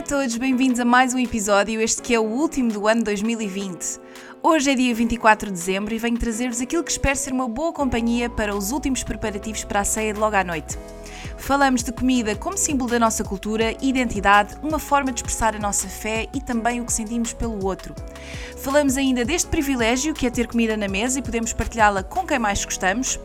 A 0.00 0.02
todos, 0.02 0.38
bem-vindos 0.38 0.80
a 0.80 0.84
mais 0.84 1.12
um 1.12 1.18
episódio, 1.18 1.78
este 1.78 2.00
que 2.00 2.14
é 2.14 2.18
o 2.18 2.22
último 2.22 2.72
do 2.72 2.88
ano 2.88 3.04
2020. 3.04 4.00
Hoje 4.42 4.70
é 4.70 4.74
dia 4.74 4.94
24 4.94 5.48
de 5.48 5.52
dezembro 5.52 5.92
e 5.92 5.98
venho 5.98 6.16
trazer-vos 6.16 6.58
aquilo 6.58 6.82
que 6.82 6.90
espero 6.90 7.16
ser 7.16 7.34
uma 7.34 7.46
boa 7.46 7.70
companhia 7.70 8.30
para 8.30 8.56
os 8.56 8.72
últimos 8.72 9.02
preparativos 9.02 9.62
para 9.62 9.80
a 9.80 9.84
ceia 9.84 10.14
de 10.14 10.18
logo 10.18 10.34
à 10.34 10.42
noite. 10.42 10.78
Falamos 11.40 11.82
de 11.82 11.90
comida 11.90 12.36
como 12.36 12.56
símbolo 12.56 12.90
da 12.90 12.98
nossa 12.98 13.24
cultura, 13.24 13.74
identidade, 13.80 14.54
uma 14.62 14.78
forma 14.78 15.10
de 15.10 15.20
expressar 15.20 15.56
a 15.56 15.58
nossa 15.58 15.88
fé 15.88 16.28
e 16.34 16.40
também 16.40 16.80
o 16.80 16.84
que 16.84 16.92
sentimos 16.92 17.32
pelo 17.32 17.64
outro. 17.64 17.94
Falamos 18.58 18.96
ainda 18.98 19.24
deste 19.24 19.48
privilégio 19.48 20.12
que 20.14 20.26
é 20.26 20.30
ter 20.30 20.46
comida 20.46 20.76
na 20.76 20.86
mesa 20.86 21.18
e 21.18 21.22
podemos 21.22 21.52
partilhá-la 21.52 22.02
com 22.02 22.26
quem 22.26 22.38
mais 22.38 22.64
gostamos. 22.64 23.18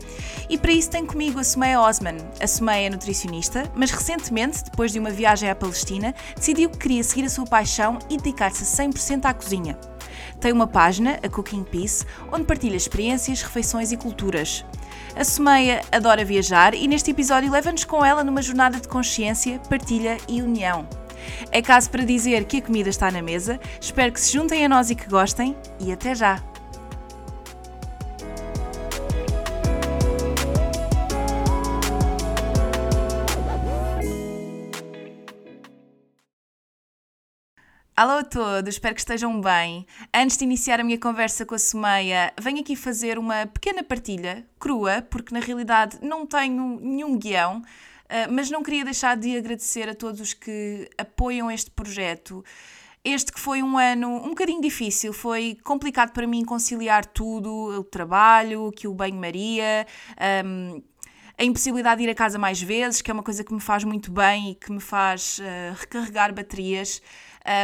E 0.48 0.56
para 0.56 0.72
isso 0.72 0.90
tenho 0.90 1.06
comigo 1.06 1.38
a 1.38 1.44
Sumeia 1.44 1.80
Osman. 1.80 2.16
A 2.40 2.46
Sumeia 2.46 2.86
é 2.86 2.90
nutricionista, 2.90 3.70
mas 3.76 3.90
recentemente, 3.90 4.64
depois 4.64 4.90
de 4.92 4.98
uma 4.98 5.10
viagem 5.10 5.50
à 5.50 5.54
Palestina, 5.54 6.14
decidiu 6.34 6.70
que 6.70 6.78
queria 6.78 7.04
seguir 7.04 7.26
a 7.26 7.30
sua 7.30 7.44
paixão 7.44 7.98
e 8.08 8.16
dedicar-se 8.16 8.62
a 8.62 8.86
100% 8.86 9.26
à 9.26 9.34
cozinha. 9.34 9.78
Tem 10.40 10.52
uma 10.52 10.66
página, 10.66 11.20
a 11.22 11.28
Cooking 11.28 11.64
Peace, 11.64 12.04
onde 12.32 12.44
partilha 12.44 12.76
experiências, 12.76 13.42
refeições 13.42 13.92
e 13.92 13.96
culturas. 13.96 14.64
A 15.16 15.24
Sumeia 15.24 15.80
adora 15.90 16.26
viajar 16.26 16.74
e 16.74 16.86
neste 16.86 17.10
episódio 17.10 17.50
leva-nos 17.50 17.84
com 17.84 18.04
ela 18.04 18.22
numa 18.22 18.42
jornada 18.42 18.78
de 18.78 18.86
consciência, 18.86 19.58
partilha 19.60 20.18
e 20.28 20.42
união. 20.42 20.86
É 21.50 21.62
caso 21.62 21.88
para 21.88 22.04
dizer 22.04 22.44
que 22.44 22.58
a 22.58 22.62
comida 22.62 22.90
está 22.90 23.10
na 23.10 23.22
mesa, 23.22 23.58
espero 23.80 24.12
que 24.12 24.20
se 24.20 24.34
juntem 24.34 24.66
a 24.66 24.68
nós 24.68 24.90
e 24.90 24.94
que 24.94 25.08
gostem 25.08 25.56
e 25.80 25.90
até 25.90 26.14
já! 26.14 26.42
Alô 37.98 38.18
a 38.18 38.22
todos, 38.22 38.74
espero 38.74 38.94
que 38.94 39.00
estejam 39.00 39.40
bem. 39.40 39.86
Antes 40.12 40.36
de 40.36 40.44
iniciar 40.44 40.78
a 40.78 40.84
minha 40.84 40.98
conversa 40.98 41.46
com 41.46 41.54
a 41.54 41.58
Sumeia, 41.58 42.30
venho 42.38 42.60
aqui 42.60 42.76
fazer 42.76 43.18
uma 43.18 43.46
pequena 43.46 43.82
partilha, 43.82 44.46
crua, 44.60 45.00
porque 45.00 45.32
na 45.32 45.40
realidade 45.40 45.96
não 46.02 46.26
tenho 46.26 46.78
nenhum 46.78 47.16
guião, 47.16 47.62
eh, 48.06 48.26
mas 48.26 48.50
não 48.50 48.62
queria 48.62 48.84
deixar 48.84 49.16
de 49.16 49.34
agradecer 49.34 49.88
a 49.88 49.94
todos 49.94 50.20
os 50.20 50.34
que 50.34 50.90
apoiam 50.98 51.50
este 51.50 51.70
projeto. 51.70 52.44
Este 53.02 53.32
que 53.32 53.40
foi 53.40 53.62
um 53.62 53.78
ano 53.78 54.10
um 54.10 54.28
bocadinho 54.28 54.60
difícil, 54.60 55.14
foi 55.14 55.56
complicado 55.64 56.12
para 56.12 56.26
mim 56.26 56.44
conciliar 56.44 57.06
tudo, 57.06 57.80
o 57.80 57.82
trabalho, 57.82 58.70
que 58.72 58.86
o 58.86 58.92
banho-maria, 58.92 59.86
um, 60.44 60.82
a 61.38 61.44
impossibilidade 61.44 62.02
de 62.02 62.08
ir 62.08 62.10
a 62.10 62.14
casa 62.14 62.38
mais 62.38 62.60
vezes, 62.60 63.00
que 63.00 63.10
é 63.10 63.14
uma 63.14 63.22
coisa 63.22 63.42
que 63.42 63.54
me 63.54 63.60
faz 63.60 63.84
muito 63.84 64.12
bem 64.12 64.50
e 64.50 64.54
que 64.54 64.70
me 64.70 64.80
faz 64.80 65.38
uh, 65.38 65.74
recarregar 65.78 66.34
baterias. 66.34 67.00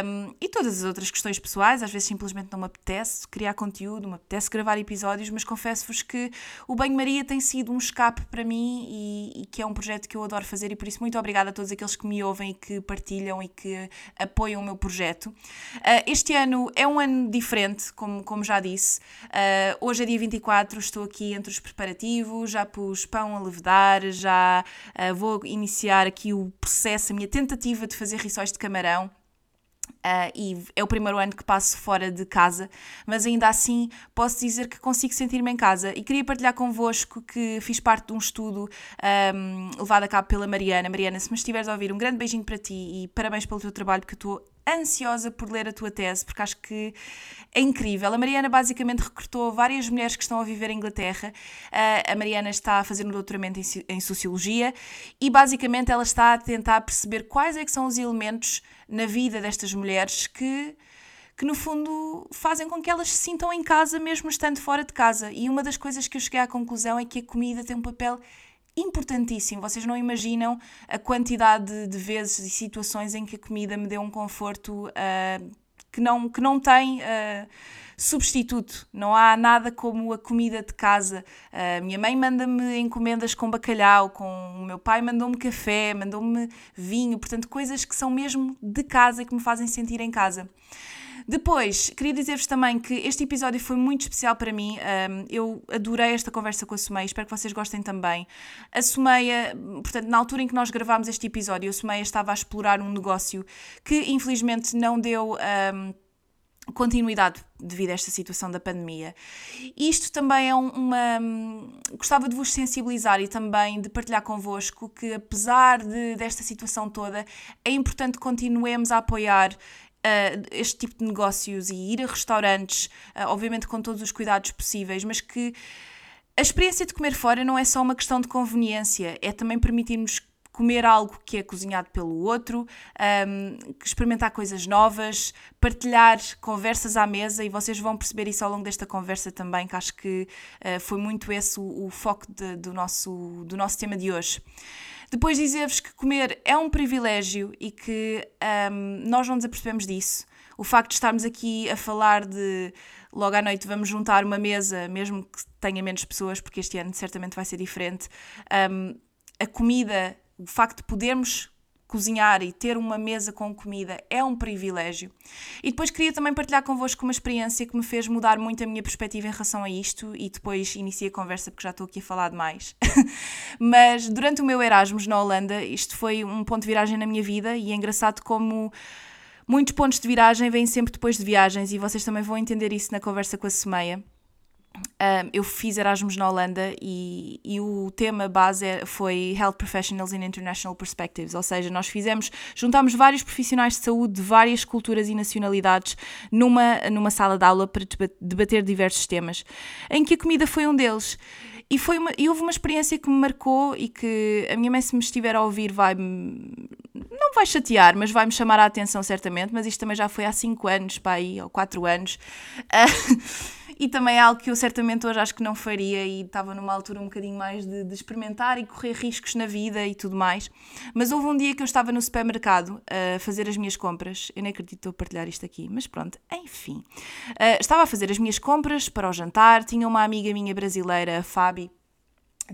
Um, 0.05 0.33
e 0.41 0.49
todas 0.49 0.79
as 0.79 0.85
outras 0.85 1.11
questões 1.11 1.41
pessoais, 1.41 1.83
às 1.83 1.91
vezes 1.91 2.07
simplesmente 2.07 2.49
não 2.53 2.61
me 2.61 2.67
apetece 2.67 3.27
criar 3.27 3.53
conteúdo, 3.55 4.07
me 4.07 4.15
apetece 4.15 4.49
gravar 4.49 4.79
episódios, 4.79 5.29
mas 5.31 5.43
confesso-vos 5.43 6.03
que 6.03 6.31
o 6.69 6.77
Banho 6.77 6.95
Maria 6.95 7.25
tem 7.25 7.41
sido 7.41 7.73
um 7.73 7.79
escape 7.79 8.25
para 8.27 8.45
mim 8.45 8.87
e, 8.89 9.43
e, 9.43 9.47
que 9.47 9.61
é 9.61 9.67
um 9.67 9.75
projeto 9.75 10.09
que 10.09 10.17
eu 10.17 10.23
adoro 10.23 10.45
fazer 10.45 10.71
e 10.71 10.77
por 10.77 10.87
isso 10.87 11.01
muito 11.01 11.19
obrigada 11.19 11.51
a 11.51 11.53
todos 11.53 11.73
aqueles 11.73 11.97
que 11.97 12.07
me 12.07 12.23
ouvem 12.23 12.53
e 12.53 12.55
que 12.55 12.81
partilham 12.81 13.43
e 13.43 13.49
que 13.49 13.91
apoiam 14.17 14.63
o 14.63 14.65
meu 14.65 14.77
projeto. 14.77 15.27
Uh, 15.27 16.03
este 16.07 16.33
ano 16.35 16.71
é 16.77 16.87
um 16.87 17.01
ano 17.01 17.29
diferente, 17.29 17.93
como, 17.93 18.23
como 18.23 18.45
já 18.45 18.61
disse. 18.61 19.01
Uh, 19.25 19.77
hoje 19.81 20.05
é 20.05 20.07
dia 20.07 20.19
24, 20.19 20.79
estou 20.79 21.03
aqui 21.03 21.35
entre 21.35 21.51
os 21.51 21.59
preparativos, 21.59 22.53
já 22.53 22.65
pus 22.65 23.05
pão 23.05 23.37
a 23.37 23.41
levedar, 23.41 24.09
já 24.13 24.65
uh, 24.91 25.15
vou 25.15 25.41
iniciar 25.45 26.07
aqui 26.07 26.33
o 26.33 26.53
processo, 26.61 27.13
a 27.13 27.17
minha 27.17 27.29
tentativa 27.29 27.85
de 27.87 27.97
fazer 27.97 28.19
rissóis 28.19 28.53
de 28.53 28.59
camarão. 28.59 29.11
Uh, 30.05 30.33
e 30.35 30.65
é 30.75 30.83
o 30.83 30.87
primeiro 30.87 31.17
ano 31.17 31.31
que 31.31 31.45
passo 31.45 31.77
fora 31.77 32.11
de 32.11 32.27
casa, 32.27 32.69
mas 33.07 33.25
ainda 33.25 33.49
assim 33.49 33.89
posso 34.13 34.41
dizer 34.41 34.67
que 34.67 34.81
consigo 34.81 35.15
sentir-me 35.15 35.51
em 35.51 35.57
casa. 35.57 35.97
E 35.97 36.03
queria 36.03 36.25
partilhar 36.25 36.55
convosco 36.55 37.23
que 37.23 37.61
fiz 37.61 37.79
parte 37.79 38.09
de 38.09 38.13
um 38.13 38.19
estudo 38.19 38.69
um, 39.35 39.71
levado 39.79 40.03
a 40.03 40.09
cabo 40.09 40.27
pela 40.27 40.47
Mariana. 40.47 40.89
Mariana, 40.89 41.21
se 41.21 41.31
me 41.31 41.37
estiveres 41.37 41.69
a 41.69 41.73
ouvir, 41.73 41.93
um 41.93 41.99
grande 41.99 42.17
beijinho 42.17 42.43
para 42.43 42.59
ti 42.59 42.75
e 42.75 43.09
parabéns 43.15 43.47
pelo 43.47 43.61
teu 43.61 43.71
trabalho, 43.71 44.03
porque 44.03 44.15
eu 44.15 44.17
estou 44.17 44.52
ansiosa 44.69 45.31
por 45.31 45.51
ler 45.51 45.69
a 45.69 45.73
tua 45.73 45.91
tese, 45.91 46.25
porque 46.25 46.43
acho 46.43 46.57
que 46.59 46.95
é 47.55 47.61
incrível. 47.61 48.13
A 48.13 48.19
Mariana 48.19 48.49
basicamente 48.49 49.01
recrutou 49.01 49.53
várias 49.53 49.89
mulheres 49.89 50.17
que 50.17 50.23
estão 50.23 50.41
a 50.41 50.45
viver 50.45 50.71
em 50.71 50.77
Inglaterra. 50.77 51.33
Uh, 51.67 52.13
a 52.13 52.15
Mariana 52.15 52.51
está 52.51 52.81
a 52.81 52.85
fazer 52.85 53.07
um 53.07 53.11
doutoramento 53.11 53.61
em, 53.61 53.65
em, 53.89 54.01
Sociologia 54.01 54.73
e 55.21 55.31
basicamente 55.31 55.91
ela 55.91 56.03
está 56.03 56.35
a 56.35 56.39
tentar 56.39 56.81
perceber 56.83 57.25
quais 57.25 57.57
é 57.57 57.65
que 57.65 57.71
são 57.71 57.87
os 57.87 57.99
elementos 57.99 58.63
na 58.89 59.07
vida 59.07 59.41
destas 59.41 59.73
mulheres 59.75 60.27
que 60.27 60.77
que 61.35 61.47
no 61.47 61.55
fundo 61.55 62.29
fazem 62.31 62.69
com 62.69 62.81
que 62.81 62.91
elas 62.91 63.09
se 63.09 63.17
sintam 63.17 63.53
em 63.53 63.63
casa 63.63 63.99
mesmo 63.99 64.29
estando 64.29 64.61
fora 64.61 64.85
de 64.85 64.93
casa. 64.93 65.33
E 65.33 65.49
uma 65.49 65.63
das 65.63 65.77
coisas 65.77 66.07
que 66.07 66.17
eu 66.17 66.21
cheguei 66.21 66.39
à 66.39 66.47
conclusão 66.47 66.99
é 66.99 67.05
que 67.05 67.21
a 67.21 67.23
comida 67.23 67.65
tem 67.65 67.75
um 67.75 67.83
papel 67.83 68.21
importantíssimo. 68.77 69.61
Vocês 69.61 69.85
não 69.85 69.97
imaginam 69.97 70.59
a 70.89 70.99
quantidade 70.99 71.87
de 71.87 71.99
vezes 71.99 72.39
e 72.47 72.51
situações 72.51 73.15
em 73.15 73.25
que 73.25 73.37
a 73.37 73.39
comida 73.39 73.77
me 73.77 73.87
deu 73.87 74.01
um 74.01 74.11
conforto 74.11 74.89
uh, 74.89 75.51
que, 75.91 76.01
não, 76.01 76.29
que 76.29 76.41
não 76.41 76.59
tem 76.59 77.01
uh, 77.01 77.49
substituto. 77.97 78.87
Não 78.93 79.15
há 79.15 79.37
nada 79.37 79.71
como 79.71 80.13
a 80.13 80.19
comida 80.19 80.63
de 80.63 80.73
casa. 80.73 81.25
Uh, 81.53 81.85
minha 81.85 81.99
mãe 81.99 82.17
manda-me 82.17 82.79
encomendas 82.79 83.35
com 83.35 83.51
bacalhau, 83.51 84.11
com 84.11 84.27
o 84.57 84.65
meu 84.65 84.79
pai 84.79 85.03
mandou-me 85.03 85.37
café, 85.37 85.93
mandou-me 85.95 86.49
vinho, 86.75 87.19
portanto, 87.19 87.49
coisas 87.49 87.85
que 87.85 87.95
são 87.95 88.11
mesmo 88.11 88.57
de 88.63 88.83
casa 88.83 89.23
e 89.23 89.27
que 89.27 89.35
me 89.35 89.41
fazem 89.41 89.67
sentir 89.67 90.01
em 90.01 90.11
casa. 90.11 90.49
Depois, 91.27 91.91
queria 91.91 92.13
dizer-vos 92.13 92.47
também 92.47 92.79
que 92.79 92.95
este 92.95 93.25
episódio 93.25 93.61
foi 93.61 93.77
muito 93.77 94.03
especial 94.03 94.37
para 94.37 94.53
mim. 94.53 94.79
Um, 94.79 95.25
eu 95.31 95.63
adorei 95.73 96.13
esta 96.15 96.31
conversa 96.31 96.67
com 96.67 96.75
a 96.75 96.79
Sumeia, 96.79 97.05
espero 97.05 97.27
que 97.27 97.37
vocês 97.37 97.53
gostem 97.53 97.83
também. 97.83 98.27
A 98.73 98.83
Sumeia, 98.83 99.57
portanto, 99.83 100.09
na 100.09 100.19
altura 100.19 100.43
em 100.43 100.47
que 100.47 100.55
nós 100.55 100.71
gravámos 100.71 101.09
este 101.09 101.27
episódio, 101.27 101.71
a 101.71 101.73
Sumeia 101.73 102.03
estava 102.03 102.31
a 102.31 102.35
explorar 102.35 102.81
um 102.81 102.91
negócio 102.91 103.45
que 103.85 104.11
infelizmente 104.11 104.77
não 104.77 104.99
deu. 104.99 105.37
Um, 105.75 105.95
continuidade 106.75 107.45
devido 107.59 107.91
a 107.91 107.93
esta 107.95 108.11
situação 108.11 108.51
da 108.51 108.61
pandemia. 108.61 109.15
Isto 109.77 110.13
também 110.13 110.51
é 110.51 110.55
uma. 110.55 111.19
Gostava 111.93 112.29
de 112.29 112.37
vos 112.37 112.53
sensibilizar 112.53 113.21
e 113.21 113.29
também 113.29 113.81
de 113.81 113.89
partilhar 113.89 114.23
convosco 114.23 114.89
que, 114.89 115.15
apesar 115.15 115.83
de, 115.83 116.15
desta 116.17 116.43
situação 116.43 116.89
toda, 116.89 117.25
é 117.65 117.71
importante 117.71 118.15
que 118.15 118.21
continuemos 118.21 118.91
a 118.91 118.99
apoiar 118.99 119.57
uh, 120.07 120.43
este 120.51 120.79
tipo 120.79 120.99
de 120.99 121.05
negócios 121.05 121.71
e 121.71 121.75
ir 121.75 122.03
a 122.03 122.07
restaurantes, 122.07 122.87
uh, 123.17 123.29
obviamente 123.29 123.67
com 123.67 123.81
todos 123.81 124.03
os 124.03 124.13
cuidados 124.13 124.51
possíveis, 124.53 125.05
mas 125.05 125.21
que 125.21 125.55
a 126.37 126.43
experiência 126.43 126.87
de 126.87 126.95
comer 126.95 127.13
fora 127.15 127.45
não 127.45 127.59
é 127.59 127.65
só 127.65 127.83
uma 127.83 127.95
questão 127.95 128.21
de 128.21 128.29
conveniência, 128.29 129.19
é 129.21 129.33
também 129.33 129.59
permitirmos 129.59 130.21
comer 130.53 130.85
algo 130.85 131.19
que 131.25 131.39
é 131.39 131.43
cozinhado 131.43 131.89
pelo 131.91 132.15
outro, 132.25 132.67
um, 133.27 133.59
experimentar 133.85 134.31
coisas 134.31 134.67
novas, 134.67 135.33
partilhar 135.59 136.19
conversas 136.41 136.97
à 136.97 137.07
mesa 137.07 137.43
e 137.43 137.49
vocês 137.49 137.79
vão 137.79 137.97
perceber 137.97 138.29
isso 138.29 138.45
ao 138.45 138.51
longo 138.51 138.63
desta 138.63 138.85
conversa 138.85 139.33
também, 139.33 139.67
que 139.67 139.75
acho 139.75 139.95
que 139.95 140.29
uh, 140.65 140.79
foi 140.79 140.99
muito 140.99 141.33
esse 141.33 141.59
o, 141.59 141.87
o 141.87 141.91
foco 141.91 142.27
de, 142.29 142.57
do, 142.57 142.73
nosso, 142.73 143.45
do 143.47 143.57
nosso 143.57 143.79
tema 143.79 143.97
de 143.97 144.13
hoje. 144.13 144.43
Depois 145.13 145.37
dizer-vos 145.37 145.79
que 145.79 145.93
comer 145.93 146.41
é 146.43 146.57
um 146.57 146.71
privilégio 146.71 147.53
e 147.61 147.71
que 147.71 148.27
um, 148.73 149.11
nós 149.11 149.29
não 149.29 149.35
nos 149.35 149.45
apercebemos 149.45 149.87
disso. 149.87 150.25
O 150.57 150.65
facto 150.65 150.89
de 150.89 150.95
estarmos 150.95 151.23
aqui 151.23 151.69
a 151.69 151.77
falar 151.77 152.25
de 152.25 152.73
logo 153.13 153.37
à 153.37 153.43
noite 153.43 153.69
vamos 153.69 153.91
juntar 153.91 154.25
uma 154.25 154.39
mesa, 154.39 154.89
mesmo 154.89 155.23
que 155.23 155.45
tenha 155.61 155.83
menos 155.83 156.03
pessoas, 156.07 156.41
porque 156.41 156.61
este 156.61 156.79
ano 156.79 156.95
certamente 156.95 157.37
vai 157.37 157.45
ser 157.45 157.59
diferente. 157.59 158.09
Um, 158.71 158.99
a 159.39 159.47
comida, 159.47 160.17
o 160.39 160.47
facto 160.47 160.79
de 160.79 160.85
podermos 160.85 161.52
cozinhar 161.93 162.43
e 162.43 162.55
ter 162.55 162.79
uma 162.79 162.97
mesa 162.97 163.31
com 163.35 163.55
comida 163.55 164.03
é 164.09 164.25
um 164.25 164.35
privilégio. 164.35 165.11
E 165.63 165.71
depois 165.71 165.91
queria 165.91 166.11
também 166.11 166.33
partilhar 166.33 166.63
convosco 166.63 167.05
uma 167.05 167.13
experiência 167.13 167.67
que 167.67 167.77
me 167.77 167.83
fez 167.83 168.09
mudar 168.09 168.39
muito 168.39 168.65
a 168.65 168.67
minha 168.67 168.83
perspectiva 168.83 169.27
em 169.27 169.31
relação 169.31 169.63
a 169.63 169.69
isto 169.69 170.17
e 170.17 170.31
depois 170.31 170.75
iniciei 170.75 171.11
a 171.11 171.13
conversa 171.13 171.51
porque 171.51 171.65
já 171.65 171.69
estou 171.69 171.85
aqui 171.85 171.99
a 171.99 172.03
falar 172.03 172.31
demais. 172.31 172.75
Mas 173.61 174.09
durante 174.09 174.41
o 174.41 174.45
meu 174.45 174.63
Erasmus 174.63 175.07
na 175.07 175.21
Holanda, 175.21 175.63
isto 175.63 175.95
foi 175.95 176.25
um 176.25 176.43
ponto 176.45 176.63
de 176.63 176.69
viragem 176.69 176.97
na 176.97 177.05
minha 177.05 177.23
vida 177.23 177.59
e 177.59 177.71
é 177.71 177.75
engraçado 177.75 178.23
como 178.23 178.73
muitos 179.47 179.75
pontos 179.75 180.01
de 180.01 180.09
viragem 180.09 180.49
vêm 180.49 180.65
sempre 180.65 180.93
depois 180.93 181.19
de 181.19 181.25
viagens 181.27 181.75
e 181.75 181.79
vocês 181.79 182.03
também 182.03 182.23
vão 182.23 182.39
entender 182.39 182.73
isso 182.73 182.91
na 182.91 183.01
conversa 183.01 183.37
com 183.37 183.47
a 183.47 183.51
Semeia. 183.51 184.03
Um, 184.75 185.31
eu 185.33 185.45
fiz 185.45 185.77
Erasmus 185.77 186.17
na 186.17 186.29
Holanda 186.29 186.75
e, 186.81 187.41
e 187.45 187.61
o 187.61 187.91
tema 187.91 188.29
base 188.29 188.65
é, 188.65 188.87
foi 188.87 189.37
Health 189.39 189.55
Professionals 189.55 190.13
in 190.13 190.25
International 190.25 190.75
Perspectives, 190.75 191.35
ou 191.35 191.43
seja, 191.43 191.69
nós 191.71 191.89
fizemos, 191.89 192.31
juntámos 192.55 192.95
vários 192.95 193.23
profissionais 193.23 193.75
de 193.75 193.85
saúde 193.85 194.15
de 194.15 194.23
várias 194.23 194.65
culturas 194.65 195.09
e 195.09 195.15
nacionalidades 195.15 195.97
numa, 196.31 196.79
numa 196.91 197.11
sala 197.11 197.37
de 197.37 197.45
aula 197.45 197.67
para 197.67 197.85
debater 198.21 198.63
diversos 198.63 199.07
temas, 199.07 199.45
em 199.91 200.05
que 200.05 200.15
a 200.15 200.19
comida 200.19 200.47
foi 200.47 200.67
um 200.67 200.75
deles. 200.75 201.19
E, 201.69 201.79
foi 201.79 201.99
uma, 201.99 202.11
e 202.19 202.29
houve 202.29 202.43
uma 202.43 202.51
experiência 202.51 202.99
que 202.99 203.09
me 203.09 203.17
marcou 203.17 203.75
e 203.77 203.89
que 203.89 204.47
a 204.53 204.57
minha 204.57 204.71
mãe, 204.71 204.81
se 204.81 204.95
me 204.95 205.03
estiver 205.03 205.35
a 205.35 205.43
ouvir, 205.43 205.73
vai 205.73 205.95
não 205.95 207.33
vai 207.35 207.47
chatear, 207.47 207.97
mas 207.97 208.11
vai-me 208.11 208.33
chamar 208.33 208.59
a 208.59 208.67
atenção 208.67 209.03
certamente. 209.03 209.53
Mas 209.55 209.67
isto 209.67 209.81
também 209.81 209.97
já 209.97 210.09
foi 210.09 210.25
há 210.25 210.33
5 210.33 210.69
anos, 210.69 210.99
para 210.99 211.13
aí, 211.13 211.41
ou 211.41 211.49
4 211.49 211.87
anos. 211.87 212.19
Uh, 212.65 213.53
e 213.83 213.89
também 213.89 214.15
é 214.15 214.21
algo 214.21 214.41
que 214.41 214.49
eu 214.49 214.55
certamente 214.55 215.05
hoje 215.09 215.19
acho 215.19 215.35
que 215.35 215.43
não 215.43 215.57
faria 215.57 216.07
e 216.07 216.21
estava 216.21 216.55
numa 216.55 216.73
altura 216.73 217.01
um 217.01 217.07
bocadinho 217.07 217.37
mais 217.37 217.67
de, 217.67 217.83
de, 217.83 217.93
experimentar 217.93 218.57
e 218.57 218.65
correr 218.65 218.93
riscos 218.93 219.35
na 219.35 219.45
vida 219.45 219.85
e 219.85 219.93
tudo 219.93 220.15
mais. 220.15 220.49
Mas 220.95 221.11
houve 221.11 221.27
um 221.27 221.37
dia 221.37 221.53
que 221.53 221.63
eu 221.63 221.65
estava 221.65 221.91
no 221.91 222.01
supermercado 222.01 222.81
a 222.89 223.19
fazer 223.19 223.49
as 223.49 223.57
minhas 223.57 223.77
compras, 223.77 224.31
eu 224.37 224.43
nem 224.45 224.51
acredito 224.51 224.77
estou 224.77 224.91
a 224.91 224.93
partilhar 224.93 225.29
isto 225.29 225.45
aqui, 225.45 225.69
mas 225.69 225.89
pronto, 225.89 226.17
enfim. 226.33 226.85
Uh, 227.31 227.59
estava 227.59 227.83
a 227.83 227.87
fazer 227.87 228.09
as 228.09 228.19
minhas 228.19 228.39
compras 228.39 228.89
para 228.89 229.09
o 229.09 229.13
jantar, 229.13 229.65
tinha 229.65 229.89
uma 229.89 230.05
amiga 230.05 230.33
minha 230.33 230.55
brasileira, 230.55 231.19
a 231.19 231.23
Fabi, 231.25 231.69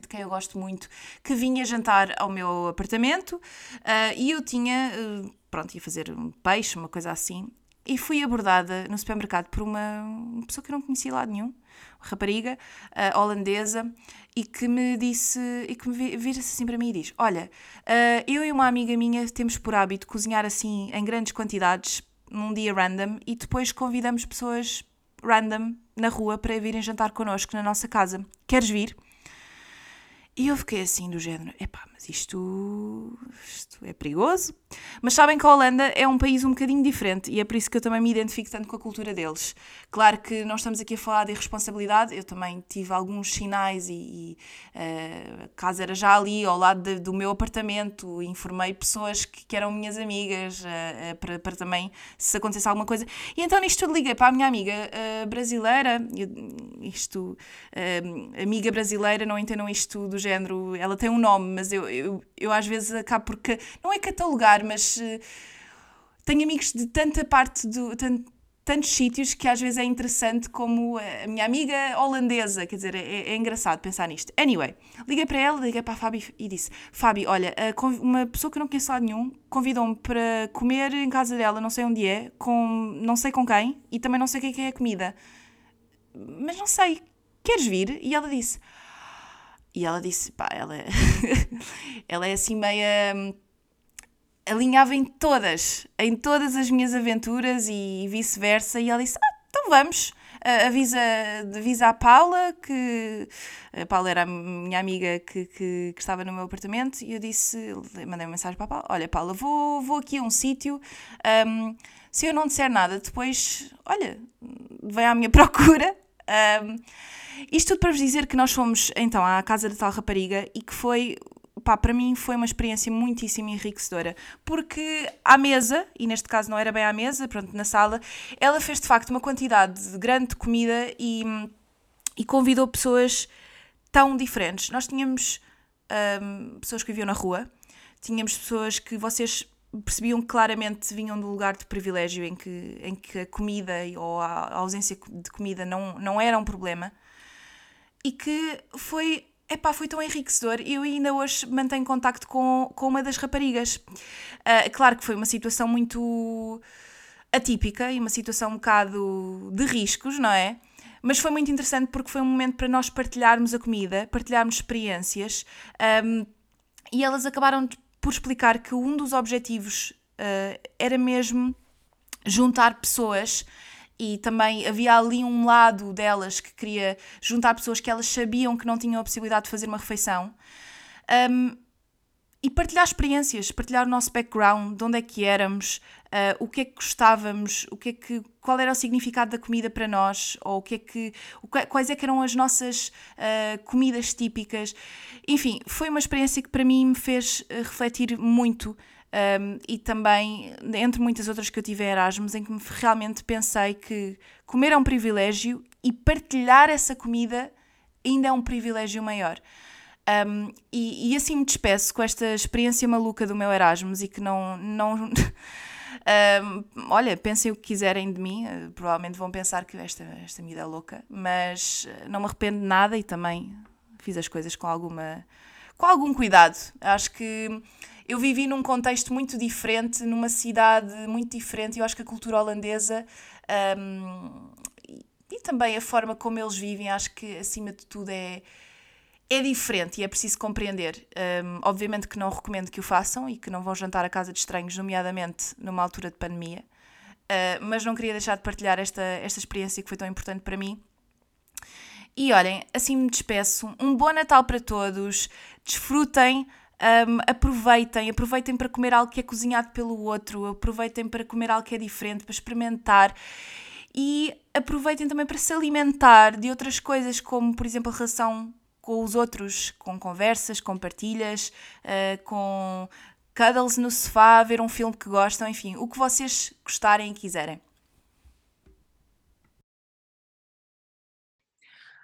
de 0.01 0.09
quem 0.09 0.21
eu 0.21 0.31
gosto 0.31 0.59
muito, 0.59 0.89
que 1.23 1.35
vinha 1.35 1.63
jantar 1.67 2.15
ao 2.19 2.31
meu 2.31 2.69
apartamento 2.69 3.37
uh, 3.37 4.15
e 4.17 4.31
eu 4.31 4.43
tinha, 4.43 4.93
uh, 4.97 5.31
pronto, 5.51 5.75
ia 5.75 5.81
fazer 5.83 6.11
um 6.11 6.31
peixe, 6.31 6.79
uma 6.79 6.89
coisa 6.89 7.11
assim, 7.11 7.51
e 7.89 7.97
fui 7.97 8.23
abordada 8.23 8.87
no 8.89 8.99
supermercado 8.99 9.49
por 9.49 9.63
uma, 9.63 10.05
pessoa 10.47 10.63
que 10.63 10.71
eu 10.71 10.75
não 10.75 10.83
conhecia 10.83 11.13
lá 11.13 11.25
nenhum, 11.25 11.55
rapariga 11.99 12.59
uh, 12.93 13.19
holandesa, 13.19 13.91
e 14.37 14.45
que 14.45 14.69
me 14.69 14.97
disse, 14.97 15.41
e 15.69 15.75
que 15.75 15.89
me 15.89 16.17
vira-se 16.17 16.55
assim 16.55 16.67
para 16.67 16.77
mim 16.77 16.91
e 16.91 16.93
diz: 16.93 17.15
Olha, 17.17 17.51
uh, 17.81 18.25
eu 18.27 18.45
e 18.45 18.53
uma 18.53 18.67
amiga 18.67 18.97
minha 18.97 19.27
temos 19.31 19.57
por 19.57 19.75
hábito 19.75 20.07
cozinhar 20.07 20.45
assim 20.45 20.91
em 20.93 21.05
grandes 21.05 21.33
quantidades, 21.33 22.03
num 22.31 22.53
dia 22.53 22.75
random, 22.75 23.19
e 23.27 23.35
depois 23.35 23.73
convidamos 23.73 24.27
pessoas 24.27 24.85
random 25.25 25.75
na 25.97 26.09
rua 26.09 26.37
para 26.39 26.61
virem 26.61 26.83
jantar 26.83 27.11
connosco 27.13 27.57
na 27.57 27.63
nossa 27.63 27.89
casa. 27.89 28.25
Queres 28.47 28.69
vir? 28.69 28.95
E 30.39 30.47
eu 30.47 30.57
fiquei 30.57 30.83
assim, 30.83 31.11
do 31.11 31.19
género: 31.19 31.53
epá, 31.59 31.83
mas 31.93 32.09
isto, 32.09 33.19
isto 33.45 33.85
é 33.85 33.93
perigoso. 33.93 34.55
Mas 35.03 35.15
sabem 35.15 35.37
que 35.37 35.45
a 35.45 35.53
Holanda 35.53 35.85
é 35.97 36.07
um 36.07 36.17
país 36.17 36.45
um 36.45 36.51
bocadinho 36.51 36.81
diferente 36.81 37.29
e 37.29 37.41
é 37.41 37.45
por 37.45 37.57
isso 37.57 37.69
que 37.69 37.77
eu 37.77 37.81
também 37.81 38.01
me 38.01 38.09
identifico 38.09 38.49
tanto 38.49 38.69
com 38.69 38.77
a 38.77 38.79
cultura 38.79 39.13
deles. 39.13 39.57
Claro 39.91 40.19
que 40.19 40.45
não 40.45 40.55
estamos 40.55 40.81
aqui 40.81 40.95
a 40.95 40.99
falar 40.99 41.25
de 41.25 41.33
irresponsabilidade, 41.33 42.15
eu 42.15 42.23
também 42.23 42.63
tive 42.69 42.93
alguns 42.93 43.33
sinais 43.33 43.89
e, 43.89 43.93
e 43.95 44.37
uh, 44.77 45.45
a 45.45 45.49
casa 45.57 45.83
era 45.83 45.95
já 45.95 46.17
ali, 46.17 46.45
ao 46.45 46.57
lado 46.57 46.83
de, 46.83 47.01
do 47.01 47.13
meu 47.13 47.31
apartamento, 47.31 48.23
informei 48.23 48.73
pessoas 48.75 49.25
que, 49.25 49.45
que 49.45 49.57
eram 49.57 49.73
minhas 49.73 49.99
amigas 49.99 50.63
uh, 50.63 50.67
uh, 50.67 51.17
para, 51.17 51.39
para 51.41 51.57
também 51.57 51.91
se 52.17 52.37
acontecesse 52.37 52.69
alguma 52.69 52.87
coisa. 52.87 53.05
E 53.37 53.43
então 53.43 53.61
nisto 53.61 53.81
tudo 53.81 53.95
liguei 53.95 54.15
para 54.15 54.29
a 54.29 54.33
minha 54.33 54.47
amiga 54.47 54.73
brasileira, 55.29 56.01
isto, 56.81 57.37
amiga 58.41 58.71
brasileira, 58.71 59.25
não 59.25 59.39
entendam 59.39 59.69
isto 59.69 60.07
do 60.09 60.19
género, 60.19 60.28
ela 60.29 60.97
tem 60.97 61.09
um 61.09 61.19
nome, 61.19 61.55
mas 61.55 61.73
eu, 61.73 61.89
eu, 61.89 62.23
eu 62.37 62.53
às 62.53 62.67
vezes 62.67 62.93
acabo 62.93 63.25
porque, 63.25 63.59
não 63.83 63.93
é 63.93 63.99
catalogar, 63.99 64.65
mas 64.65 64.97
uh, 64.97 65.21
tenho 66.25 66.43
amigos 66.43 66.73
de 66.73 66.87
tanta 66.87 67.25
parte 67.25 67.67
do. 67.67 67.97
Tanto, 67.97 68.39
tantos 68.69 68.91
sítios 68.91 69.33
que 69.33 69.49
às 69.49 69.59
vezes 69.59 69.79
é 69.79 69.83
interessante, 69.83 70.51
como 70.51 70.99
a 70.99 71.27
minha 71.27 71.47
amiga 71.47 71.99
holandesa, 71.99 72.67
quer 72.67 72.77
dizer, 72.77 72.95
é, 72.95 73.31
é 73.31 73.35
engraçado 73.35 73.81
pensar 73.81 74.07
nisto. 74.07 74.31
Anyway, 74.37 74.75
liguei 75.09 75.25
para 75.25 75.39
ela, 75.39 75.59
liguei 75.59 75.81
para 75.81 75.95
a 75.95 75.97
Fabi 75.97 76.23
e 76.39 76.49
disse: 76.49 76.71
Fabi, 76.93 77.27
olha, 77.27 77.55
uma 78.03 78.27
pessoa 78.27 78.51
que 78.51 78.59
eu 78.59 78.61
não 78.61 78.69
conheço 78.69 78.93
lá 78.93 79.01
nenhum 79.01 79.33
convidou-me 79.49 79.97
para 79.97 80.51
comer 80.53 80.93
em 80.93 81.09
casa 81.09 81.35
dela, 81.35 81.63
não 81.63 81.71
sei 81.71 81.85
onde 81.85 82.07
é, 82.07 82.31
com 82.37 82.93
não 83.01 83.17
sei 83.17 83.33
com 83.33 83.47
quem 83.47 83.81
e 83.91 83.99
também 83.99 84.21
não 84.21 84.27
sei 84.27 84.39
o 84.39 84.53
que 84.53 84.61
é, 84.61 84.65
é 84.67 84.69
a 84.69 84.73
comida, 84.73 85.15
mas 86.15 86.59
não 86.59 86.67
sei, 86.67 87.01
queres 87.43 87.67
vir? 87.67 87.99
E 88.03 88.15
ela 88.15 88.29
disse: 88.29 88.61
e 89.75 89.85
ela 89.85 90.01
disse, 90.01 90.33
pá, 90.33 90.49
ela, 90.53 90.77
é 90.77 90.87
ela 92.09 92.27
é 92.27 92.33
assim 92.33 92.57
meia 92.57 93.15
hum, 93.15 93.35
alinhava 94.51 94.95
em 94.95 95.05
todas, 95.05 95.87
em 95.99 96.17
todas 96.17 96.57
as 96.57 96.71
minhas 96.71 96.95
aventuras 96.95 97.69
e 97.69 98.07
vice-versa. 98.09 98.81
E 98.81 98.91
ela 98.91 99.03
disse: 99.03 99.19
ah, 99.19 99.39
então 99.49 99.69
vamos. 99.69 100.13
Uh, 100.39 100.67
avisa, 100.69 101.01
avisa 101.57 101.89
a 101.89 101.95
Paula, 101.95 102.55
que 102.63 103.29
a 103.73 103.85
Paula 103.87 104.09
era 104.09 104.23
a 104.23 104.27
minha 104.27 104.79
amiga 104.79 105.19
que, 105.19 105.47
que, 105.47 105.93
que, 105.93 106.01
estava 106.01 106.25
no 106.25 106.33
meu 106.33 106.45
apartamento, 106.45 107.03
e 107.03 107.13
eu 107.13 107.19
disse, 107.19 107.75
mandei 108.07 108.25
uma 108.25 108.31
mensagem 108.31 108.57
para 108.57 108.65
a 108.65 108.69
Paula: 108.69 108.85
Olha, 108.89 109.09
Paula, 109.09 109.35
vou, 109.35 109.83
vou 109.83 109.99
aqui 109.99 110.19
a 110.19 110.23
um 110.23 110.31
sítio. 110.31 110.81
Um, 111.47 111.77
se 112.11 112.27
eu 112.27 112.33
não 112.35 112.47
disser 112.47 112.71
nada, 112.71 113.01
depois, 113.01 113.73
olha, 113.85 114.19
vem 114.83 115.07
à 115.07 115.15
minha 115.15 115.29
procura. 115.31 115.95
Um, 116.63 116.77
isto 117.51 117.69
tudo 117.69 117.81
para 117.81 117.91
vos 117.91 118.01
dizer 118.01 118.27
que 118.27 118.37
nós 118.37 118.53
fomos 118.53 118.91
então 118.97 119.25
à 119.25 119.43
casa 119.43 119.69
da 119.69 119.75
tal 119.75 119.91
rapariga 119.91 120.49
e 120.55 120.63
que 120.63 120.75
foi 120.75 121.17
pá, 121.69 121.77
para 121.77 121.93
mim 121.93 122.15
foi 122.15 122.37
uma 122.37 122.47
experiência 122.47 122.91
muitíssimo 122.91 123.49
enriquecedora, 123.49 124.17
porque 124.45 125.13
à 125.25 125.37
mesa, 125.37 125.87
e 125.99 126.07
neste 126.07 126.29
caso 126.29 126.51
não 126.51 126.59
era 126.59 126.73
bem 126.73 126.85
à 126.85 126.93
mesa, 126.93 127.29
pronto, 127.29 127.55
na 127.55 127.65
sala, 127.65 128.01
ela 128.41 128.61
fez 128.61 128.81
de 128.81 128.87
facto 128.87 129.11
uma 129.11 129.21
quantidade 129.21 129.99
grande 129.99 130.29
de 130.29 130.37
comida 130.37 130.95
e, 130.99 131.25
e 132.17 132.25
convidou 132.25 132.67
pessoas 132.67 133.29
tão 133.93 134.17
diferentes. 134.17 134.71
Nós 134.71 134.87
tínhamos 134.87 135.41
um, 136.23 136.59
pessoas 136.61 136.83
que 136.83 136.93
viviam 136.93 137.07
na 137.07 137.13
rua, 137.13 137.51
tínhamos 138.01 138.37
pessoas 138.37 138.79
que 138.79 138.97
vocês 138.97 139.47
percebiam 139.85 140.23
claramente 140.23 140.95
vinham 140.95 141.21
do 141.21 141.27
lugar 141.27 141.55
de 141.55 141.67
privilégio 141.67 142.25
em 142.25 142.35
que, 142.35 142.79
em 142.83 142.95
que 142.95 143.19
a 143.19 143.27
comida 143.27 143.75
ou 143.99 144.19
a 144.19 144.55
ausência 144.55 144.97
de 144.97 145.31
comida 145.31 145.67
não, 145.67 145.99
não 145.99 146.19
era 146.19 146.39
um 146.39 146.45
problema 146.45 146.91
e 148.05 148.13
que 148.13 148.61
foi 148.77 149.27
epá, 149.49 149.73
foi 149.73 149.89
tão 149.89 150.03
enriquecedor. 150.03 150.61
Eu 150.65 150.83
ainda 150.83 151.13
hoje 151.13 151.47
mantenho 151.47 151.85
contacto 151.85 152.27
com, 152.29 152.71
com 152.75 152.89
uma 152.89 153.03
das 153.03 153.17
raparigas. 153.17 153.77
Uh, 153.77 154.71
claro 154.73 154.97
que 154.97 155.05
foi 155.05 155.15
uma 155.15 155.27
situação 155.27 155.67
muito 155.67 156.61
atípica 157.33 157.91
e 157.93 157.99
uma 157.99 158.11
situação 158.11 158.51
um 158.51 158.55
bocado 158.55 159.51
de 159.53 159.65
riscos, 159.65 160.19
não 160.19 160.31
é? 160.31 160.59
Mas 161.03 161.19
foi 161.19 161.31
muito 161.31 161.51
interessante 161.51 161.91
porque 161.91 162.11
foi 162.11 162.21
um 162.21 162.25
momento 162.25 162.57
para 162.57 162.69
nós 162.69 162.91
partilharmos 162.91 163.55
a 163.55 163.59
comida, 163.59 164.09
partilharmos 164.11 164.57
experiências 164.57 165.47
um, 166.05 166.27
e 166.93 167.05
elas 167.05 167.25
acabaram 167.25 167.69
por 168.01 168.13
explicar 168.13 168.59
que 168.59 168.75
um 168.75 168.97
dos 168.97 169.13
objetivos 169.13 169.93
uh, 170.19 170.59
era 170.79 170.99
mesmo 170.99 171.55
juntar 172.27 172.81
pessoas 172.81 173.45
e 173.99 174.19
também 174.19 174.67
havia 174.67 174.97
ali 174.97 175.25
um 175.25 175.45
lado 175.45 175.93
delas 175.93 176.41
que 176.41 176.55
queria 176.55 176.97
juntar 177.21 177.55
pessoas 177.55 177.81
que 177.81 177.91
elas 177.91 178.07
sabiam 178.07 178.57
que 178.57 178.67
não 178.67 178.79
tinham 178.79 179.01
a 179.01 179.05
possibilidade 179.05 179.45
de 179.45 179.51
fazer 179.51 179.67
uma 179.67 179.79
refeição. 179.79 180.33
Um, 181.31 181.57
e 182.41 182.49
partilhar 182.49 182.85
experiências, 182.85 183.51
partilhar 183.51 183.85
o 183.85 183.91
nosso 183.91 184.13
background, 184.13 184.77
de 184.77 184.85
onde 184.85 184.99
é 184.99 185.03
que 185.03 185.25
éramos, 185.25 185.81
uh, 186.07 186.37
o 186.39 186.47
que 186.47 186.61
é 186.61 186.65
que 186.65 186.75
gostávamos, 186.77 187.67
o 187.71 187.77
que 187.77 187.89
é 187.89 187.93
que, 187.93 188.23
qual 188.41 188.61
era 188.61 188.71
o 188.71 188.75
significado 188.77 189.33
da 189.33 189.39
comida 189.39 189.69
para 189.69 189.89
nós, 189.89 190.37
ou 190.45 190.59
o 190.59 190.63
que 190.63 190.77
é 190.77 190.79
que, 190.79 191.13
quais 191.69 191.91
é 191.91 191.97
que 191.97 192.05
eram 192.05 192.23
as 192.23 192.37
nossas 192.37 192.93
uh, 193.19 193.63
comidas 193.65 194.15
típicas. 194.15 194.73
Enfim, 195.27 195.59
foi 195.67 195.89
uma 195.89 195.99
experiência 195.99 196.41
que 196.41 196.49
para 196.49 196.65
mim 196.65 196.87
me 196.87 196.95
fez 196.95 197.41
uh, 197.41 197.57
refletir 197.59 198.17
muito 198.17 198.77
um, 199.41 199.59
e 199.67 199.79
também, 199.79 200.55
entre 200.75 201.01
muitas 201.01 201.29
outras 201.29 201.49
que 201.49 201.59
eu 201.59 201.63
tive 201.63 201.85
em 201.85 201.89
Erasmus, 201.89 202.35
em 202.35 202.45
que 202.45 202.53
realmente 202.81 203.25
pensei 203.25 203.75
que 203.75 204.19
comer 204.45 204.73
é 204.73 204.77
um 204.77 204.85
privilégio 204.85 205.65
e 205.83 205.93
partilhar 205.93 206.69
essa 206.69 206.95
comida 206.95 207.51
ainda 208.05 208.29
é 208.29 208.33
um 208.33 208.43
privilégio 208.43 209.03
maior. 209.03 209.41
Um, 210.27 210.53
e, 210.73 211.13
e, 211.13 211.17
assim 211.17 211.37
me 211.37 211.45
despeço 211.45 211.93
com 211.93 212.03
esta 212.03 212.35
experiência 212.35 212.89
maluca 212.89 213.27
do 213.27 213.35
meu 213.35 213.53
Erasmus 213.53 214.01
e 214.03 214.09
que 214.09 214.21
não. 214.21 214.57
não 214.57 215.11
um, 216.43 216.65
olha, 216.89 217.15
pensem 217.15 217.53
o 217.53 217.57
que 217.57 217.61
quiserem 217.61 218.11
de 218.11 218.19
mim, 218.19 218.47
uh, 218.47 218.71
provavelmente 218.71 219.19
vão 219.19 219.31
pensar 219.31 219.67
que 219.67 219.77
esta, 219.77 220.05
esta 220.25 220.43
vida 220.43 220.63
é 220.63 220.65
louca, 220.65 221.05
mas 221.11 221.87
uh, 221.87 222.09
não 222.09 222.21
me 222.21 222.27
arrependo 222.27 222.59
de 222.59 222.65
nada 222.65 222.97
e 222.97 223.03
também 223.03 223.55
fiz 223.99 224.17
as 224.17 224.29
coisas 224.29 224.57
com 224.57 224.67
alguma 224.67 225.25
com 225.77 225.87
algum 225.87 226.15
cuidado. 226.15 226.57
Acho 226.81 227.11
que 227.13 227.63
eu 228.09 228.19
vivi 228.19 228.47
num 228.47 228.63
contexto 228.63 229.13
muito 229.13 229.37
diferente, 229.37 230.03
numa 230.03 230.31
cidade 230.31 230.95
muito 231.07 231.37
diferente, 231.37 231.77
e 231.77 231.81
eu 231.81 231.85
acho 231.85 231.95
que 231.95 232.01
a 232.01 232.05
cultura 232.05 232.41
holandesa 232.41 233.05
um, 233.77 234.49
e, 234.89 235.05
e 235.31 235.41
também 235.41 235.77
a 235.77 235.81
forma 235.81 236.17
como 236.17 236.39
eles 236.39 236.57
vivem, 236.57 236.89
acho 236.89 237.15
que 237.15 237.37
acima 237.37 237.71
de 237.71 237.85
tudo 237.85 238.09
é, 238.09 238.41
é 239.29 239.43
diferente 239.43 240.01
e 240.01 240.05
é 240.05 240.09
preciso 240.09 240.39
compreender. 240.39 241.07
Um, 241.45 241.61
obviamente 241.63 242.09
que 242.09 242.19
não 242.19 242.31
recomendo 242.31 242.71
que 242.71 242.81
o 242.81 242.83
façam 242.83 243.29
e 243.29 243.37
que 243.37 243.51
não 243.51 243.63
vão 243.63 243.75
jantar 243.75 244.07
à 244.07 244.09
casa 244.09 244.33
de 244.33 244.39
estranhos, 244.39 244.75
nomeadamente 244.75 245.55
numa 245.59 245.83
altura 245.83 246.11
de 246.11 246.17
pandemia, 246.17 246.65
uh, 246.65 247.63
mas 247.63 247.85
não 247.85 247.95
queria 247.95 248.13
deixar 248.13 248.37
de 248.37 248.43
partilhar 248.43 248.79
esta, 248.79 249.03
esta 249.03 249.39
experiência 249.39 249.83
que 249.83 249.89
foi 249.89 249.99
tão 249.99 250.09
importante 250.09 250.41
para 250.41 250.57
mim. 250.57 250.83
E 252.17 252.33
olhem, 252.33 252.65
assim 252.75 252.97
me 252.97 253.11
despeço. 253.11 253.73
Um 253.79 253.95
bom 253.95 254.13
Natal 254.13 254.43
para 254.43 254.59
todos. 254.59 255.29
Desfrutem 255.65 256.49
um, 256.81 257.19
aproveitem, 257.27 258.11
aproveitem 258.11 258.57
para 258.57 258.69
comer 258.69 258.95
algo 258.95 259.11
que 259.11 259.21
é 259.21 259.23
cozinhado 259.23 259.71
pelo 259.71 259.99
outro, 260.01 260.47
aproveitem 260.47 261.09
para 261.09 261.25
comer 261.25 261.51
algo 261.51 261.67
que 261.67 261.75
é 261.75 261.79
diferente, 261.79 262.25
para 262.25 262.33
experimentar 262.33 263.15
e 263.95 264.35
aproveitem 264.55 265.09
também 265.09 265.27
para 265.27 265.39
se 265.39 265.53
alimentar 265.53 266.37
de 266.37 266.51
outras 266.51 266.79
coisas, 266.79 267.21
como 267.21 267.55
por 267.55 267.67
exemplo 267.67 267.91
a 267.91 267.95
relação 267.95 268.55
com 268.81 269.03
os 269.03 269.15
outros, 269.15 269.73
com 269.73 269.99
conversas, 269.99 270.61
com 270.61 270.79
partilhas, 270.79 271.53
uh, 271.85 272.23
com 272.25 272.89
cuddles 273.37 273.77
no 273.77 273.91
sofá, 273.91 274.43
ver 274.43 274.61
um 274.61 274.69
filme 274.69 274.97
que 274.97 275.09
gostam, 275.09 275.49
enfim, 275.49 275.77
o 275.77 275.89
que 275.89 275.99
vocês 275.99 276.55
gostarem 276.65 277.11
e 277.11 277.15
quiserem. 277.15 277.61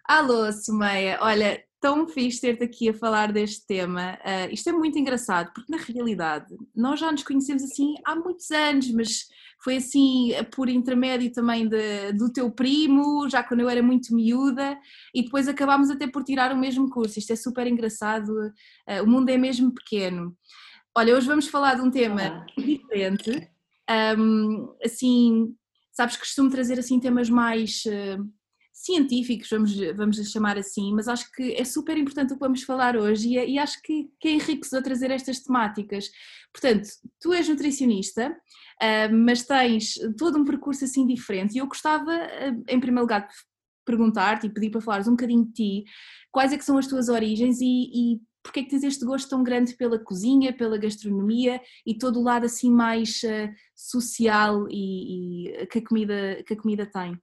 Alô, 0.05 0.53
Sumeia. 0.53 1.19
Olha, 1.21 1.65
tão 1.85 2.09
fixe 2.09 2.41
ter-te 2.41 2.65
aqui 2.65 2.89
a 2.89 2.95
falar 2.95 3.31
deste 3.31 3.67
tema. 3.67 4.19
Uh, 4.25 4.51
isto 4.51 4.71
é 4.71 4.73
muito 4.73 4.99
engraçado, 4.99 5.53
porque 5.53 5.71
na 5.71 5.77
realidade 5.77 6.47
nós 6.75 6.99
já 6.99 7.13
nos 7.13 7.23
conhecemos 7.23 7.63
assim 7.63 7.93
há 8.07 8.17
muitos 8.17 8.51
anos, 8.51 8.91
mas 8.91 9.27
foi 9.63 9.77
assim 9.77 10.31
por 10.57 10.71
intermédio 10.71 11.31
também 11.31 11.69
de, 11.69 12.11
do 12.13 12.33
teu 12.33 12.51
primo, 12.51 13.29
já 13.29 13.43
quando 13.43 13.61
eu 13.61 13.69
era 13.69 13.83
muito 13.83 14.15
miúda, 14.15 14.79
e 15.15 15.25
depois 15.25 15.47
acabámos 15.47 15.91
até 15.91 16.07
por 16.07 16.25
tirar 16.25 16.53
o 16.53 16.59
mesmo 16.59 16.89
curso. 16.89 17.19
Isto 17.19 17.35
é 17.35 17.37
super 17.37 17.67
engraçado, 17.67 18.31
uh, 18.31 19.03
o 19.03 19.07
mundo 19.07 19.29
é 19.29 19.37
mesmo 19.37 19.71
pequeno. 19.71 20.35
Olha, 20.97 21.15
hoje 21.15 21.27
vamos 21.27 21.49
falar 21.49 21.75
de 21.75 21.83
um 21.83 21.91
tema 21.91 22.47
diferente, 22.57 23.47
um, 24.19 24.75
assim, 24.83 25.55
sabes, 25.93 26.17
costumo 26.17 26.49
trazer 26.49 26.79
assim 26.79 26.99
temas 26.99 27.29
mais. 27.29 27.83
Uh, 27.85 28.25
científicos, 28.75 29.49
vamos, 29.49 29.73
vamos 29.97 30.17
chamar 30.31 30.59
assim, 30.59 30.93
mas 30.93 31.07
acho 31.07 31.31
que 31.31 31.55
é 31.55 31.65
super 31.65 31.97
importante 31.97 32.33
o 32.33 32.37
que 32.37 32.41
vamos 32.41 32.65
falar 32.65 32.97
hoje 32.97 33.29
e, 33.29 33.53
e 33.53 33.59
acho 33.59 33.81
que, 33.81 34.11
que 34.19 34.27
é 34.27 34.33
enriquecedor 34.33 34.83
trazer 34.83 35.13
estas 35.13 35.39
temáticas. 35.39 36.11
Portanto, 36.53 36.89
tu 37.21 37.33
és 37.33 37.49
nutricionista, 37.49 38.31
uh, 38.31 39.17
mas 39.17 39.45
tens 39.45 39.95
todo 40.19 40.39
um 40.39 40.45
percurso 40.45 40.85
assim 40.85 41.07
diferente 41.07 41.55
e 41.55 41.59
eu 41.59 41.69
gostava, 41.69 42.11
uh, 42.13 42.65
em 42.69 42.81
primeiro 42.81 43.03
lugar, 43.03 43.29
perguntar-te 43.87 44.49
e 44.49 44.51
pedir 44.51 44.71
para 44.71 44.81
falares 44.81 45.07
um 45.07 45.13
bocadinho 45.13 45.45
de 45.45 45.53
ti, 45.53 45.85
quais 46.33 46.53
é 46.53 46.59
que 46.59 46.65
são 46.65 46.77
as 46.77 46.89
tuas 46.89 47.09
origens 47.09 47.61
e, 47.61 47.91
e 48.15 48.21
porque 48.43 48.61
é 48.61 48.63
que 48.65 48.71
tens 48.71 48.83
este 48.83 49.05
gosto 49.05 49.31
tão 49.31 49.43
grande 49.45 49.75
pela 49.75 49.99
cozinha, 49.99 50.53
pela 50.53 50.77
gastronomia 50.77 51.61
e 51.87 51.97
todo 51.97 52.19
o 52.19 52.23
lado 52.23 52.45
assim 52.45 52.71
mais 52.71 53.23
uh, 53.23 53.49
social 53.75 54.67
e, 54.69 55.63
e, 55.63 55.67
que, 55.67 55.79
a 55.79 55.85
comida, 55.85 56.43
que 56.45 56.55
a 56.55 56.57
comida 56.57 56.85
tem? 56.87 57.17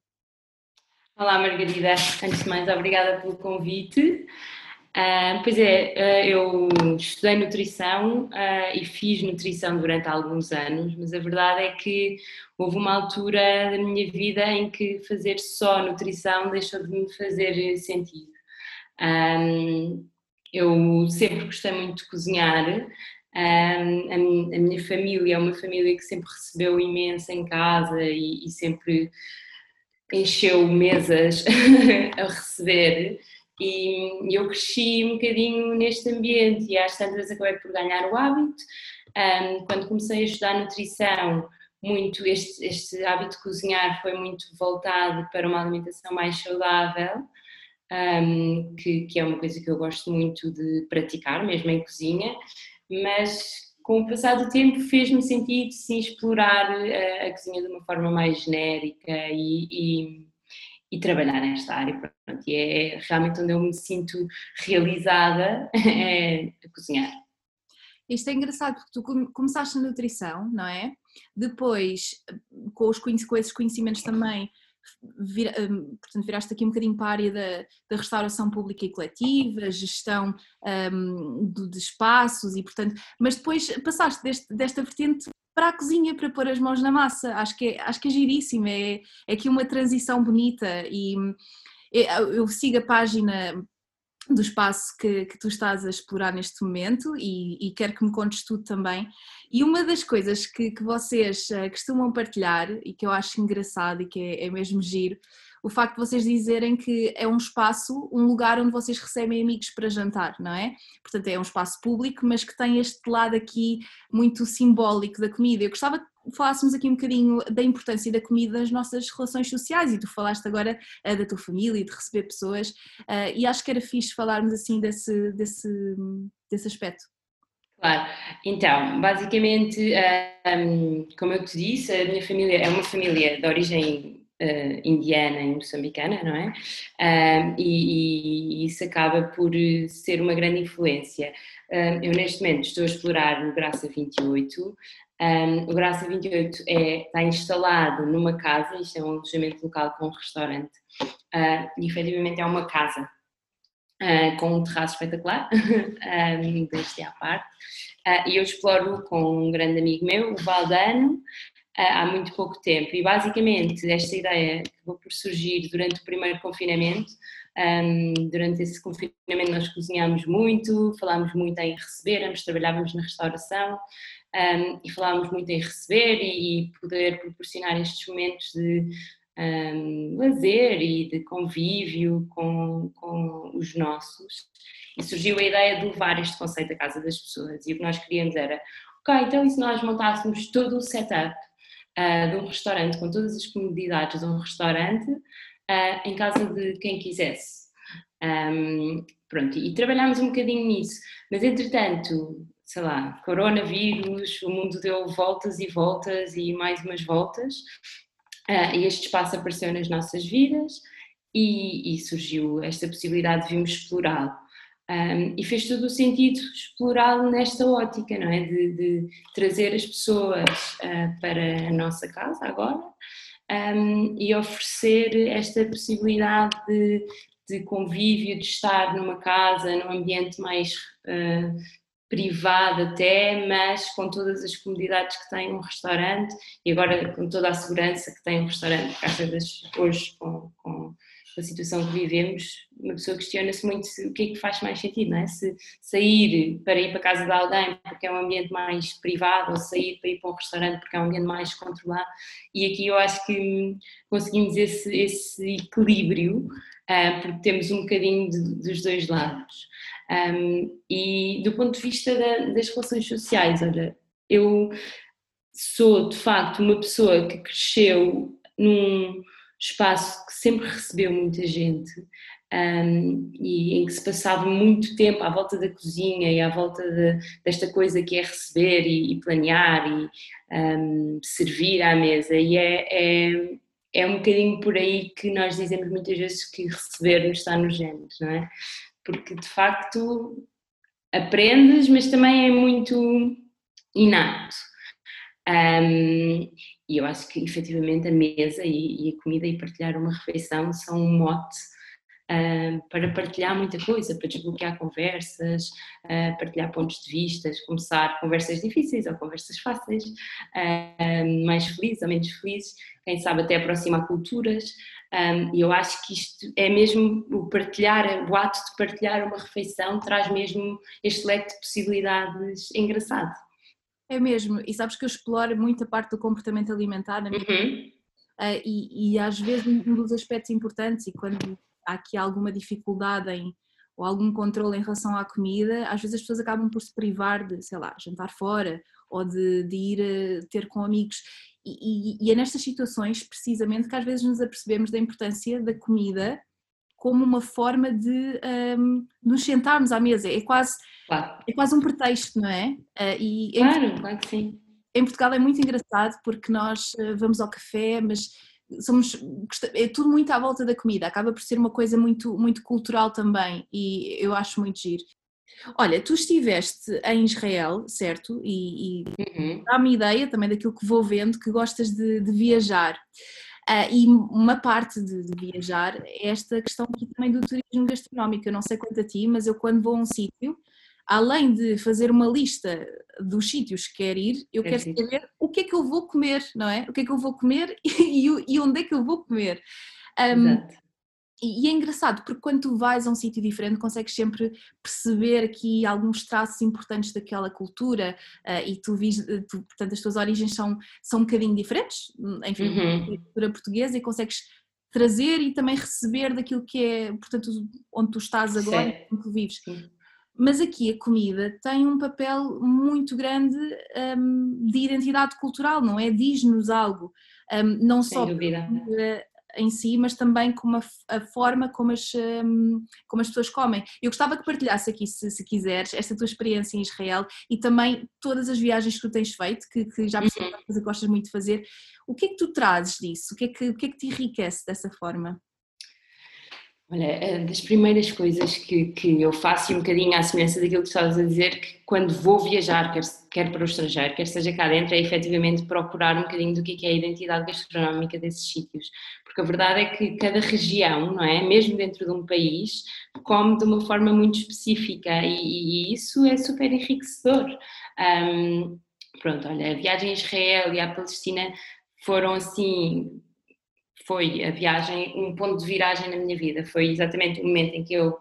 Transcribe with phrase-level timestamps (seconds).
[1.22, 1.92] Olá, Margarida.
[1.92, 4.26] Antes de mais, obrigada pelo convite.
[4.90, 11.14] Uh, pois é, uh, eu estudei nutrição uh, e fiz nutrição durante alguns anos, mas
[11.14, 12.16] a verdade é que
[12.58, 17.78] houve uma altura da minha vida em que fazer só nutrição deixou de me fazer
[17.78, 18.32] sentido.
[19.00, 20.04] Um,
[20.52, 26.28] eu sempre gostei muito de cozinhar, um, a, minha, família é uma família que sempre
[26.28, 29.12] recebeu imenso em casa e, e sempre
[30.14, 31.46] encheu mesas
[32.18, 33.20] a receber
[33.60, 38.64] e eu cresci um bocadinho neste ambiente e às tantas acabei por ganhar o hábito.
[39.16, 41.48] Um, quando comecei a estudar nutrição,
[41.84, 47.24] muito este, este hábito de cozinhar foi muito voltado para uma alimentação mais saudável,
[47.92, 52.36] um, que, que é uma coisa que eu gosto muito de praticar, mesmo em cozinha,
[52.90, 57.68] mas com o passar do tempo fez-me sentido sim explorar a, eh, a, cozinha de
[57.68, 60.28] uma forma mais genérica e, e,
[60.92, 62.00] e trabalhar nesta área.
[62.26, 64.28] Pronto, e é realmente onde eu me sinto
[64.60, 67.12] realizada é a cozinhar.
[68.10, 70.94] Isto é engraçado porque tu começaste na nutrição, não é?
[71.36, 72.12] Depois,
[72.74, 74.50] com, os, com esses conhecimentos também,
[75.20, 78.92] Vir, um, portanto, viraste aqui um bocadinho para a área da, da restauração pública e
[78.92, 80.36] coletiva, gestão
[80.94, 86.16] um, do, de espaços e, portanto, mas depois passaste deste, desta vertente para a cozinha,
[86.16, 89.34] para pôr as mãos na massa, acho que é, acho que é giríssimo, é, é
[89.34, 91.16] aqui uma transição bonita e
[91.92, 93.62] eu, eu sigo a página
[94.34, 98.12] do espaço que, que tu estás a explorar neste momento e, e quero que me
[98.12, 99.08] contes tudo também.
[99.52, 104.02] E uma das coisas que, que vocês uh, costumam partilhar e que eu acho engraçado
[104.02, 105.18] e que é, é, mesmo giro,
[105.64, 109.70] o facto de vocês dizerem que é um espaço, um lugar onde vocês recebem amigos
[109.70, 110.76] para jantar, não é?
[111.04, 113.80] Portanto, é um espaço público, mas que tem este lado aqui
[114.12, 115.64] muito simbólico da comida.
[115.64, 116.02] Eu gostava
[116.36, 120.48] falássemos aqui um bocadinho da importância da comida nas nossas relações sociais e tu falaste
[120.48, 124.14] agora uh, da tua família e de receber pessoas uh, e acho que era fixe
[124.14, 125.70] falarmos assim desse, desse,
[126.50, 127.04] desse aspecto.
[127.80, 128.08] Claro,
[128.46, 129.92] então, basicamente,
[130.46, 135.40] um, como eu te disse, a minha família é uma família de origem uh, indiana
[135.42, 136.54] e moçambicana, não é?
[137.00, 139.52] Um, e, e, isso acaba por
[139.88, 141.34] ser uma grande influência.
[141.72, 144.78] Um, eu, neste momento, estou a explorar no Graça 28,
[145.22, 150.08] um, o Graça 28 é, está instalado numa casa, isto é um alojamento local com
[150.08, 150.72] um restaurante,
[151.04, 153.08] uh, e efetivamente é uma casa
[154.02, 155.48] uh, com um terraço espetacular,
[156.44, 157.46] um, deste à parte,
[158.08, 161.22] uh, e eu exploro com um grande amigo meu, o Valdano,
[161.78, 167.12] há muito pouco tempo, e basicamente esta ideia acabou por surgir durante o primeiro confinamento,
[167.58, 173.78] um, durante esse confinamento nós cozinhámos muito, falámos muito em receber, trabalhávamos na restauração,
[174.36, 178.90] um, e falávamos muito em receber e, e poder proporcionar estes momentos de
[179.38, 184.50] um, lazer e de convívio com, com os nossos.
[184.98, 187.66] E surgiu a ideia de levar este conceito à casa das pessoas.
[187.66, 188.62] E o que nós queríamos era,
[189.02, 191.36] ok, então e se nós montássemos todo o setup
[191.98, 196.74] uh, de um restaurante, com todas as comodidades de um restaurante, uh, em casa de
[196.80, 197.70] quem quisesse.
[198.24, 205.06] Um, pronto, e trabalhámos um bocadinho nisso, mas entretanto, sei lá, coronavírus, o mundo deu
[205.08, 207.56] voltas e voltas e mais umas voltas,
[208.50, 210.82] uh, e este espaço apareceu nas nossas vidas
[211.36, 214.32] e, e surgiu esta possibilidade de virmos explorá-lo.
[214.90, 218.42] Um, e fez todo o sentido explorá-lo nesta ótica, não é?
[218.42, 222.82] De, de trazer as pessoas uh, para a nossa casa agora
[223.52, 227.06] um, e oferecer esta possibilidade de,
[227.50, 230.74] de, convívio, de estar numa casa, num ambiente mais
[231.06, 231.81] uh,
[232.12, 237.48] privado até, mas com todas as comodidades que tem um restaurante e agora com toda
[237.48, 240.94] a segurança que tem um restaurante, porque às vezes hoje com, com
[241.38, 245.12] a situação que vivemos, uma pessoa questiona-se muito o que é que faz mais sentido,
[245.12, 245.28] não é?
[245.28, 249.52] Se sair para ir para a casa de alguém porque é um ambiente mais privado
[249.52, 252.10] ou sair para ir para um restaurante porque é um ambiente mais controlado.
[252.54, 253.78] E aqui eu acho que
[254.10, 259.71] conseguimos esse, esse equilíbrio uh, porque temos um bocadinho de, dos dois lados.
[260.12, 263.96] Um, e do ponto de vista da, das relações sociais, olha,
[264.30, 264.70] eu
[265.54, 269.24] sou de facto uma pessoa que cresceu num
[269.58, 271.92] espaço que sempre recebeu muita gente
[272.54, 276.84] um, e em que se passava muito tempo à volta da cozinha e à volta
[276.84, 280.10] de, desta coisa que é receber e, e planear e
[280.52, 283.60] um, servir à mesa e é, é,
[283.94, 287.76] é, um bocadinho por aí que nós dizemos muitas vezes que receber nos está nos
[287.76, 288.50] genes, não é?
[289.04, 290.48] Porque de facto
[291.14, 293.36] aprendes, mas também é muito
[293.96, 294.56] inato.
[295.48, 296.52] Um,
[296.88, 300.72] e eu acho que efetivamente a mesa e, e, a comida e partilhar uma refeição
[300.72, 301.58] são um mote
[302.90, 305.70] para partilhar muita coisa, para desbloquear conversas,
[306.06, 312.08] uh, partilhar pontos de vista, começar conversas difíceis ou conversas fáceis, uh, mais felizes ou
[312.08, 314.74] menos felizes, quem sabe até aproximar culturas.
[315.14, 319.38] Um, e eu acho que isto é mesmo o partilhar, o ato de partilhar uma
[319.38, 323.34] refeição traz mesmo este leque de possibilidades engraçado.
[324.10, 327.42] É mesmo, e sabes que eu exploro muito a parte do comportamento alimentar na minha
[327.42, 327.92] uhum.
[328.40, 333.30] uh, e, e, às vezes um dos aspectos importantes, e quando há aqui alguma dificuldade
[333.32, 333.54] em,
[333.98, 337.46] ou algum controle em relação à comida, às vezes as pessoas acabam por se privar
[337.46, 340.00] de, sei lá, jantar fora ou de, de ir
[340.42, 341.18] uh, ter com amigos.
[341.66, 345.74] E, e, e é nestas situações, precisamente, que às vezes nos apercebemos da importância da
[345.74, 346.42] comida
[347.02, 348.40] como uma forma de
[348.78, 350.30] um, nos sentarmos à mesa.
[350.32, 350.76] É quase,
[351.08, 351.44] claro.
[351.48, 352.78] é quase um pretexto, não é?
[353.00, 354.60] Uh, e claro, em, claro que sim.
[354.94, 358.30] Em Portugal é muito engraçado porque nós uh, vamos ao café, mas
[358.80, 359.20] somos
[359.74, 363.12] é tudo muito à volta da comida, acaba por ser uma coisa muito, muito cultural
[363.12, 365.04] também e eu acho muito giro.
[365.78, 368.42] Olha, tu estiveste em Israel, certo?
[368.44, 369.04] E, e
[369.38, 369.64] uhum.
[369.64, 373.00] dá-me ideia também daquilo que vou vendo, que gostas de, de viajar.
[373.70, 378.48] Uh, e uma parte de, de, viajar é esta questão aqui também do turismo gastronómico.
[378.48, 380.58] Eu não sei quanto a ti, mas eu quando vou a um sítio,
[381.06, 382.88] além de fazer uma lista
[383.20, 384.96] dos sítios que quero ir, eu é quero sim.
[384.96, 386.86] saber o que é que eu vou comer, não é?
[386.90, 389.62] O que é que eu vou comer e, e onde é que eu vou comer.
[390.20, 390.82] Um, Exato.
[391.42, 394.52] E, é engraçado, porque quando tu vais a um sítio diferente, consegues sempre
[394.82, 398.16] perceber aqui alguns traços importantes daquela cultura
[398.48, 402.14] uh, e tu vis, eh, tu, portanto, as tuas origens são, são um bocadinho diferentes,
[402.46, 403.18] enfim, uhum.
[403.18, 404.44] cultura portuguesa, e consegues
[404.92, 407.50] trazer e também receber daquilo que é, portanto,
[407.92, 409.62] onde tu estás agora e onde tu vives.
[409.64, 409.90] Sim.
[410.38, 413.58] Mas aqui a comida tem um papel muito grande
[414.18, 416.10] um, de identidade cultural, não é?
[416.10, 417.12] Diz-nos algo.
[417.52, 418.68] Um, não Sem só dúvida
[419.58, 423.84] em si, mas também como a, a forma como as, um, como as pessoas comem.
[424.02, 428.08] Eu gostava que partilhasse aqui, se, se, quiseres, esta tua experiência em Israel e também
[428.20, 430.74] todas as viagens que tu tens feito, que, que já percebi uhum.
[430.74, 431.64] que gostas muito de fazer.
[432.08, 433.34] O que é que tu trazes disso?
[433.34, 435.40] O que é que, o que, é que te enriquece dessa forma?
[436.94, 440.82] Olha, eh, das primeiras coisas que, que eu faço, e um bocadinho à semelhança daquilo
[440.82, 444.52] que estavas a dizer, que quando vou viajar, quer, quer para o estrangeiro, quer seja
[444.52, 448.52] cá dentro, é efetivamente procurar um bocadinho do que é, é a identidade gastronómica desses
[448.52, 448.90] sítios.
[449.32, 451.42] Porque a verdade é que cada região, não é?
[451.42, 452.84] Mesmo dentro de um país,
[453.24, 457.58] come de uma forma muito específica e, e isso é super enriquecedor.
[457.98, 458.78] Um,
[459.22, 461.54] pronto, olha, a viagem a Israel e à Palestina
[462.04, 463.22] foram assim
[464.06, 466.66] foi a viagem, um ponto de viragem na minha vida.
[466.66, 468.18] Foi exatamente o momento em que eu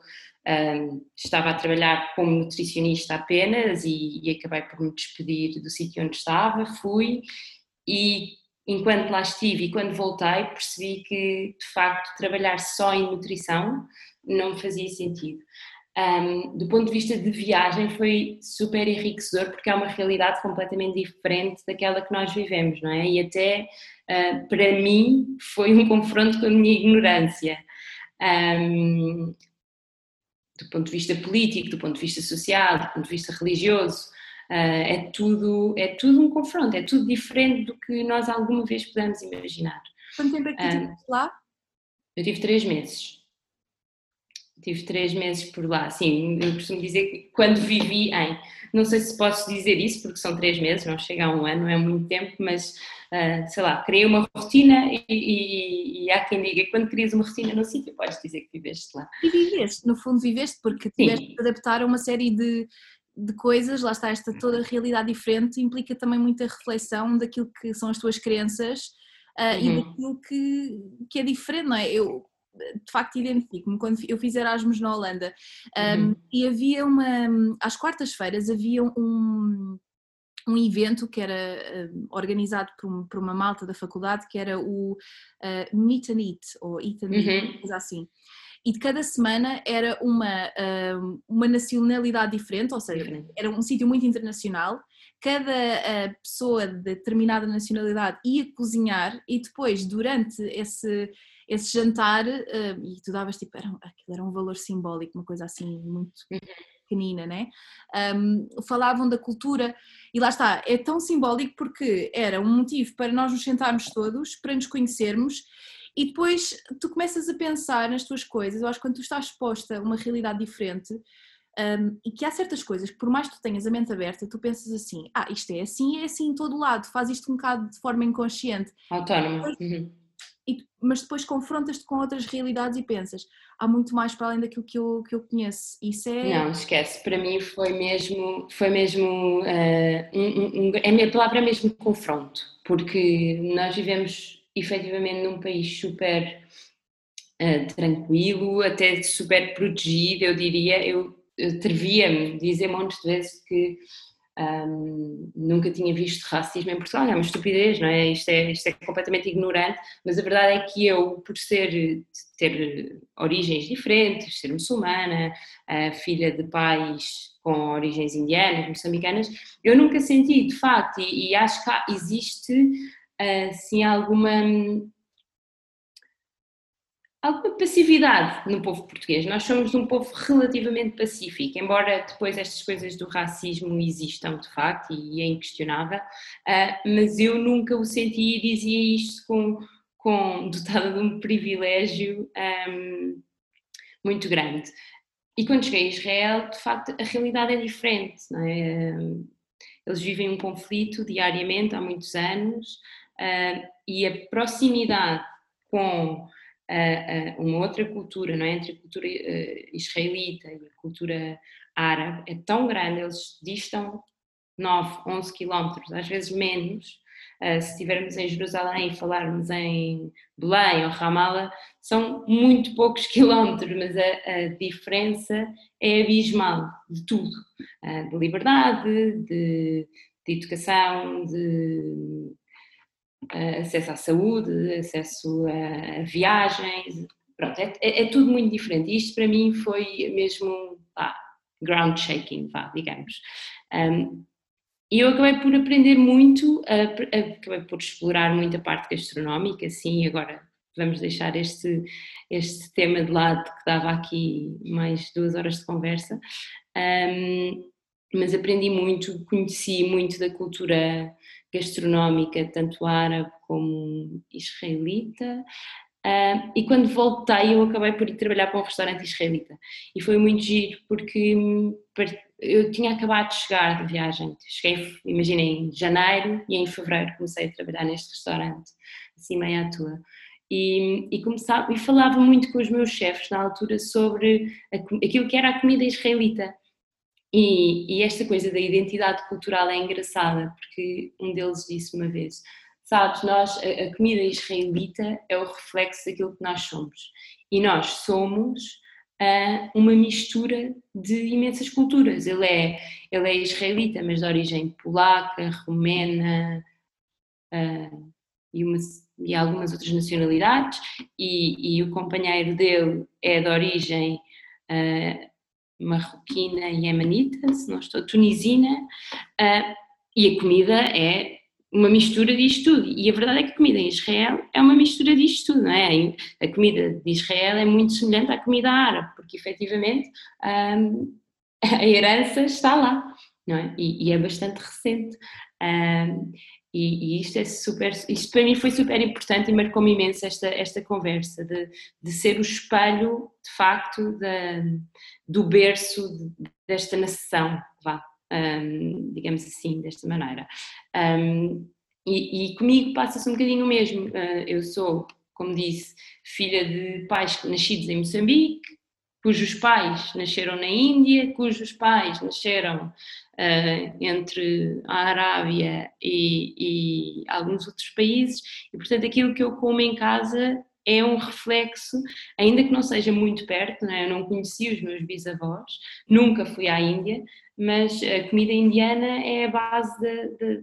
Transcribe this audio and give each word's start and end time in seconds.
um, 0.47 1.05
estava 1.17 1.51
a 1.51 1.55
trabalhar 1.55 2.15
como 2.15 2.31
nutricionista 2.31 3.17
apenas 3.17 3.85
e, 3.85 4.21
e, 4.23 4.31
acabei 4.31 4.63
por 4.63 4.79
me 4.79 4.95
despedir 4.95 5.61
do 5.61 5.71
sítio 5.71 6.05
onde 6.05 6.17
estava. 6.17 6.67
Fui 6.67 7.23
e 7.89 8.35
enquanto 8.67 9.11
lá 9.11 9.21
estive 9.21 9.65
e 9.65 9.71
quando 9.71 9.95
voltei 9.95 10.45
percebi 10.45 11.03
que 11.03 11.57
de 11.59 11.67
facto 11.73 12.17
trabalhar 12.17 12.59
só 12.59 12.95
em 12.95 13.03
nutrição 13.03 13.87
não 14.25 14.57
fazia 14.57 14.89
sentido. 14.89 15.41
um, 15.97 16.57
do 16.57 16.69
ponto 16.69 16.87
de 16.87 16.93
vista 16.93 17.17
de 17.17 17.31
viagem 17.31 17.91
foi 17.91 18.39
super 18.41 18.87
enriquecedor 18.87 19.51
porque 19.51 19.71
é 19.71 19.75
uma 19.75 19.89
realidade 19.89 20.41
completamente 20.41 21.03
diferente 21.03 21.63
daquela 21.67 22.01
que 22.01 22.13
nós 22.13 22.33
vivemos, 22.33 22.81
não 22.81 22.91
é? 22.91 23.07
E 23.07 23.21
até 23.21 23.69
uh, 24.11 24.49
para 24.49 24.73
mim 24.81 25.37
foi 25.55 25.75
um 25.75 25.89
confronto 25.89 26.39
com 26.39 26.47
a 26.47 26.51
minha 26.51 26.75
ignorância. 26.75 27.59
Um, 28.23 29.35
do 30.61 30.69
ponto 30.69 30.85
de 30.87 30.93
vista 30.93 31.15
político, 31.15 31.71
do 31.71 31.79
ponto 31.79 31.95
de 31.95 32.01
vista 32.03 32.21
social, 32.21 32.79
do 32.79 32.89
ponto 32.89 33.05
de 33.05 33.11
vista 33.11 33.33
religioso, 33.33 34.11
é, 34.55 35.11
tudo, 35.13 35.75
é 35.79 35.89
tudo 35.95 36.21
um 36.21 36.31
confronto, 36.31 36.77
é 36.77 36.83
tudo 36.83 37.07
diferente 37.07 37.67
do 37.67 37.79
que 37.79 38.03
nós 38.03 38.29
alguma 38.29 38.65
vez 38.65 38.85
pudemos 38.87 39.23
imaginar. 39.23 39.83
Quanto 40.17 40.33
tempo 40.33 40.49
é 40.49 40.55
que 40.55 40.63
estiveste 40.63 41.05
lá? 41.09 41.33
Eu 42.17 42.25
tive 42.25 42.41
três 42.41 42.65
meses. 42.65 43.21
Tive 44.63 44.83
três 44.83 45.15
meses 45.15 45.51
por 45.51 45.67
lá, 45.67 45.89
sim, 45.89 46.39
eu 46.43 46.53
costumo 46.53 46.83
dizer 46.83 47.07
que 47.07 47.31
quando 47.33 47.57
vivi 47.57 48.13
em, 48.13 48.39
não 48.75 48.85
sei 48.85 49.01
se 49.01 49.17
posso 49.17 49.49
dizer 49.49 49.79
isso 49.79 50.03
porque 50.03 50.19
são 50.19 50.37
três 50.37 50.61
meses, 50.61 50.85
não 50.85 50.99
chega 50.99 51.25
a 51.25 51.35
um 51.35 51.47
ano, 51.47 51.63
não 51.63 51.69
é 51.71 51.79
muito 51.79 52.07
tempo, 52.09 52.37
mas 52.39 52.75
uh, 53.11 53.49
sei 53.49 53.63
lá, 53.63 53.83
criei 53.85 54.05
uma 54.05 54.29
rotina 54.37 54.93
e, 54.93 55.05
e, 55.09 56.05
e, 56.05 56.11
há 56.11 56.25
quem 56.27 56.43
diga 56.43 56.65
que 56.65 56.71
quando 56.71 56.91
crias 56.91 57.15
uma 57.15 57.25
rotina 57.25 57.55
no 57.55 57.65
sítio 57.65 57.95
podes 57.95 58.21
dizer 58.23 58.43
que 58.43 58.51
viveste 58.53 58.95
lá. 58.95 59.09
E 59.23 59.31
viveste, 59.31 59.87
no 59.87 59.97
fundo 59.97 60.21
viveste 60.21 60.59
porque 60.63 60.91
tiveste 60.91 61.35
de 61.35 61.41
adaptar 61.41 61.81
a 61.81 61.87
uma 61.87 61.97
série 61.99 62.29
de, 62.29 62.69
de 63.17 63.33
coisas, 63.35 63.83
lá 63.83 63.93
está 63.93 64.11
esta 64.11 64.33
toda 64.39 64.59
a 64.59 64.63
realidade 64.63 65.13
diferente, 65.13 65.61
implica 65.61 65.95
também 65.95 66.19
muita 66.19 66.45
reflexão 66.45 67.19
daquilo 67.19 67.51
que 67.61 67.75
são 67.75 67.91
as 67.91 67.99
tuas 67.99 68.19
crenças 68.19 68.91
uh, 69.39 69.57
uhum. 69.57 69.61
e 69.61 69.83
daquilo 69.83 70.21
que, 70.21 70.79
que 71.11 71.19
é 71.19 71.23
diferente, 71.23 71.69
não 71.69 71.77
é? 71.77 71.91
Eu, 71.91 72.25
de 72.55 72.91
facto 72.91 73.19
identifico-me 73.19 73.79
quando 73.79 74.01
eu 74.09 74.19
fiz 74.19 74.35
Erasmus 74.35 74.81
na 74.81 74.95
Holanda 74.95 75.33
um, 75.77 76.03
uhum. 76.03 76.17
e 76.33 76.47
havia 76.47 76.85
uma, 76.85 77.57
às 77.61 77.77
quartas-feiras 77.77 78.51
havia 78.51 78.83
um, 78.83 79.79
um 80.49 80.57
evento 80.57 81.09
que 81.09 81.21
era 81.21 81.89
uh, 81.93 82.07
organizado 82.11 82.71
por, 82.79 82.93
um, 82.93 83.07
por, 83.07 83.21
uma 83.21 83.35
malta 83.35 83.65
da 83.65 83.73
faculdade 83.73 84.27
que 84.29 84.39
era 84.39 84.59
o 84.59 84.93
uh, 84.93 85.77
Meet 85.77 86.11
and 86.11 86.21
Eat 86.21 86.41
ou 86.61 86.81
Eat 86.81 87.05
and 87.05 87.11
uhum. 87.11 87.15
Eat, 87.15 87.59
coisa 87.61 87.77
assim 87.77 88.09
e 88.65 88.73
de 88.73 88.79
cada 88.79 89.03
semana 89.03 89.63
era 89.67 89.99
uma, 90.03 90.49
uh, 90.49 91.23
uma 91.27 91.49
nacionalidade 91.49 92.37
diferente, 92.37 92.75
ou 92.75 92.81
seja, 92.81 93.25
era 93.37 93.49
um 93.49 93.63
sítio 93.63 93.87
muito 93.87 94.05
internacional. 94.05 94.81
Cada 95.21 95.51
uh, 95.51 96.15
pessoa 96.23 96.67
de 96.67 96.79
determinada 96.83 97.47
nacionalidade 97.47 98.19
ia 98.25 98.53
cozinhar 98.55 99.23
e 99.27 99.41
depois, 99.41 99.87
durante 99.87 100.43
esse, 100.43 101.11
esse 101.49 101.73
jantar, 101.73 102.27
uh, 102.27 102.85
e 102.85 103.01
tu 103.03 103.13
davas 103.13 103.39
tipo, 103.39 103.57
era, 103.57 103.69
aquilo 103.83 104.15
era 104.15 104.25
um 104.25 104.33
valor 104.33 104.57
simbólico, 104.57 105.19
uma 105.19 105.25
coisa 105.25 105.47
assim 105.47 105.81
muito 105.81 106.13
uhum. 106.31 106.39
pequenina, 106.83 107.27
né? 107.27 107.47
Um, 108.15 108.47
falavam 108.69 109.09
da 109.09 109.17
cultura 109.17 109.75
e 110.13 110.21
lá 110.21 110.29
está, 110.29 110.63
é 110.67 110.77
tão 110.77 111.01
simbólico 111.01 111.55
porque 111.57 112.13
era 112.15 112.39
um 112.39 112.57
motivo 112.59 112.95
para 112.95 113.11
nós 113.11 113.33
nos 113.33 113.43
sentarmos 113.43 113.87
todos, 113.87 114.37
para 114.37 114.55
nos 114.55 114.67
conhecermos 114.67 115.45
e 115.97 116.07
depois 116.07 116.57
tu 116.81 116.89
começas 116.89 117.29
a 117.29 117.35
pensar 117.35 117.89
nas 117.89 118.05
tuas 118.05 118.25
coisas. 118.25 118.63
Eu 118.63 118.69
acho 118.69 118.79
que 118.79 118.87
quando 118.87 118.95
tu 118.95 119.01
estás 119.01 119.27
exposta 119.27 119.79
a 119.79 119.83
uma 119.83 119.97
realidade 119.97 120.39
diferente 120.39 120.95
um, 121.59 121.99
e 122.05 122.11
que 122.13 122.25
há 122.25 122.31
certas 122.31 122.63
coisas 122.63 122.91
que, 122.91 122.99
por 122.99 123.11
mais 123.11 123.29
que 123.29 123.37
tu 123.37 123.43
tenhas 123.43 123.67
a 123.67 123.71
mente 123.71 123.93
aberta, 123.93 124.29
tu 124.29 124.39
pensas 124.39 124.73
assim: 124.73 125.11
ah, 125.15 125.27
isto 125.31 125.51
é 125.53 125.61
assim, 125.61 125.99
é 125.99 126.05
assim 126.05 126.29
em 126.29 126.35
todo 126.35 126.59
lado, 126.59 126.87
faz 126.87 127.11
isto 127.11 127.31
um 127.33 127.37
bocado 127.37 127.69
de 127.71 127.79
forma 127.81 128.05
inconsciente. 128.05 128.73
Autónoma. 128.91 129.55
Uhum 129.61 130.01
mas 130.81 131.03
depois 131.03 131.25
confrontas-te 131.25 131.85
com 131.85 131.97
outras 131.97 132.27
realidades 132.27 132.79
e 132.79 132.83
pensas, 132.83 133.27
há 133.59 133.69
muito 133.69 133.95
mais 133.95 134.15
para 134.15 134.29
além 134.29 134.41
daquilo 134.41 134.65
que 134.65 134.79
eu, 134.79 135.03
que 135.07 135.15
eu 135.15 135.21
conheço. 135.21 135.77
Isso 135.83 136.09
é. 136.09 136.31
Não, 136.31 136.51
esquece, 136.51 137.03
para 137.05 137.19
mim 137.19 137.41
foi 137.41 137.73
mesmo, 137.73 138.49
foi 138.51 138.71
mesmo, 138.71 139.41
uh, 139.43 140.19
um, 140.19 140.69
um, 140.69 140.73
a 140.85 140.93
minha 140.93 141.11
palavra 141.11 141.39
é 141.39 141.43
mesmo 141.43 141.71
confronto, 141.75 142.41
porque 142.65 143.39
nós 143.55 143.77
vivemos 143.77 144.40
efetivamente 144.61 145.23
num 145.23 145.41
país 145.41 145.81
super 145.81 146.43
uh, 147.41 147.75
tranquilo, 147.75 148.63
até 148.63 149.03
super 149.03 149.55
protegido, 149.55 150.25
eu 150.25 150.37
diria, 150.37 150.87
eu 150.87 151.19
atrevia-me 151.39 152.35
a 152.35 152.39
dizer 152.39 152.69
montes 152.69 153.01
de 153.03 153.11
vezes 153.11 153.45
que 153.45 153.79
um, 154.39 155.31
nunca 155.37 155.71
tinha 155.71 155.93
visto 155.93 156.25
racismo 156.25 156.71
em 156.71 156.77
Portugal, 156.77 157.07
é 157.07 157.11
uma 157.11 157.21
estupidez, 157.21 157.79
não 157.79 157.89
é? 157.89 158.09
Isto, 158.09 158.29
é? 158.31 158.51
isto 158.53 158.67
é 158.69 158.73
completamente 158.73 159.29
ignorante, 159.29 159.79
mas 160.05 160.19
a 160.19 160.23
verdade 160.23 160.59
é 160.59 160.61
que 160.61 160.87
eu, 160.87 161.21
por 161.21 161.37
ser, 161.37 162.03
ter 162.39 163.01
origens 163.19 163.69
diferentes, 163.69 164.41
ser 164.41 164.53
muçulmana, 164.53 165.33
filha 166.05 166.31
de 166.33 166.45
pais 166.45 167.31
com 167.43 167.53
origens 167.53 168.15
indianas, 168.15 168.69
moçambicanas, 168.69 169.29
eu 169.65 169.77
nunca 169.77 170.01
senti, 170.01 170.47
de 170.47 170.55
facto, 170.55 171.01
e, 171.01 171.31
e 171.31 171.35
acho 171.35 171.65
que 171.65 171.93
existe, 171.93 172.73
uh, 173.21 173.55
sim, 173.55 173.83
alguma 173.83 174.31
alguma 177.23 177.57
passividade 177.59 178.51
no 178.51 178.63
povo 178.63 178.87
português. 178.87 179.27
Nós 179.27 179.43
somos 179.43 179.75
um 179.75 179.87
povo 179.87 180.11
relativamente 180.15 180.97
pacífico, 180.97 181.59
embora 181.59 182.05
depois 182.09 182.39
estas 182.39 182.63
coisas 182.63 182.97
do 182.97 183.07
racismo 183.07 183.79
existam 183.79 184.39
de 184.39 184.49
facto 184.55 184.95
e 184.95 185.21
é 185.21 185.27
inquestionável, 185.27 185.99
uh, 185.99 186.89
mas 186.89 187.19
eu 187.19 187.37
nunca 187.39 187.77
o 187.77 187.85
senti 187.85 188.37
e 188.37 188.41
dizia 188.41 188.97
isto 188.97 189.27
com, 189.27 189.59
com 189.99 190.49
dotada 190.49 190.93
de 190.93 190.99
um 190.99 191.21
privilégio 191.21 192.31
um, 192.69 193.23
muito 194.05 194.29
grande. 194.29 194.71
E 195.37 195.47
quando 195.47 195.65
cheguei 195.65 195.87
a 195.87 195.91
Israel, 195.91 196.51
de 196.51 196.59
facto, 196.59 196.95
a 196.99 197.05
realidade 197.05 197.55
é 197.55 197.57
diferente. 197.57 198.23
É? 198.35 198.93
Eles 199.87 200.03
vivem 200.03 200.29
um 200.29 200.39
conflito 200.39 201.05
diariamente 201.05 201.75
há 201.75 201.81
muitos 201.81 202.15
anos 202.15 202.79
uh, 203.21 203.69
e 203.87 204.07
a 204.07 204.27
proximidade 204.27 205.25
com 205.69 206.27
uh, 206.71 207.43
uma 207.43 207.59
outra 207.59 207.85
cultura, 207.85 208.37
não 208.37 208.47
é? 208.47 208.53
Entre 208.53 208.73
a 208.73 208.81
cultura 208.81 209.07
uh, 209.07 209.77
israelita 209.77 210.49
e 210.49 210.67
a 210.67 210.81
cultura 210.81 211.39
árabe 211.75 212.25
é 212.27 212.35
tão 212.35 212.67
grande, 212.67 213.01
eles 213.01 213.39
distam 213.43 214.03
9, 214.59 215.03
11 215.07 215.33
quilómetros, 215.33 215.93
às 215.93 216.07
vezes 216.07 216.31
menos. 216.31 216.99
Uh, 217.43 217.61
se 217.61 217.73
estivermos 217.73 218.17
em 218.17 218.29
Jerusalém 218.29 218.89
e 218.89 218.97
falarmos 218.97 219.51
em 219.51 220.13
Belém 220.37 220.85
ou 220.85 220.91
Ramallah, 220.91 221.51
são 221.81 222.25
muito 222.27 222.75
poucos 222.75 223.07
quilómetros, 223.09 223.77
mas 223.77 223.97
a, 223.97 224.03
a 224.03 224.49
diferença 224.59 225.47
é 225.81 226.03
abismal 226.03 226.71
de 226.89 227.05
tudo: 227.05 227.31
uh, 227.85 228.11
de 228.11 228.17
liberdade, 228.17 229.23
de, 229.23 229.89
de 230.27 230.33
educação, 230.33 231.25
de 231.25 232.35
acesso 233.33 233.91
à 233.93 233.97
saúde, 233.97 234.75
acesso 234.75 235.47
a, 235.47 236.03
viagens, 236.03 237.07
pronto, 237.37 237.59
é, 237.59 237.73
é, 237.81 238.03
é, 238.03 238.07
tudo 238.07 238.31
muito 238.31 238.53
diferente. 238.53 238.95
Isto 238.95 239.15
para 239.15 239.29
mim 239.29 239.53
foi 239.53 240.11
mesmo 240.15 240.79
pá, 240.95 241.17
ground 241.63 241.99
shaking, 241.99 242.49
vá, 242.49 242.71
digamos. 242.75 243.21
Um, 243.73 244.25
e 244.93 245.01
eu 245.01 245.09
acabei 245.11 245.39
por 245.39 245.55
aprender 245.55 245.97
muito, 245.97 246.63
acabei 246.67 247.61
por 247.61 247.79
explorar 247.79 248.35
muito 248.35 248.57
a 248.57 248.61
parte 248.61 248.95
gastronómica, 248.95 249.71
sim, 249.71 250.05
agora 250.05 250.43
vamos 250.77 251.01
deixar 251.01 251.37
este, 251.37 251.85
este 252.29 252.73
tema 252.75 253.05
de 253.05 253.13
lado 253.13 253.45
que 253.45 253.65
dava 253.65 253.91
aqui 253.91 254.59
mais 254.65 255.13
duas 255.15 255.37
horas 255.37 255.59
de 255.61 255.67
conversa, 255.67 256.19
um, 256.77 257.71
mas 258.15 258.35
aprendi 258.35 258.69
muito, 258.69 259.25
conheci 259.27 259.85
muito 259.85 260.19
da 260.19 260.31
cultura 260.31 261.15
gastronómica, 261.53 262.51
tanto 262.53 262.87
árabe 262.87 263.31
como 263.47 264.23
israelita. 264.33 265.45
Uh, 266.07 266.51
e 266.57 266.65
quando 266.65 266.89
voltei, 266.89 267.55
eu 267.55 267.63
acabei 267.63 267.93
por 267.93 268.09
ir 268.09 268.17
trabalhar 268.17 268.47
para 268.47 268.61
um 268.61 268.65
restaurante 268.65 269.05
israelita. 269.05 269.59
E 269.95 270.01
foi 270.01 270.17
muito 270.17 270.43
giro, 270.43 270.79
porque 270.89 271.37
hum, 271.37 271.77
eu 272.41 272.71
tinha 272.71 272.93
acabado 272.93 273.29
de 273.29 273.35
chegar 273.35 273.85
de 273.85 273.93
viagem. 273.93 274.35
Cheguei, 274.47 274.93
imaginei, 275.05 275.59
em 275.59 275.73
janeiro 275.73 276.43
e 276.49 276.57
em 276.57 276.67
fevereiro 276.67 277.15
comecei 277.17 277.49
a 277.49 277.53
trabalhar 277.53 277.85
neste 277.85 278.11
restaurante, 278.11 278.71
assim 279.17 279.37
meio 279.37 279.67
à 279.67 279.71
toa. 279.71 280.01
E, 280.51 281.09
e, 281.13 281.23
começava, 281.23 281.73
e 281.73 281.79
falava 281.79 282.19
muito 282.19 282.51
com 282.51 282.59
os 282.59 282.71
meus 282.71 282.91
chefes 282.91 283.29
na 283.31 283.43
altura 283.43 283.79
sobre 283.79 284.51
a, 284.75 284.79
aquilo 284.79 285.29
que 285.29 285.37
era 285.37 285.51
a 285.51 285.61
comida 285.61 285.85
israelita. 285.85 286.53
E, 287.33 287.99
e, 287.99 288.03
esta 288.03 288.25
coisa 288.25 288.51
da 288.51 288.59
identidade 288.59 289.29
cultural 289.29 289.69
é 289.69 289.77
engraçada, 289.77 290.53
porque 290.59 291.13
um 291.21 291.33
deles 291.33 291.65
disse 291.69 291.97
uma 291.97 292.09
vez: 292.09 292.43
Sabes, 292.83 293.23
nós, 293.23 293.57
a, 293.59 293.85
a 293.85 293.97
comida 293.97 294.23
israelita 294.23 295.21
é 295.29 295.39
o 295.39 295.47
reflexo 295.47 296.11
daquilo 296.11 296.37
que 296.37 296.43
nós 296.43 296.63
somos. 296.63 297.13
E 297.53 297.61
nós 297.61 297.87
somos 297.87 298.81
uh, 299.23 299.71
uma 299.79 299.93
mistura 299.93 300.75
de 300.93 301.27
imensas 301.29 301.69
culturas. 301.69 302.27
Ele 302.27 302.45
é, 302.45 302.81
ele 303.13 303.29
é 303.29 303.37
israelita, 303.37 304.03
mas 304.03 304.19
de 304.19 304.27
origem 304.27 304.75
polaca, 304.83 305.51
romena 305.65 306.65
uh, 307.55 308.13
e, 308.53 308.65
uma, 308.65 308.77
e 309.19 309.35
algumas 309.37 309.73
outras 309.73 309.93
nacionalidades. 309.93 310.81
E, 311.17 311.77
e, 311.79 311.83
o 311.85 311.91
companheiro 311.91 312.57
dele 312.57 313.07
é 313.23 313.41
de 313.41 313.49
origem. 313.49 314.21
Uh, 314.69 315.30
marroquina 315.81 316.69
e 316.69 316.87
yemenita, 316.87 317.53
se 317.53 317.71
não 317.71 317.79
estou, 317.79 318.05
tunisina, 318.07 318.71
uh, 319.41 319.75
e 320.17 320.29
a 320.29 320.41
comida 320.41 320.75
é 320.75 321.41
uma 321.73 321.89
mistura 321.89 322.37
disto 322.37 322.75
tudo. 322.75 322.89
E 322.89 323.09
a 323.09 323.13
verdade 323.13 323.39
é 323.39 323.43
que 323.45 323.53
a 323.53 323.57
comida 323.57 323.79
em 323.79 323.89
Israel 323.89 324.41
é 324.53 324.61
uma 324.61 324.75
mistura 324.75 325.15
disto 325.15 325.53
tudo, 325.53 325.65
não 325.65 325.71
é? 325.71 326.15
A 326.43 326.49
comida 326.49 327.01
de 327.05 327.11
Israel 327.11 327.57
é 327.57 327.65
muito 327.65 327.93
semelhante 327.93 328.33
à 328.33 328.39
comida 328.39 328.71
árabe, 328.71 329.09
porque 329.15 329.37
efetivamente 329.37 330.11
um, 330.45 331.17
a 331.63 331.87
herança 331.87 332.43
está 332.43 332.75
lá, 332.75 333.15
não 333.47 333.57
é? 333.57 333.75
E, 333.79 334.09
e 334.09 334.13
é 334.13 334.19
bastante 334.19 334.59
recente. 334.59 335.17
Um, 335.63 336.33
e, 336.73 337.17
e, 337.17 337.21
isto 337.21 337.39
é 337.39 337.45
super, 337.45 337.93
isto 338.09 338.31
para 338.31 338.45
mim 338.45 338.55
foi 338.55 338.71
super 338.71 339.01
importante 339.01 339.51
e 339.51 339.55
marcou-me 339.55 339.93
imenso 339.93 340.25
esta, 340.25 340.47
esta 340.49 340.81
conversa 340.83 341.45
de, 341.45 341.69
de 342.03 342.13
ser 342.13 342.39
o 342.39 342.43
espelho, 342.43 343.31
de 343.45 343.51
facto, 343.57 344.19
da, 344.19 344.63
do 345.27 345.45
berço 345.45 346.33
desta 346.69 346.97
nação, 346.97 347.61
vá, 347.85 348.03
um, 348.33 349.13
digamos 349.13 349.45
assim, 349.45 349.81
desta 349.81 350.07
maneira. 350.07 350.47
Um, 350.95 351.69
e, 352.07 352.53
e, 352.53 352.55
comigo 352.55 352.95
passa-se 352.95 353.29
um 353.29 353.33
bocadinho 353.33 353.65
o 353.65 353.69
mesmo. 353.69 354.07
Uh, 354.07 354.45
eu 354.47 354.63
sou, 354.63 355.07
como 355.35 355.55
disse, 355.55 355.95
filha 356.25 356.65
de 356.65 357.07
pais 357.07 357.43
nascidos 357.45 357.89
em 357.89 357.99
Moçambique, 357.99 358.80
cujos 359.23 359.55
pais 359.55 360.15
nasceram 360.15 360.57
na 360.57 360.67
Índia, 360.67 361.33
cujos 361.35 361.73
pais 361.73 362.21
nasceram 362.21 362.87
uh, 362.87 363.97
entre 364.01 364.83
a 364.87 364.97
Arábia 364.97 365.91
e, 366.01 367.23
e, 367.23 367.25
alguns 367.29 367.67
outros 367.67 367.89
países, 367.91 368.43
e 368.73 368.77
portanto 368.77 369.07
aquilo 369.07 369.35
que 369.35 369.43
eu 369.43 369.57
como 369.57 369.81
em 369.81 369.95
casa 369.95 370.65
é 370.87 371.05
um 371.05 371.17
reflexo, 371.17 372.03
ainda 372.39 372.65
que 372.65 372.73
não 372.73 372.83
seja 372.83 373.13
muito 373.13 373.47
perto, 373.47 373.85
é? 373.85 374.07
eu 374.07 374.11
não 374.11 374.25
conheci 374.25 374.73
os 374.73 374.83
meus 374.83 375.03
bisavós, 375.05 375.71
nunca 376.09 376.47
fui 376.47 376.69
à 376.69 376.81
Índia, 376.81 377.23
mas 377.61 378.03
a 378.03 378.27
comida 378.31 378.55
indiana 378.55 379.23
é 379.23 379.45
a 379.45 379.51
base 379.51 380.01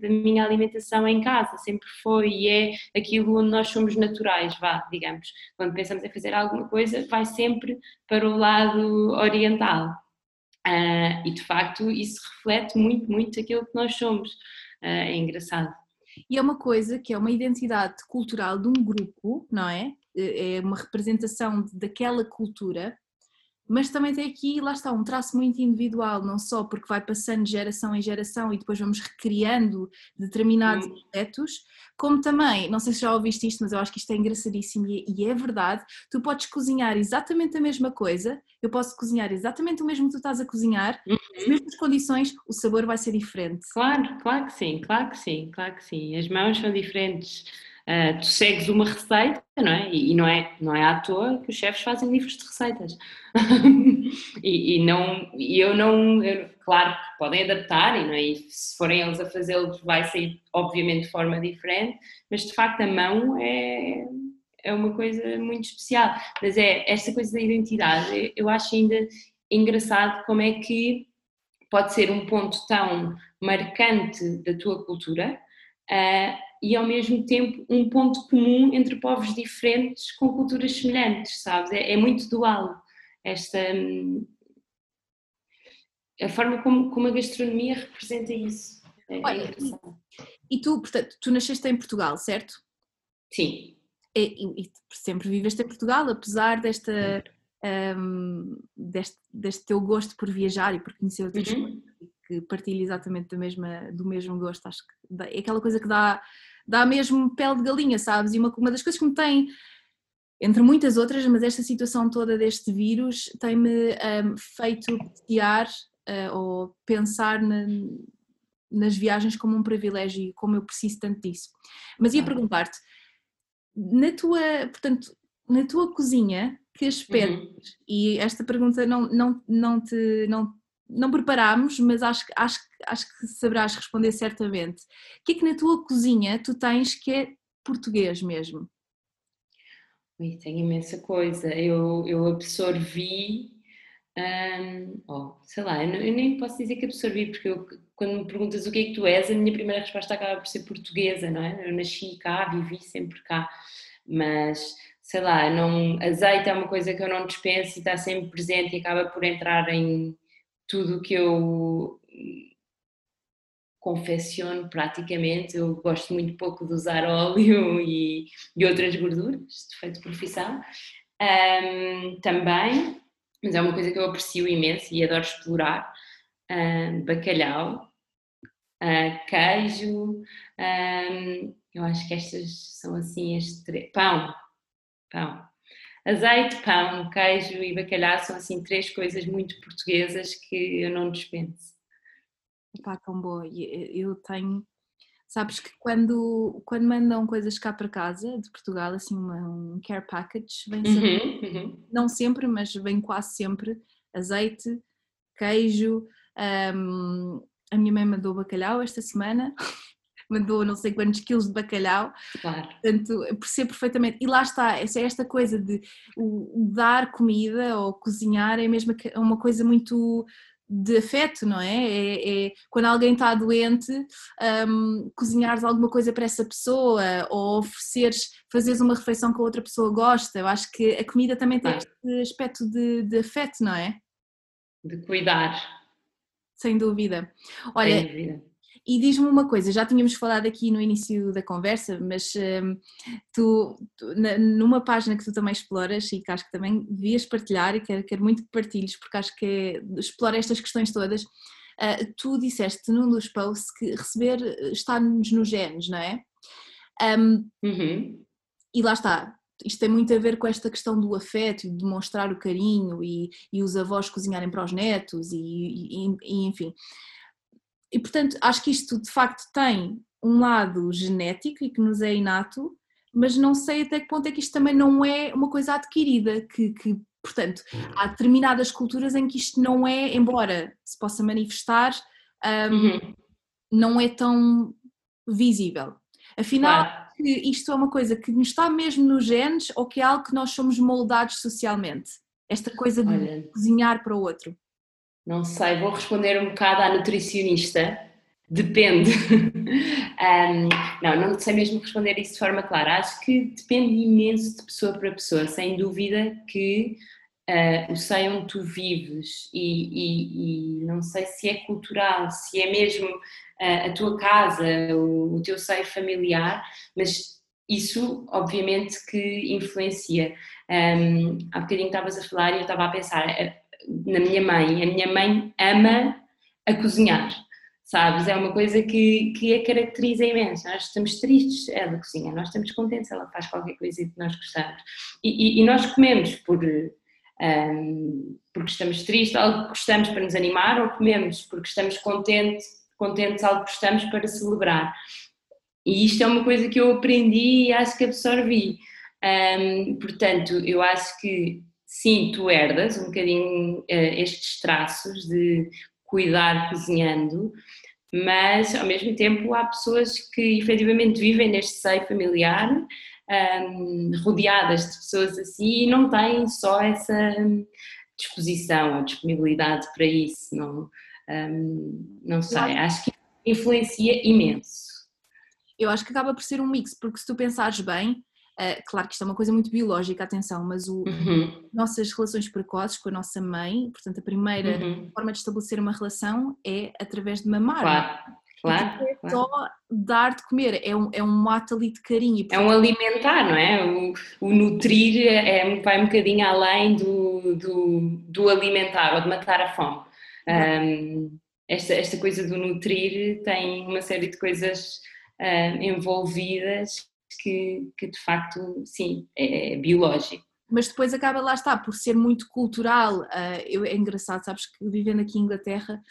da, 0.02 0.10
minha 0.10 0.44
alimentação 0.44 1.08
em 1.08 1.22
casa, 1.22 1.56
sempre 1.60 1.88
foi 2.02 2.28
e 2.28 2.48
é 2.48 2.72
aquilo 2.98 3.38
onde 3.38 3.52
nós 3.52 3.68
somos 3.68 3.96
naturais, 3.96 4.58
vá, 4.58 4.84
digamos. 4.92 5.32
Quando 5.56 5.76
pensamos 5.76 6.04
em 6.04 6.10
fazer 6.10 6.34
alguma 6.34 6.68
coisa, 6.68 7.06
vai 7.08 7.24
sempre 7.24 7.78
para 8.08 8.28
o 8.28 8.36
lado 8.36 9.12
oriental. 9.12 9.92
Uh, 10.68 11.28
e 11.28 11.34
de 11.36 11.44
facto 11.44 11.92
isso 11.92 12.20
reflete 12.34 12.76
muito, 12.76 13.12
muito 13.12 13.40
aquilo 13.40 13.64
que 13.64 13.76
nós 13.76 13.94
somos. 13.94 14.32
Uh, 14.82 15.06
é 15.06 15.16
engraçado. 15.16 15.72
E 16.28 16.36
é 16.36 16.42
uma 16.42 16.58
coisa 16.58 16.98
que 16.98 17.14
é 17.14 17.18
uma 17.18 17.30
identidade 17.30 17.98
cultural 18.08 18.58
de 18.58 18.70
um 18.70 18.84
grupo, 18.84 19.48
não 19.52 19.70
é? 19.70 19.94
É 20.16 20.60
uma 20.62 20.76
representação 20.76 21.64
daquela 21.72 22.26
cultura 22.26 22.98
mas 23.68 23.90
também 23.90 24.14
tem 24.14 24.30
aqui, 24.30 24.62
lá 24.62 24.74
está, 24.74 24.92
um 24.92 25.04
traço 25.04 25.36
muito 25.36 25.62
individual, 25.62 26.24
não 26.24 26.40
só 26.40 26.64
porque 26.64 26.88
vai 26.88 27.02
passando 27.02 27.44
de 27.44 27.52
geração 27.52 27.96
em 27.96 28.02
geração 28.02 28.54
e 28.54 28.58
depois 28.58 28.80
vamos 28.80 29.00
recriando 29.00 29.90
determinados 30.18 30.86
hum. 30.86 30.94
aspectos, 30.94 31.66
como 31.98 32.22
também, 32.22 32.70
não 32.70 32.80
sei 32.80 32.94
se 32.94 33.02
já 33.02 33.14
ouviste 33.14 33.48
isto, 33.48 33.64
mas 33.64 33.72
eu 33.72 33.80
acho 33.80 33.92
que 33.92 34.00
isto 34.00 34.12
é 34.12 34.16
engraçadíssimo 34.16 34.88
e, 34.88 35.06
e 35.08 35.26
é 35.26 35.34
verdade, 35.34 35.84
tu 36.12 36.22
podes 36.22 36.46
cozinhar 36.46 36.96
exatamente 36.98 37.58
a 37.58 37.62
mesma 37.62 37.92
coisa, 37.92 38.42
eu 38.62 38.70
posso 38.70 38.96
cozinhar 38.96 39.32
exatamente 39.32 39.82
o 39.82 39.86
mesmo 39.86 40.06
que 40.06 40.12
tu 40.12 40.18
estás 40.18 40.40
a 40.40 40.46
cozinhar, 40.46 41.02
uhum. 41.08 41.18
nas 41.36 41.48
mesmas 41.48 41.76
condições, 41.78 42.34
o 42.48 42.54
sabor 42.54 42.86
vai 42.86 42.98
ser 42.98 43.12
diferente. 43.12 43.66
Claro, 43.74 44.18
claro 44.22 44.46
que 44.46 44.54
sim, 44.54 44.82
claro 44.82 45.10
que 45.10 45.18
sim, 45.18 45.52
claro 45.54 45.76
que 45.76 45.84
sim, 45.84 46.16
as 46.16 46.28
mãos 46.28 46.58
são 46.58 46.72
diferentes. 46.72 47.46
Uh, 47.88 48.20
tu 48.20 48.26
segues 48.26 48.68
uma 48.68 48.84
receita, 48.84 49.42
não 49.56 49.72
é? 49.72 49.90
E, 49.90 50.12
e, 50.12 50.14
não 50.14 50.28
é, 50.28 50.52
não 50.60 50.76
é 50.76 50.84
à 50.84 51.00
toa 51.00 51.42
que 51.42 51.52
os 51.52 51.56
chefes 51.56 51.82
fazem 51.84 52.12
livros 52.12 52.36
de 52.36 52.44
receitas. 52.44 52.98
e, 54.44 54.76
e, 54.76 54.86
não, 54.86 55.32
e 55.34 55.58
eu 55.58 55.74
não, 55.74 56.22
eu, 56.22 56.50
claro 56.66 56.92
que 56.92 57.18
podem 57.18 57.44
adaptar, 57.44 57.98
e, 57.98 58.06
não 58.06 58.14
é? 58.14 58.22
e 58.22 58.36
se 58.50 58.76
forem 58.78 59.00
eles 59.00 59.22
a 59.22 59.30
fazê-los 59.30 59.80
vai 59.80 60.04
sair 60.04 60.42
obviamente 60.52 61.06
de 61.06 61.12
forma 61.12 61.40
diferente, 61.40 61.98
mas 62.30 62.42
de 62.46 62.54
facto 62.54 62.82
a 62.82 62.88
mão 62.88 63.38
é, 63.40 64.06
é 64.66 64.74
uma 64.74 64.94
coisa 64.94 65.38
muito 65.38 65.64
especial. 65.64 66.14
Mas 66.42 66.58
é 66.58 66.84
esta 66.92 67.14
coisa 67.14 67.32
da 67.32 67.40
identidade, 67.40 68.34
eu 68.36 68.50
acho 68.50 68.76
ainda 68.76 69.08
engraçado 69.50 70.26
como 70.26 70.42
é 70.42 70.60
que 70.60 71.08
pode 71.72 71.94
ser 71.94 72.12
um 72.12 72.26
ponto 72.26 72.58
tão 72.68 73.16
marcante 73.42 74.44
da 74.44 74.58
tua 74.58 74.86
cultura. 74.86 75.40
Uh, 75.90 76.47
e 76.62 76.76
ao 76.76 76.86
mesmo 76.86 77.26
tempo 77.26 77.66
um 77.70 77.90
ponto 77.90 78.28
comum 78.28 78.74
entre 78.74 78.96
povos 78.98 79.34
diferentes 79.34 80.12
com 80.18 80.30
culturas 80.30 80.72
semelhantes, 80.74 81.42
sabes? 81.42 81.72
É, 81.72 81.94
é 81.94 81.98
muito 81.98 82.30
dual 82.30 82.82
esta 83.24 83.60
hum, 83.74 84.26
a 86.22 86.30
forma 86.30 86.64
como, 86.64 86.90
como, 86.90 87.08
a 87.08 87.12
gastronomia 87.12 87.76
representa 87.76 88.34
isso. 88.34 88.82
É, 89.10 89.18
é 89.18 89.22
Olha, 89.24 89.44
é 89.44 90.26
e 90.50 90.60
tu, 90.60 90.82
portanto, 90.82 91.16
tu 91.22 91.32
nasceste 91.32 91.68
em 91.68 91.78
Portugal, 91.78 92.18
certo? 92.18 92.56
Sim. 93.32 93.78
E, 94.16 94.46
e, 94.46 94.64
e 94.64 94.72
sempre 94.92 95.30
viveste 95.30 95.62
em 95.62 95.68
Portugal, 95.68 96.10
apesar 96.10 96.60
desta, 96.60 97.24
um, 97.98 98.58
deste, 98.76 99.20
deste 99.32 99.66
teu 99.66 99.80
gosto 99.80 100.16
por 100.16 100.32
viajar 100.32 100.74
e 100.74 100.80
por 100.80 100.98
conhecer 100.98 101.26
outras 101.26 101.48
uhum 101.50 101.82
que 102.28 102.42
partilha 102.42 102.84
exatamente 102.84 103.30
do 103.30 103.38
mesmo, 103.38 103.66
do 103.94 104.06
mesmo 104.06 104.38
gosto. 104.38 104.68
Acho 104.68 104.84
que 104.86 105.24
é 105.24 105.40
aquela 105.40 105.62
coisa 105.62 105.80
que 105.80 105.88
dá, 105.88 106.22
dá 106.68 106.86
mesmo 106.86 107.34
pele 107.36 107.58
de 107.58 107.64
galinha, 107.64 107.98
sabes? 107.98 108.34
E 108.34 108.40
uma, 108.40 108.54
uma 108.58 108.72
das 108.72 108.84
coisas 108.84 109.00
que 109.00 109.06
me 109.06 109.14
tem, 109.14 109.48
entre 110.42 110.62
muitas 110.62 110.98
outras, 110.98 111.26
mas 111.26 111.42
esta 111.42 111.64
situação 111.64 112.10
toda 112.10 112.38
deste 112.38 112.72
vírus 112.72 113.26
tem-me 113.40 113.94
um, 113.94 114.36
feito 114.38 114.94
apreciar 114.94 115.68
uh, 116.08 116.36
ou 116.36 116.76
pensar 116.86 117.42
na, 117.42 117.66
nas 118.70 118.96
viagens 118.96 119.36
como 119.36 119.56
um 119.56 119.64
privilégio 119.64 120.22
e 120.24 120.34
como 120.34 120.56
eu 120.56 120.62
preciso 120.62 121.00
tanto 121.00 121.22
disso. 121.22 121.50
Mas 122.00 122.14
ia 122.14 122.24
perguntar-te, 122.24 122.78
na 123.76 124.12
tua, 124.12 124.42
portanto, 124.72 125.16
na 125.50 125.66
tua 125.66 125.94
cozinha, 125.94 126.60
que 126.74 126.86
aspectos, 126.86 127.70
uhum. 127.70 127.86
e 127.88 128.20
esta 128.20 128.44
pergunta 128.44 128.86
não, 128.86 129.10
não, 129.10 129.42
não, 129.48 129.82
te, 129.82 130.28
não 130.30 130.54
não 130.90 131.12
preparámos, 131.12 131.80
mas 131.80 132.02
acho, 132.02 132.26
acho, 132.36 132.60
acho 132.86 133.06
que 133.20 133.28
saberás 133.28 133.76
responder 133.76 134.12
certamente. 134.12 134.84
O 134.84 135.26
que 135.26 135.34
é 135.34 135.36
que 135.36 135.46
na 135.46 135.56
tua 135.56 135.86
cozinha 135.86 136.42
tu 136.42 136.58
tens 136.58 136.96
que 136.96 137.12
é 137.12 137.28
português 137.64 138.22
mesmo? 138.22 138.70
Ui, 140.20 140.38
tem 140.38 140.60
imensa 140.60 141.00
coisa. 141.00 141.54
Eu, 141.54 142.06
eu 142.08 142.26
absorvi, 142.28 143.52
hum, 144.18 145.04
oh, 145.08 145.36
sei 145.44 145.64
lá, 145.64 145.84
eu, 145.84 145.94
eu, 145.94 146.14
nem 146.14 146.38
posso 146.38 146.58
dizer 146.58 146.78
que 146.78 146.86
absorvi, 146.86 147.28
porque 147.28 147.50
eu, 147.50 147.68
quando 147.96 148.20
me 148.20 148.28
perguntas 148.28 148.66
o 148.66 148.72
que 148.72 148.80
é 148.80 148.84
que 148.86 148.94
tu 148.94 149.06
és, 149.06 149.30
a 149.30 149.36
minha 149.36 149.54
primeira 149.54 149.82
resposta 149.82 150.14
acaba 150.14 150.40
por 150.40 150.48
ser 150.48 150.64
portuguesa, 150.64 151.30
não 151.30 151.44
é? 151.44 151.70
Eu 151.70 151.76
nasci 151.76 152.18
cá, 152.18 152.50
vivi 152.50 152.82
sempre 152.84 153.22
cá, 153.24 153.48
mas 154.08 154.76
sei 155.02 155.22
lá, 155.22 155.50
não, 155.50 155.98
azeite 156.02 156.50
é 156.50 156.54
uma 156.54 156.68
coisa 156.68 156.94
que 156.94 157.02
eu 157.02 157.08
não 157.08 157.26
dispenso 157.26 157.78
e 157.78 157.80
está 157.80 157.96
sempre 157.96 158.30
presente 158.30 158.76
e 158.76 158.80
acaba 158.80 159.06
por 159.06 159.24
entrar 159.24 159.70
em 159.70 160.18
tudo 160.68 161.02
que 161.02 161.14
eu 161.14 162.00
confecciono 163.80 164.70
praticamente, 164.70 165.56
eu 165.56 165.76
gosto 165.76 166.14
muito 166.14 166.36
pouco 166.36 166.68
de 166.68 166.74
usar 166.74 167.06
óleo 167.06 167.80
e, 167.88 168.26
e 168.56 168.66
outras 168.66 168.96
gorduras, 168.96 169.68
de 169.70 169.78
feito 169.80 170.02
profissão, 170.02 170.62
um, 171.22 172.20
também, 172.20 173.02
mas 173.42 173.56
é 173.56 173.62
uma 173.62 173.74
coisa 173.74 173.90
que 173.92 173.98
eu 173.98 174.06
aprecio 174.06 174.48
imenso 174.48 174.94
e 174.94 175.04
adoro 175.04 175.22
explorar, 175.22 175.94
um, 176.52 177.06
bacalhau, 177.06 177.90
uh, 178.84 179.26
queijo, 179.28 180.22
um, 180.60 181.56
eu 181.74 181.84
acho 181.84 182.08
que 182.10 182.14
estas 182.14 182.80
são 182.80 182.96
assim 182.96 183.38
as 183.38 183.64
três, 183.64 183.90
pão, 183.94 184.34
pão, 185.10 185.47
Azeite, 186.08 186.64
pão, 186.64 187.10
queijo 187.10 187.62
e 187.62 187.76
bacalhau 187.76 188.18
são 188.20 188.38
assim 188.38 188.64
três 188.64 188.90
coisas 188.90 189.26
muito 189.26 189.60
portuguesas 189.60 190.36
que 190.36 190.82
eu 190.82 190.90
não 190.90 191.12
dispenso. 191.12 191.76
Pá, 192.82 192.96
tão 192.96 193.20
boa. 193.20 193.46
Eu 193.46 194.16
tenho, 194.16 194.66
sabes 195.28 195.60
que 195.60 195.70
quando, 195.78 196.62
quando 196.66 196.88
mandam 196.88 197.28
coisas 197.28 197.60
cá 197.60 197.74
para 197.74 197.90
casa 197.90 198.40
de 198.40 198.50
Portugal, 198.50 198.94
assim 198.94 199.16
uma, 199.18 199.36
um 199.36 199.82
care 199.86 200.08
package, 200.08 200.70
vem 200.70 200.86
sempre, 200.86 201.50
uhum, 201.50 201.62
uhum. 201.62 201.88
não 201.92 202.08
sempre, 202.08 202.48
mas 202.48 202.74
vem 202.74 203.02
quase 203.02 203.36
sempre 203.36 203.78
azeite, 204.16 204.82
queijo. 205.38 206.08
Um, 206.74 207.46
a 207.70 207.78
minha 207.78 207.92
mãe 207.92 208.06
mandou 208.06 208.34
bacalhau 208.34 208.82
esta 208.82 209.02
semana 209.02 209.54
mandou 210.30 210.66
não 210.66 210.76
sei 210.76 210.92
quantos 210.92 211.20
quilos 211.22 211.48
de 211.48 211.54
bacalhau. 211.54 212.14
Claro. 212.42 212.68
Portanto, 212.68 213.38
percebo 213.40 213.70
perfeitamente. 213.70 214.18
E 214.22 214.28
lá 214.28 214.42
está, 214.42 214.78
essa 214.78 215.00
é 215.00 215.04
esta 215.04 215.26
coisa 215.26 215.60
de 215.60 215.82
o, 216.16 216.70
dar 216.74 217.12
comida 217.12 217.78
ou 217.80 217.94
cozinhar 217.94 218.60
é 218.60 218.68
mesmo 218.68 218.96
uma 219.16 219.38
coisa 219.38 219.64
muito 219.64 220.26
de 220.70 220.98
afeto, 220.98 221.46
não 221.46 221.62
é? 221.62 221.78
é, 221.78 222.48
é 222.48 222.52
quando 222.70 222.86
alguém 222.86 223.14
está 223.14 223.34
doente, 223.34 223.90
um, 224.68 225.10
cozinhares 225.16 225.64
alguma 225.64 225.90
coisa 225.90 226.12
para 226.12 226.26
essa 226.26 226.44
pessoa 226.44 227.02
ou 227.30 227.60
ofereceres, 227.60 228.32
fazeres 228.52 228.82
uma 228.82 228.94
refeição 228.94 229.34
que 229.34 229.40
a 229.40 229.44
outra 229.46 229.62
pessoa 229.62 229.90
gosta. 229.94 230.40
Eu 230.40 230.48
acho 230.48 230.70
que 230.74 230.92
a 230.92 231.06
comida 231.06 231.38
também 231.38 231.60
tem 231.60 231.78
este 231.78 232.22
aspecto 232.22 232.70
de, 232.70 233.04
de 233.04 233.20
afeto, 233.20 233.60
não 233.62 233.74
é? 233.74 233.98
de 234.88 235.06
cuidar. 235.06 235.62
Sem 236.56 236.78
dúvida. 236.78 237.32
Olha, 237.76 238.00
Sem 238.00 238.08
dúvida. 238.08 238.44
E 238.88 239.00
diz-me 239.02 239.28
uma 239.28 239.50
coisa, 239.50 239.70
já 239.70 239.86
tínhamos 239.86 240.14
falado 240.14 240.48
aqui 240.48 240.72
no 240.72 240.80
início 240.80 241.34
da 241.34 241.44
conversa, 241.44 242.00
mas 242.00 242.32
um, 242.36 242.78
tu, 243.34 243.76
tu 243.98 244.16
na, 244.16 244.38
numa 244.38 244.80
página 244.80 245.18
que 245.18 245.26
tu 245.26 245.34
também 245.34 245.52
exploras 245.52 246.10
e 246.14 246.22
que 246.22 246.32
acho 246.32 246.46
que 246.46 246.52
também 246.52 246.86
devias 246.90 247.26
partilhar 247.26 247.76
e 247.76 247.82
quero, 247.82 248.06
quero 248.06 248.24
muito 248.24 248.44
que 248.44 248.50
partilhes, 248.50 248.98
porque 248.98 249.18
acho 249.18 249.36
que 249.36 249.46
é, 249.46 250.00
explora 250.00 250.38
estas 250.38 250.62
questões 250.62 250.94
todas, 250.94 251.24
uh, 251.24 252.14
tu 252.16 252.40
disseste 252.40 252.90
num 252.90 253.10
dos 253.10 253.28
posts 253.28 253.74
que 253.78 253.92
receber 253.92 254.40
está-nos 254.72 255.34
nos 255.34 255.50
genes, 255.50 255.90
não 255.90 255.98
é? 255.98 256.22
Um, 257.20 257.50
uhum. 257.64 258.26
E 258.74 258.82
lá 258.82 258.94
está, 258.94 259.36
isto 259.66 259.80
tem 259.80 259.90
muito 259.90 260.14
a 260.14 260.20
ver 260.20 260.38
com 260.38 260.48
esta 260.48 260.70
questão 260.70 260.98
do 260.98 261.14
afeto, 261.14 261.64
de 261.64 261.78
demonstrar 261.78 262.32
o 262.32 262.40
carinho 262.40 263.04
e, 263.04 263.30
e 263.52 263.62
os 263.62 263.76
avós 263.76 264.10
cozinharem 264.10 264.50
para 264.50 264.64
os 264.64 264.72
netos 264.72 265.34
e, 265.34 265.38
e, 265.38 266.18
e 266.24 266.48
enfim. 266.48 266.74
E 267.92 268.00
portanto, 268.00 268.38
acho 268.42 268.64
que 268.64 268.72
isto 268.72 269.02
de 269.02 269.10
facto 269.10 269.44
tem 269.54 270.02
um 270.24 270.40
lado 270.40 270.92
genético 270.92 271.64
e 271.64 271.70
que 271.70 271.82
nos 271.82 272.02
é 272.02 272.14
inato, 272.14 272.78
mas 273.14 273.38
não 273.38 273.54
sei 273.54 273.84
até 273.84 274.00
que 274.00 274.08
ponto 274.08 274.28
é 274.28 274.32
que 274.32 274.40
isto 274.40 274.54
também 274.54 274.76
não 274.76 275.04
é 275.04 275.34
uma 275.34 275.50
coisa 275.50 275.74
adquirida, 275.74 276.42
que, 276.42 276.72
que 276.72 277.00
portanto, 277.22 277.62
há 277.96 278.08
determinadas 278.08 278.72
culturas 278.72 279.16
em 279.16 279.28
que 279.28 279.38
isto 279.38 279.62
não 279.62 279.88
é, 279.88 280.16
embora 280.16 280.74
se 280.84 280.98
possa 280.98 281.24
manifestar, 281.24 281.94
um, 282.72 282.76
uhum. 282.76 283.14
não 283.72 284.00
é 284.00 284.10
tão 284.10 284.74
visível. 285.28 285.96
Afinal, 286.38 286.86
claro. 286.86 287.10
isto 287.20 287.72
é 287.72 287.76
uma 287.76 287.90
coisa 287.90 288.16
que 288.16 288.32
nos 288.32 288.50
está 288.50 288.70
mesmo 288.70 289.06
nos 289.06 289.26
genes 289.26 289.72
ou 289.76 289.88
que 289.88 290.00
é 290.00 290.04
algo 290.04 290.24
que 290.24 290.34
nós 290.34 290.52
somos 290.52 290.78
moldados 290.78 291.42
socialmente? 291.42 292.12
Esta 292.50 292.74
coisa 292.76 293.04
de 293.04 293.14
Olha. 293.14 293.50
cozinhar 293.52 294.04
para 294.04 294.16
o 294.16 294.22
outro. 294.22 294.56
Não 295.28 295.44
sei, 295.44 295.78
vou 295.78 295.90
responder 295.90 296.42
um 296.42 296.52
bocado 296.52 296.82
à 296.82 296.94
nutricionista. 296.96 298.00
Depende. 298.50 299.12
um, 299.36 300.70
não, 301.04 301.16
não 301.20 301.38
sei 301.38 301.54
mesmo 301.54 301.82
responder 301.82 302.18
isso 302.18 302.32
de 302.32 302.40
forma 302.40 302.64
clara. 302.64 302.98
Acho 302.98 303.20
que 303.20 303.54
depende 303.54 303.94
imenso 303.94 304.56
de 304.56 304.64
pessoa 304.64 304.98
para 304.98 305.12
pessoa. 305.12 305.46
Sem 305.46 305.76
dúvida 305.76 306.34
que 306.48 306.96
uh, 307.50 307.92
o 307.92 307.96
seio 307.98 308.38
onde 308.38 308.48
tu 308.48 308.64
vives 308.64 309.50
e, 309.54 309.60
e, 309.60 310.82
e, 310.82 310.86
não 310.86 311.02
sei 311.02 311.26
se 311.26 311.50
é 311.50 311.56
cultural, 311.66 312.32
se 312.32 312.62
é 312.62 312.72
mesmo 312.72 313.10
uh, 313.10 313.90
a 313.90 313.92
tua 313.92 314.18
casa, 314.18 314.66
o, 314.96 315.36
o 315.36 315.42
teu 315.42 315.60
seio 315.60 315.86
familiar, 315.86 316.64
mas 316.96 317.38
isso 317.68 318.26
obviamente 318.32 319.06
que 319.06 319.54
influencia. 319.54 320.34
Um, 320.70 321.38
há 321.52 321.60
bocadinho 321.60 321.88
estavas 321.88 322.18
a 322.18 322.24
falar 322.24 322.52
e 322.52 322.56
eu 322.56 322.62
estava 322.62 322.86
a 322.86 322.92
pensar 322.92 323.28
na 323.88 324.20
minha 324.20 324.42
mãe. 324.42 324.84
A 324.84 324.86
minha 324.86 325.12
mãe 325.12 325.54
ama 325.60 326.16
a 326.66 326.74
cozinhar, 326.76 327.34
sabes? 327.84 328.28
É 328.28 328.36
uma 328.36 328.52
coisa 328.52 328.82
que, 328.82 329.34
que 329.38 329.54
a 329.56 329.66
caracteriza 329.66 330.26
imenso. 330.26 330.68
Nós 330.68 330.84
estamos 330.84 331.20
tristes, 331.20 331.70
ela 331.70 331.98
cozinha, 331.98 332.34
nós 332.34 332.50
estamos 332.50 332.72
contentes, 332.72 333.12
ela 333.12 333.30
faz 333.32 333.48
qualquer 333.48 333.76
coisa 333.78 334.04
que 334.04 334.18
nós 334.18 334.36
gostamos. 334.36 334.82
E, 335.24 335.30
e, 335.30 335.62
e 335.62 335.66
nós 335.66 335.86
comemos 335.88 336.36
por. 336.36 336.60
Um, 337.40 338.38
porque 338.52 338.72
estamos 338.72 339.04
tristes, 339.04 339.36
algo 339.36 339.64
que 339.64 339.70
gostamos 339.70 340.10
para 340.10 340.24
nos 340.24 340.34
animar, 340.34 340.82
ou 340.82 340.90
comemos 340.90 341.44
porque 341.44 341.68
estamos 341.68 341.98
contentes, 342.00 342.66
contentes 342.98 343.44
algo 343.44 343.64
que 343.64 343.72
gostamos 343.72 344.04
para 344.06 344.28
celebrar. 344.28 344.94
E 345.86 346.06
isto 346.06 346.22
é 346.22 346.28
uma 346.28 346.44
coisa 346.44 346.68
que 346.68 346.82
eu 346.82 346.94
aprendi 346.94 347.68
e 347.68 347.74
acho 347.74 347.98
que 347.98 348.04
absorvi. 348.06 348.80
Um, 349.24 349.96
portanto, 350.00 350.54
eu 350.66 350.82
acho 350.82 351.20
que 351.22 351.64
sim, 352.02 352.32
tu 352.32 352.50
herdas 352.50 352.98
um 352.98 353.06
bocadinho 353.06 353.80
uh, 353.80 353.86
estes 353.90 354.60
traços 354.60 355.28
de 355.28 355.70
cuidar 356.06 356.70
cozinhando, 356.70 357.52
mas 358.14 358.76
ao 358.76 358.86
mesmo 358.86 359.16
tempo 359.16 359.54
há 359.54 359.66
pessoas 359.66 360.20
que 360.34 360.60
efetivamente 360.60 361.20
vivem 361.20 361.50
neste 361.50 361.74
seio 361.74 362.08
familiar, 362.08 362.70
um, 363.30 364.12
rodeadas 364.24 364.84
de 364.84 364.98
pessoas 364.98 365.38
assim 365.38 365.84
e 365.84 365.88
não 365.88 366.10
têm 366.10 366.48
só 366.48 366.82
essa 366.82 367.36
disposição 368.18 368.98
ou 368.98 369.04
disponibilidade 369.04 369.88
para 369.94 370.06
isso, 370.06 370.56
não, 370.56 370.90
um, 371.30 372.20
não 372.24 372.42
sei, 372.42 372.60
acho 372.60 373.06
que 373.06 373.12
influencia 373.46 374.26
imenso. 374.26 374.88
Eu 375.78 375.90
acho 375.90 376.06
que 376.06 376.12
acaba 376.12 376.34
por 376.34 376.42
ser 376.42 376.62
um 376.62 376.68
mix, 376.68 376.98
porque 377.00 377.18
se 377.18 377.26
tu 377.26 377.36
pensares 377.36 377.82
bem, 377.82 378.24
Uh, 378.60 378.82
claro 378.88 379.08
que 379.08 379.14
isto 379.14 379.24
é 379.24 379.26
uma 379.26 379.36
coisa 379.36 379.54
muito 379.54 379.70
biológica, 379.70 380.24
atenção, 380.24 380.64
mas 380.64 380.88
o, 380.88 381.04
uhum. 381.04 381.70
nossas 381.72 382.12
relações 382.12 382.50
precoces 382.50 382.98
com 382.98 383.10
a 383.10 383.12
nossa 383.12 383.40
mãe, 383.40 383.92
portanto, 383.92 384.20
a 384.20 384.24
primeira 384.24 384.84
uhum. 384.84 385.12
forma 385.14 385.32
de 385.32 385.38
estabelecer 385.38 385.80
uma 385.80 385.92
relação 385.92 386.58
é 386.66 386.92
através 387.00 387.44
de 387.44 387.50
mamar. 387.50 387.82
Claro. 387.82 388.38
Claro, 388.60 389.04
é 389.08 389.14
claro. 389.14 389.38
só 389.38 389.70
dar 389.90 390.36
de 390.36 390.42
comer, 390.48 390.82
é 390.84 390.96
um, 390.96 391.12
é 391.14 391.22
um 391.24 391.48
ato 391.48 391.76
ali 391.76 391.92
de 391.92 392.02
carinho. 392.02 392.48
É 392.52 392.58
um 392.60 392.72
alimentar, 392.72 393.44
não 393.44 393.56
é? 393.56 393.86
O, 393.86 394.14
o 394.42 394.52
nutrir 394.52 395.28
é, 395.28 395.80
vai 395.82 396.02
um 396.02 396.06
bocadinho 396.06 396.46
além 396.46 396.96
do, 396.96 397.56
do, 397.56 398.20
do 398.28 398.50
alimentar 398.50 399.14
ou 399.14 399.22
de 399.22 399.30
matar 399.30 399.62
a 399.62 399.70
fome. 399.70 400.02
Um, 400.48 401.38
esta, 401.68 401.94
esta 401.94 402.18
coisa 402.18 402.48
do 402.48 402.58
nutrir 402.58 403.44
tem 403.44 403.86
uma 403.86 404.02
série 404.02 404.28
de 404.28 404.40
coisas 404.40 405.02
uh, 405.40 405.82
envolvidas 405.82 407.08
que, 407.42 407.90
que 407.98 408.08
de 408.08 408.20
facto, 408.20 408.84
sim, 408.86 409.28
é, 409.38 409.74
é 409.74 409.78
biológico 409.78 410.48
mas 410.70 410.90
depois 410.90 411.14
acaba 411.14 411.40
lá 411.40 411.54
está 411.54 411.78
por 411.78 411.94
ser 411.94 412.14
muito 412.14 412.48
cultural. 412.50 413.22
Uh, 413.22 413.64
eu, 413.66 413.86
é 413.86 413.96
engraçado, 413.96 414.44
sabes 414.44 414.66
que 414.66 414.86
vivendo 414.90 415.22
aqui 415.22 415.40
em 415.40 415.44
Inglaterra, 415.44 416.02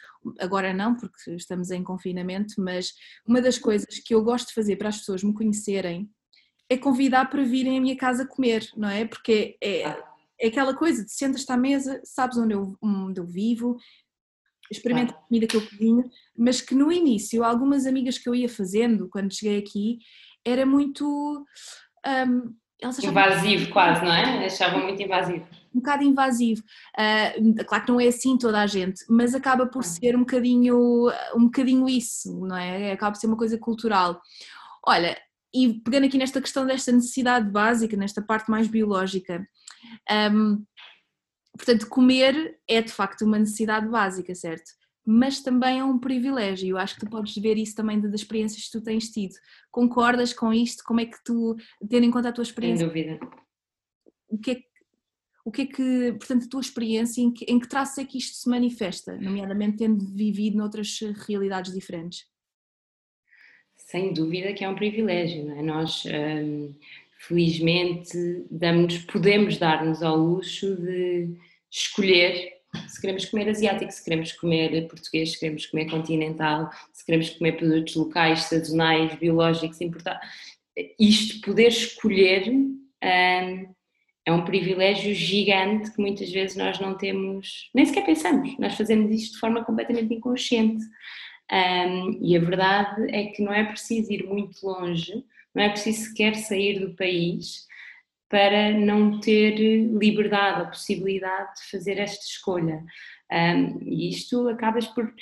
agora 0.41 0.73
não, 0.73 0.97
porque 0.97 1.33
estamos 1.33 1.71
em 1.71 1.85
confinamento, 1.85 2.55
mas 2.59 2.95
uma 3.27 3.41
das 3.41 3.59
coisas 3.59 3.99
que 3.99 4.15
eu 4.15 4.23
gosto 4.25 4.49
de 4.49 4.55
fazer 4.55 4.77
para 4.77 4.89
as 4.89 4.99
pessoas 4.99 5.23
me 5.23 5.35
conhecerem 5.35 6.09
é 6.71 6.77
convidar 6.77 7.29
para 7.29 7.45
virem 7.45 7.79
à 7.79 7.81
minha 7.81 7.97
casa 7.97 8.27
comer, 8.27 8.67
não 8.77 8.89
é? 8.89 9.05
Porque 9.05 9.57
é, 9.63 9.83
é 10.41 10.49
aquela 10.49 10.75
coisa 10.75 11.05
de 11.05 11.13
sentas-te 11.13 11.53
à 11.53 11.57
mesa, 11.57 12.01
sabes 12.03 12.39
onde 12.39 12.55
eu, 12.55 12.77
onde 12.83 13.21
eu 13.21 13.27
vivo, 13.27 13.77
experimenta 14.71 15.13
a 15.13 15.17
comida 15.17 15.47
que 15.47 15.57
eu 15.57 15.69
cozinho, 15.69 16.11
mas 16.37 16.61
que 16.61 16.75
no 16.75 16.91
início, 16.91 17.45
algumas 17.45 17.87
amigas 17.87 18.19
que 18.19 18.29
eu 18.29 18.35
ia 18.35 18.49
fazendo 18.49 19.09
quando 19.09 19.35
cheguei 19.35 19.59
aqui, 19.59 19.99
era 20.47 20.65
muito. 20.65 21.45
Um, 22.07 22.55
invasivo, 23.03 23.73
quase, 23.73 24.05
não 24.05 24.13
é? 24.13 24.47
Achavam 24.47 24.83
muito 24.83 25.03
invasivo. 25.03 25.47
Um 25.75 25.81
bocado 25.81 26.05
invasivo. 26.05 26.63
Uh, 26.97 27.65
claro 27.65 27.85
que 27.85 27.93
não 27.93 28.01
é 28.01 28.07
assim 28.07 28.39
toda 28.39 28.61
a 28.61 28.67
gente, 28.67 29.05
mas 29.09 29.35
acaba 29.35 29.67
por 29.67 29.83
ser 29.83 30.15
um 30.15 30.21
bocadinho, 30.21 31.11
um 31.35 31.47
bocadinho 31.47 31.89
isso, 31.89 32.39
não 32.47 32.57
é? 32.57 32.93
Acaba 32.93 33.13
por 33.13 33.19
ser 33.19 33.27
uma 33.27 33.37
coisa 33.37 33.59
cultural. 33.59 34.21
Olha, 34.87 35.19
e 35.55 35.81
pegando 35.81 36.07
aqui 36.07 36.19
nesta 36.19 36.41
questão 36.41 36.67
desta 36.67 36.93
necessidade 36.93 37.51
básica, 37.51 37.97
nesta 37.97 38.23
parte 38.23 38.51
mais 38.51 38.69
biológica, 38.69 39.47
um, 40.33 40.63
portanto, 41.57 41.89
comer 41.89 42.59
é 42.69 42.83
de 42.83 42.93
facto 42.93 43.23
uma 43.23 43.39
necessidade 43.39 43.89
básica, 43.89 44.35
certo? 44.35 44.71
Mas 45.07 45.41
também 45.41 45.79
é 45.79 45.85
um 45.85 45.99
privilégio. 45.99 46.71
Eu 46.71 46.79
acho 46.79 46.95
que 46.95 47.01
tu 47.01 47.09
podes 47.09 47.37
ver 47.37 47.57
isso 47.57 47.77
também 47.77 48.01
das 48.01 48.13
experiências 48.13 48.65
que 48.65 48.73
tu 48.73 48.83
tens 48.83 49.09
tido. 49.09 49.35
Concordas 49.71 50.33
com 50.33 50.53
isto? 50.53 50.83
Como 50.85 51.01
é 51.01 51.07
que 51.07 51.23
tu, 51.25 51.55
tendo 51.89 52.05
em 52.05 52.11
conta 52.11 52.31
a 52.31 52.33
tua 52.33 52.43
experiência? 52.43 52.79
Sem 52.79 52.89
dúvida. 52.89 53.21
O 54.29 54.37
que 54.37 54.51
é 54.51 54.55
que, 54.57 54.67
o 55.45 55.53
que, 55.53 55.63
é 55.63 55.67
que 55.67 56.13
portanto, 56.19 56.47
a 56.47 56.49
tua 56.49 56.61
experiência, 56.61 57.21
em 57.21 57.33
que, 57.33 57.45
em 57.45 57.61
que 57.61 57.69
traços 57.69 57.99
é 57.99 58.05
que 58.05 58.19
isto 58.19 58.37
se 58.37 58.49
manifesta, 58.51 59.17
nomeadamente 59.17 59.77
tendo 59.77 60.05
vivido 60.13 60.57
noutras 60.57 60.99
realidades 61.29 61.73
diferentes? 61.73 62.27
Sem 63.77 64.13
dúvida 64.13 64.53
que 64.53 64.65
é 64.65 64.69
um 64.69 64.75
privilégio, 64.75 65.45
não 65.47 65.57
é? 65.57 65.63
Nós, 65.63 66.03
hum, 66.05 66.75
felizmente, 67.17 68.45
damos, 68.51 68.99
podemos 69.05 69.57
dar-nos 69.57 70.03
ao 70.03 70.17
luxo 70.17 70.75
de 70.75 71.37
escolher 71.71 72.56
se 72.89 73.01
queremos 73.01 73.25
comer 73.27 73.49
asiático, 73.49 73.91
se 73.91 74.05
queremos 74.05 74.33
comer 74.33 74.89
português, 74.89 75.33
se 75.33 75.41
queremos 75.41 75.67
comer 75.67 75.91
continental, 75.91 76.71
se 76.93 77.05
queremos 77.05 77.31
comer 77.31 77.53
produtos 77.53 77.95
locais, 77.95 78.45
sazonais, 78.45 79.15
biológicos, 79.17 79.81
importados. 79.81 80.27
Isto, 80.99 81.41
poder 81.41 81.69
escolher, 81.69 82.51
um, 82.51 83.75
é 84.27 84.33
um 84.33 84.45
privilégio 84.45 85.15
gigante 85.15 85.93
que 85.93 86.01
muitas 86.01 86.31
vezes 86.31 86.57
nós 86.57 86.81
não 86.81 86.97
temos, 86.97 87.71
nem 87.75 87.87
sequer 87.87 88.05
pensamos, 88.05 88.59
nós 88.59 88.75
fazemos 88.75 89.11
isto 89.13 89.35
de 89.35 89.41
forma 89.41 89.65
completamente 89.65 90.13
inconsciente. 90.13 90.85
Um, 91.51 92.19
e 92.21 92.37
a 92.37 92.41
verdade 92.41 93.09
é 93.15 93.27
que 93.27 93.41
não 93.41 93.53
é 93.53 93.65
preciso 93.65 94.13
ir 94.13 94.25
muito 94.27 94.67
longe, 94.67 95.13
não 95.55 95.63
é 95.63 95.69
preciso 95.69 96.09
sequer 96.09 96.35
sair 96.35 96.81
do 96.81 96.95
país 96.97 97.67
para 98.29 98.73
não 98.73 99.21
ter 99.21 99.57
liberdade 99.57 100.61
ou 100.63 100.67
possibilidade 100.67 101.55
de 101.57 101.71
fazer 101.71 101.99
esta 101.99 102.25
escolha. 102.25 102.85
Um, 103.31 103.79
e 103.83 104.11
isto 104.11 104.49
acabas 104.49 104.87
por, 104.87 105.13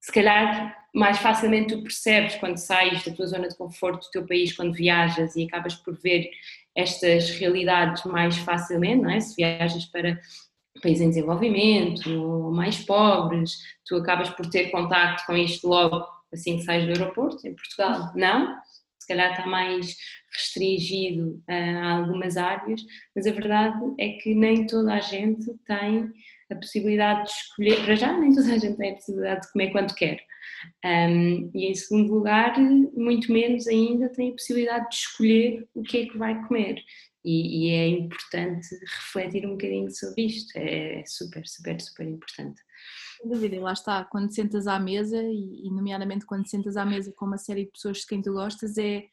se 0.00 0.12
calhar, 0.12 0.76
mais 0.94 1.18
facilmente 1.18 1.74
tu 1.74 1.82
percebes 1.82 2.36
quando 2.36 2.56
sais 2.56 3.04
da 3.04 3.12
tua 3.12 3.26
zona 3.26 3.48
de 3.48 3.56
conforto 3.56 4.06
do 4.06 4.10
teu 4.10 4.26
país, 4.26 4.54
quando 4.54 4.74
viajas 4.74 5.36
e 5.36 5.44
acabas 5.44 5.74
por 5.74 5.94
ver 5.94 6.30
estas 6.74 7.30
realidades 7.30 8.04
mais 8.04 8.36
facilmente, 8.38 9.02
não 9.02 9.10
é? 9.10 9.20
Se 9.20 9.34
viajas 9.34 9.84
para, 9.86 10.18
países 10.80 11.02
em 11.02 11.08
desenvolvimento 11.08 12.10
ou 12.10 12.52
mais 12.52 12.78
pobres, 12.84 13.56
tu 13.84 13.96
acabas 13.96 14.30
por 14.30 14.48
ter 14.48 14.70
contacto 14.70 15.26
com 15.26 15.36
isto 15.36 15.66
logo 15.68 16.06
assim 16.32 16.56
que 16.56 16.64
sais 16.64 16.84
do 16.84 16.90
aeroporto, 16.90 17.46
em 17.46 17.54
Portugal 17.54 18.12
não, 18.14 18.56
se 19.06 19.14
calhar 19.14 19.30
está 19.30 19.46
mais 19.46 19.96
restringido 20.32 21.40
a 21.46 21.92
algumas 21.92 22.36
áreas, 22.36 22.82
mas 23.14 23.26
a 23.26 23.30
verdade 23.30 23.78
é 23.98 24.08
que 24.14 24.34
nem 24.34 24.66
toda 24.66 24.94
a 24.94 25.00
gente 25.00 25.46
tem 25.64 26.10
a 26.50 26.54
possibilidade 26.56 27.24
de 27.24 27.30
escolher, 27.30 27.84
para 27.84 27.94
já 27.94 28.18
nem 28.18 28.34
toda 28.34 28.52
a 28.52 28.58
gente 28.58 28.76
tem 28.76 28.90
a 28.90 28.94
possibilidade 28.94 29.40
de 29.42 29.52
comer 29.52 29.70
quando 29.70 29.94
quer. 29.94 30.20
Um, 30.84 31.50
e 31.54 31.66
em 31.66 31.74
segundo 31.74 32.14
lugar, 32.14 32.58
muito 32.58 33.32
menos 33.32 33.68
ainda 33.68 34.08
tem 34.08 34.30
a 34.30 34.32
possibilidade 34.32 34.88
de 34.88 34.96
escolher 34.96 35.68
o 35.74 35.82
que 35.82 35.98
é 35.98 36.06
que 36.06 36.18
vai 36.18 36.44
comer. 36.46 36.82
E, 37.24 37.66
e 37.66 37.70
é 37.70 37.88
importante 37.88 38.68
refletir 38.84 39.46
um 39.46 39.52
bocadinho 39.52 39.90
sobre 39.90 40.26
isto, 40.26 40.56
é, 40.56 41.00
é 41.00 41.06
super, 41.06 41.46
super, 41.46 41.80
super 41.80 42.06
importante. 42.06 42.60
Sem 43.16 43.30
dúvida, 43.30 43.60
lá 43.60 43.72
está, 43.72 44.04
quando 44.04 44.34
sentas 44.34 44.66
à 44.66 44.78
mesa, 44.78 45.22
e, 45.22 45.66
e 45.66 45.70
nomeadamente 45.70 46.26
quando 46.26 46.48
sentas 46.48 46.76
à 46.76 46.84
mesa 46.84 47.12
com 47.16 47.26
uma 47.26 47.38
série 47.38 47.64
de 47.64 47.72
pessoas 47.72 47.98
de 47.98 48.06
quem 48.06 48.20
tu 48.20 48.32
gostas, 48.32 48.76
é, 48.76 49.04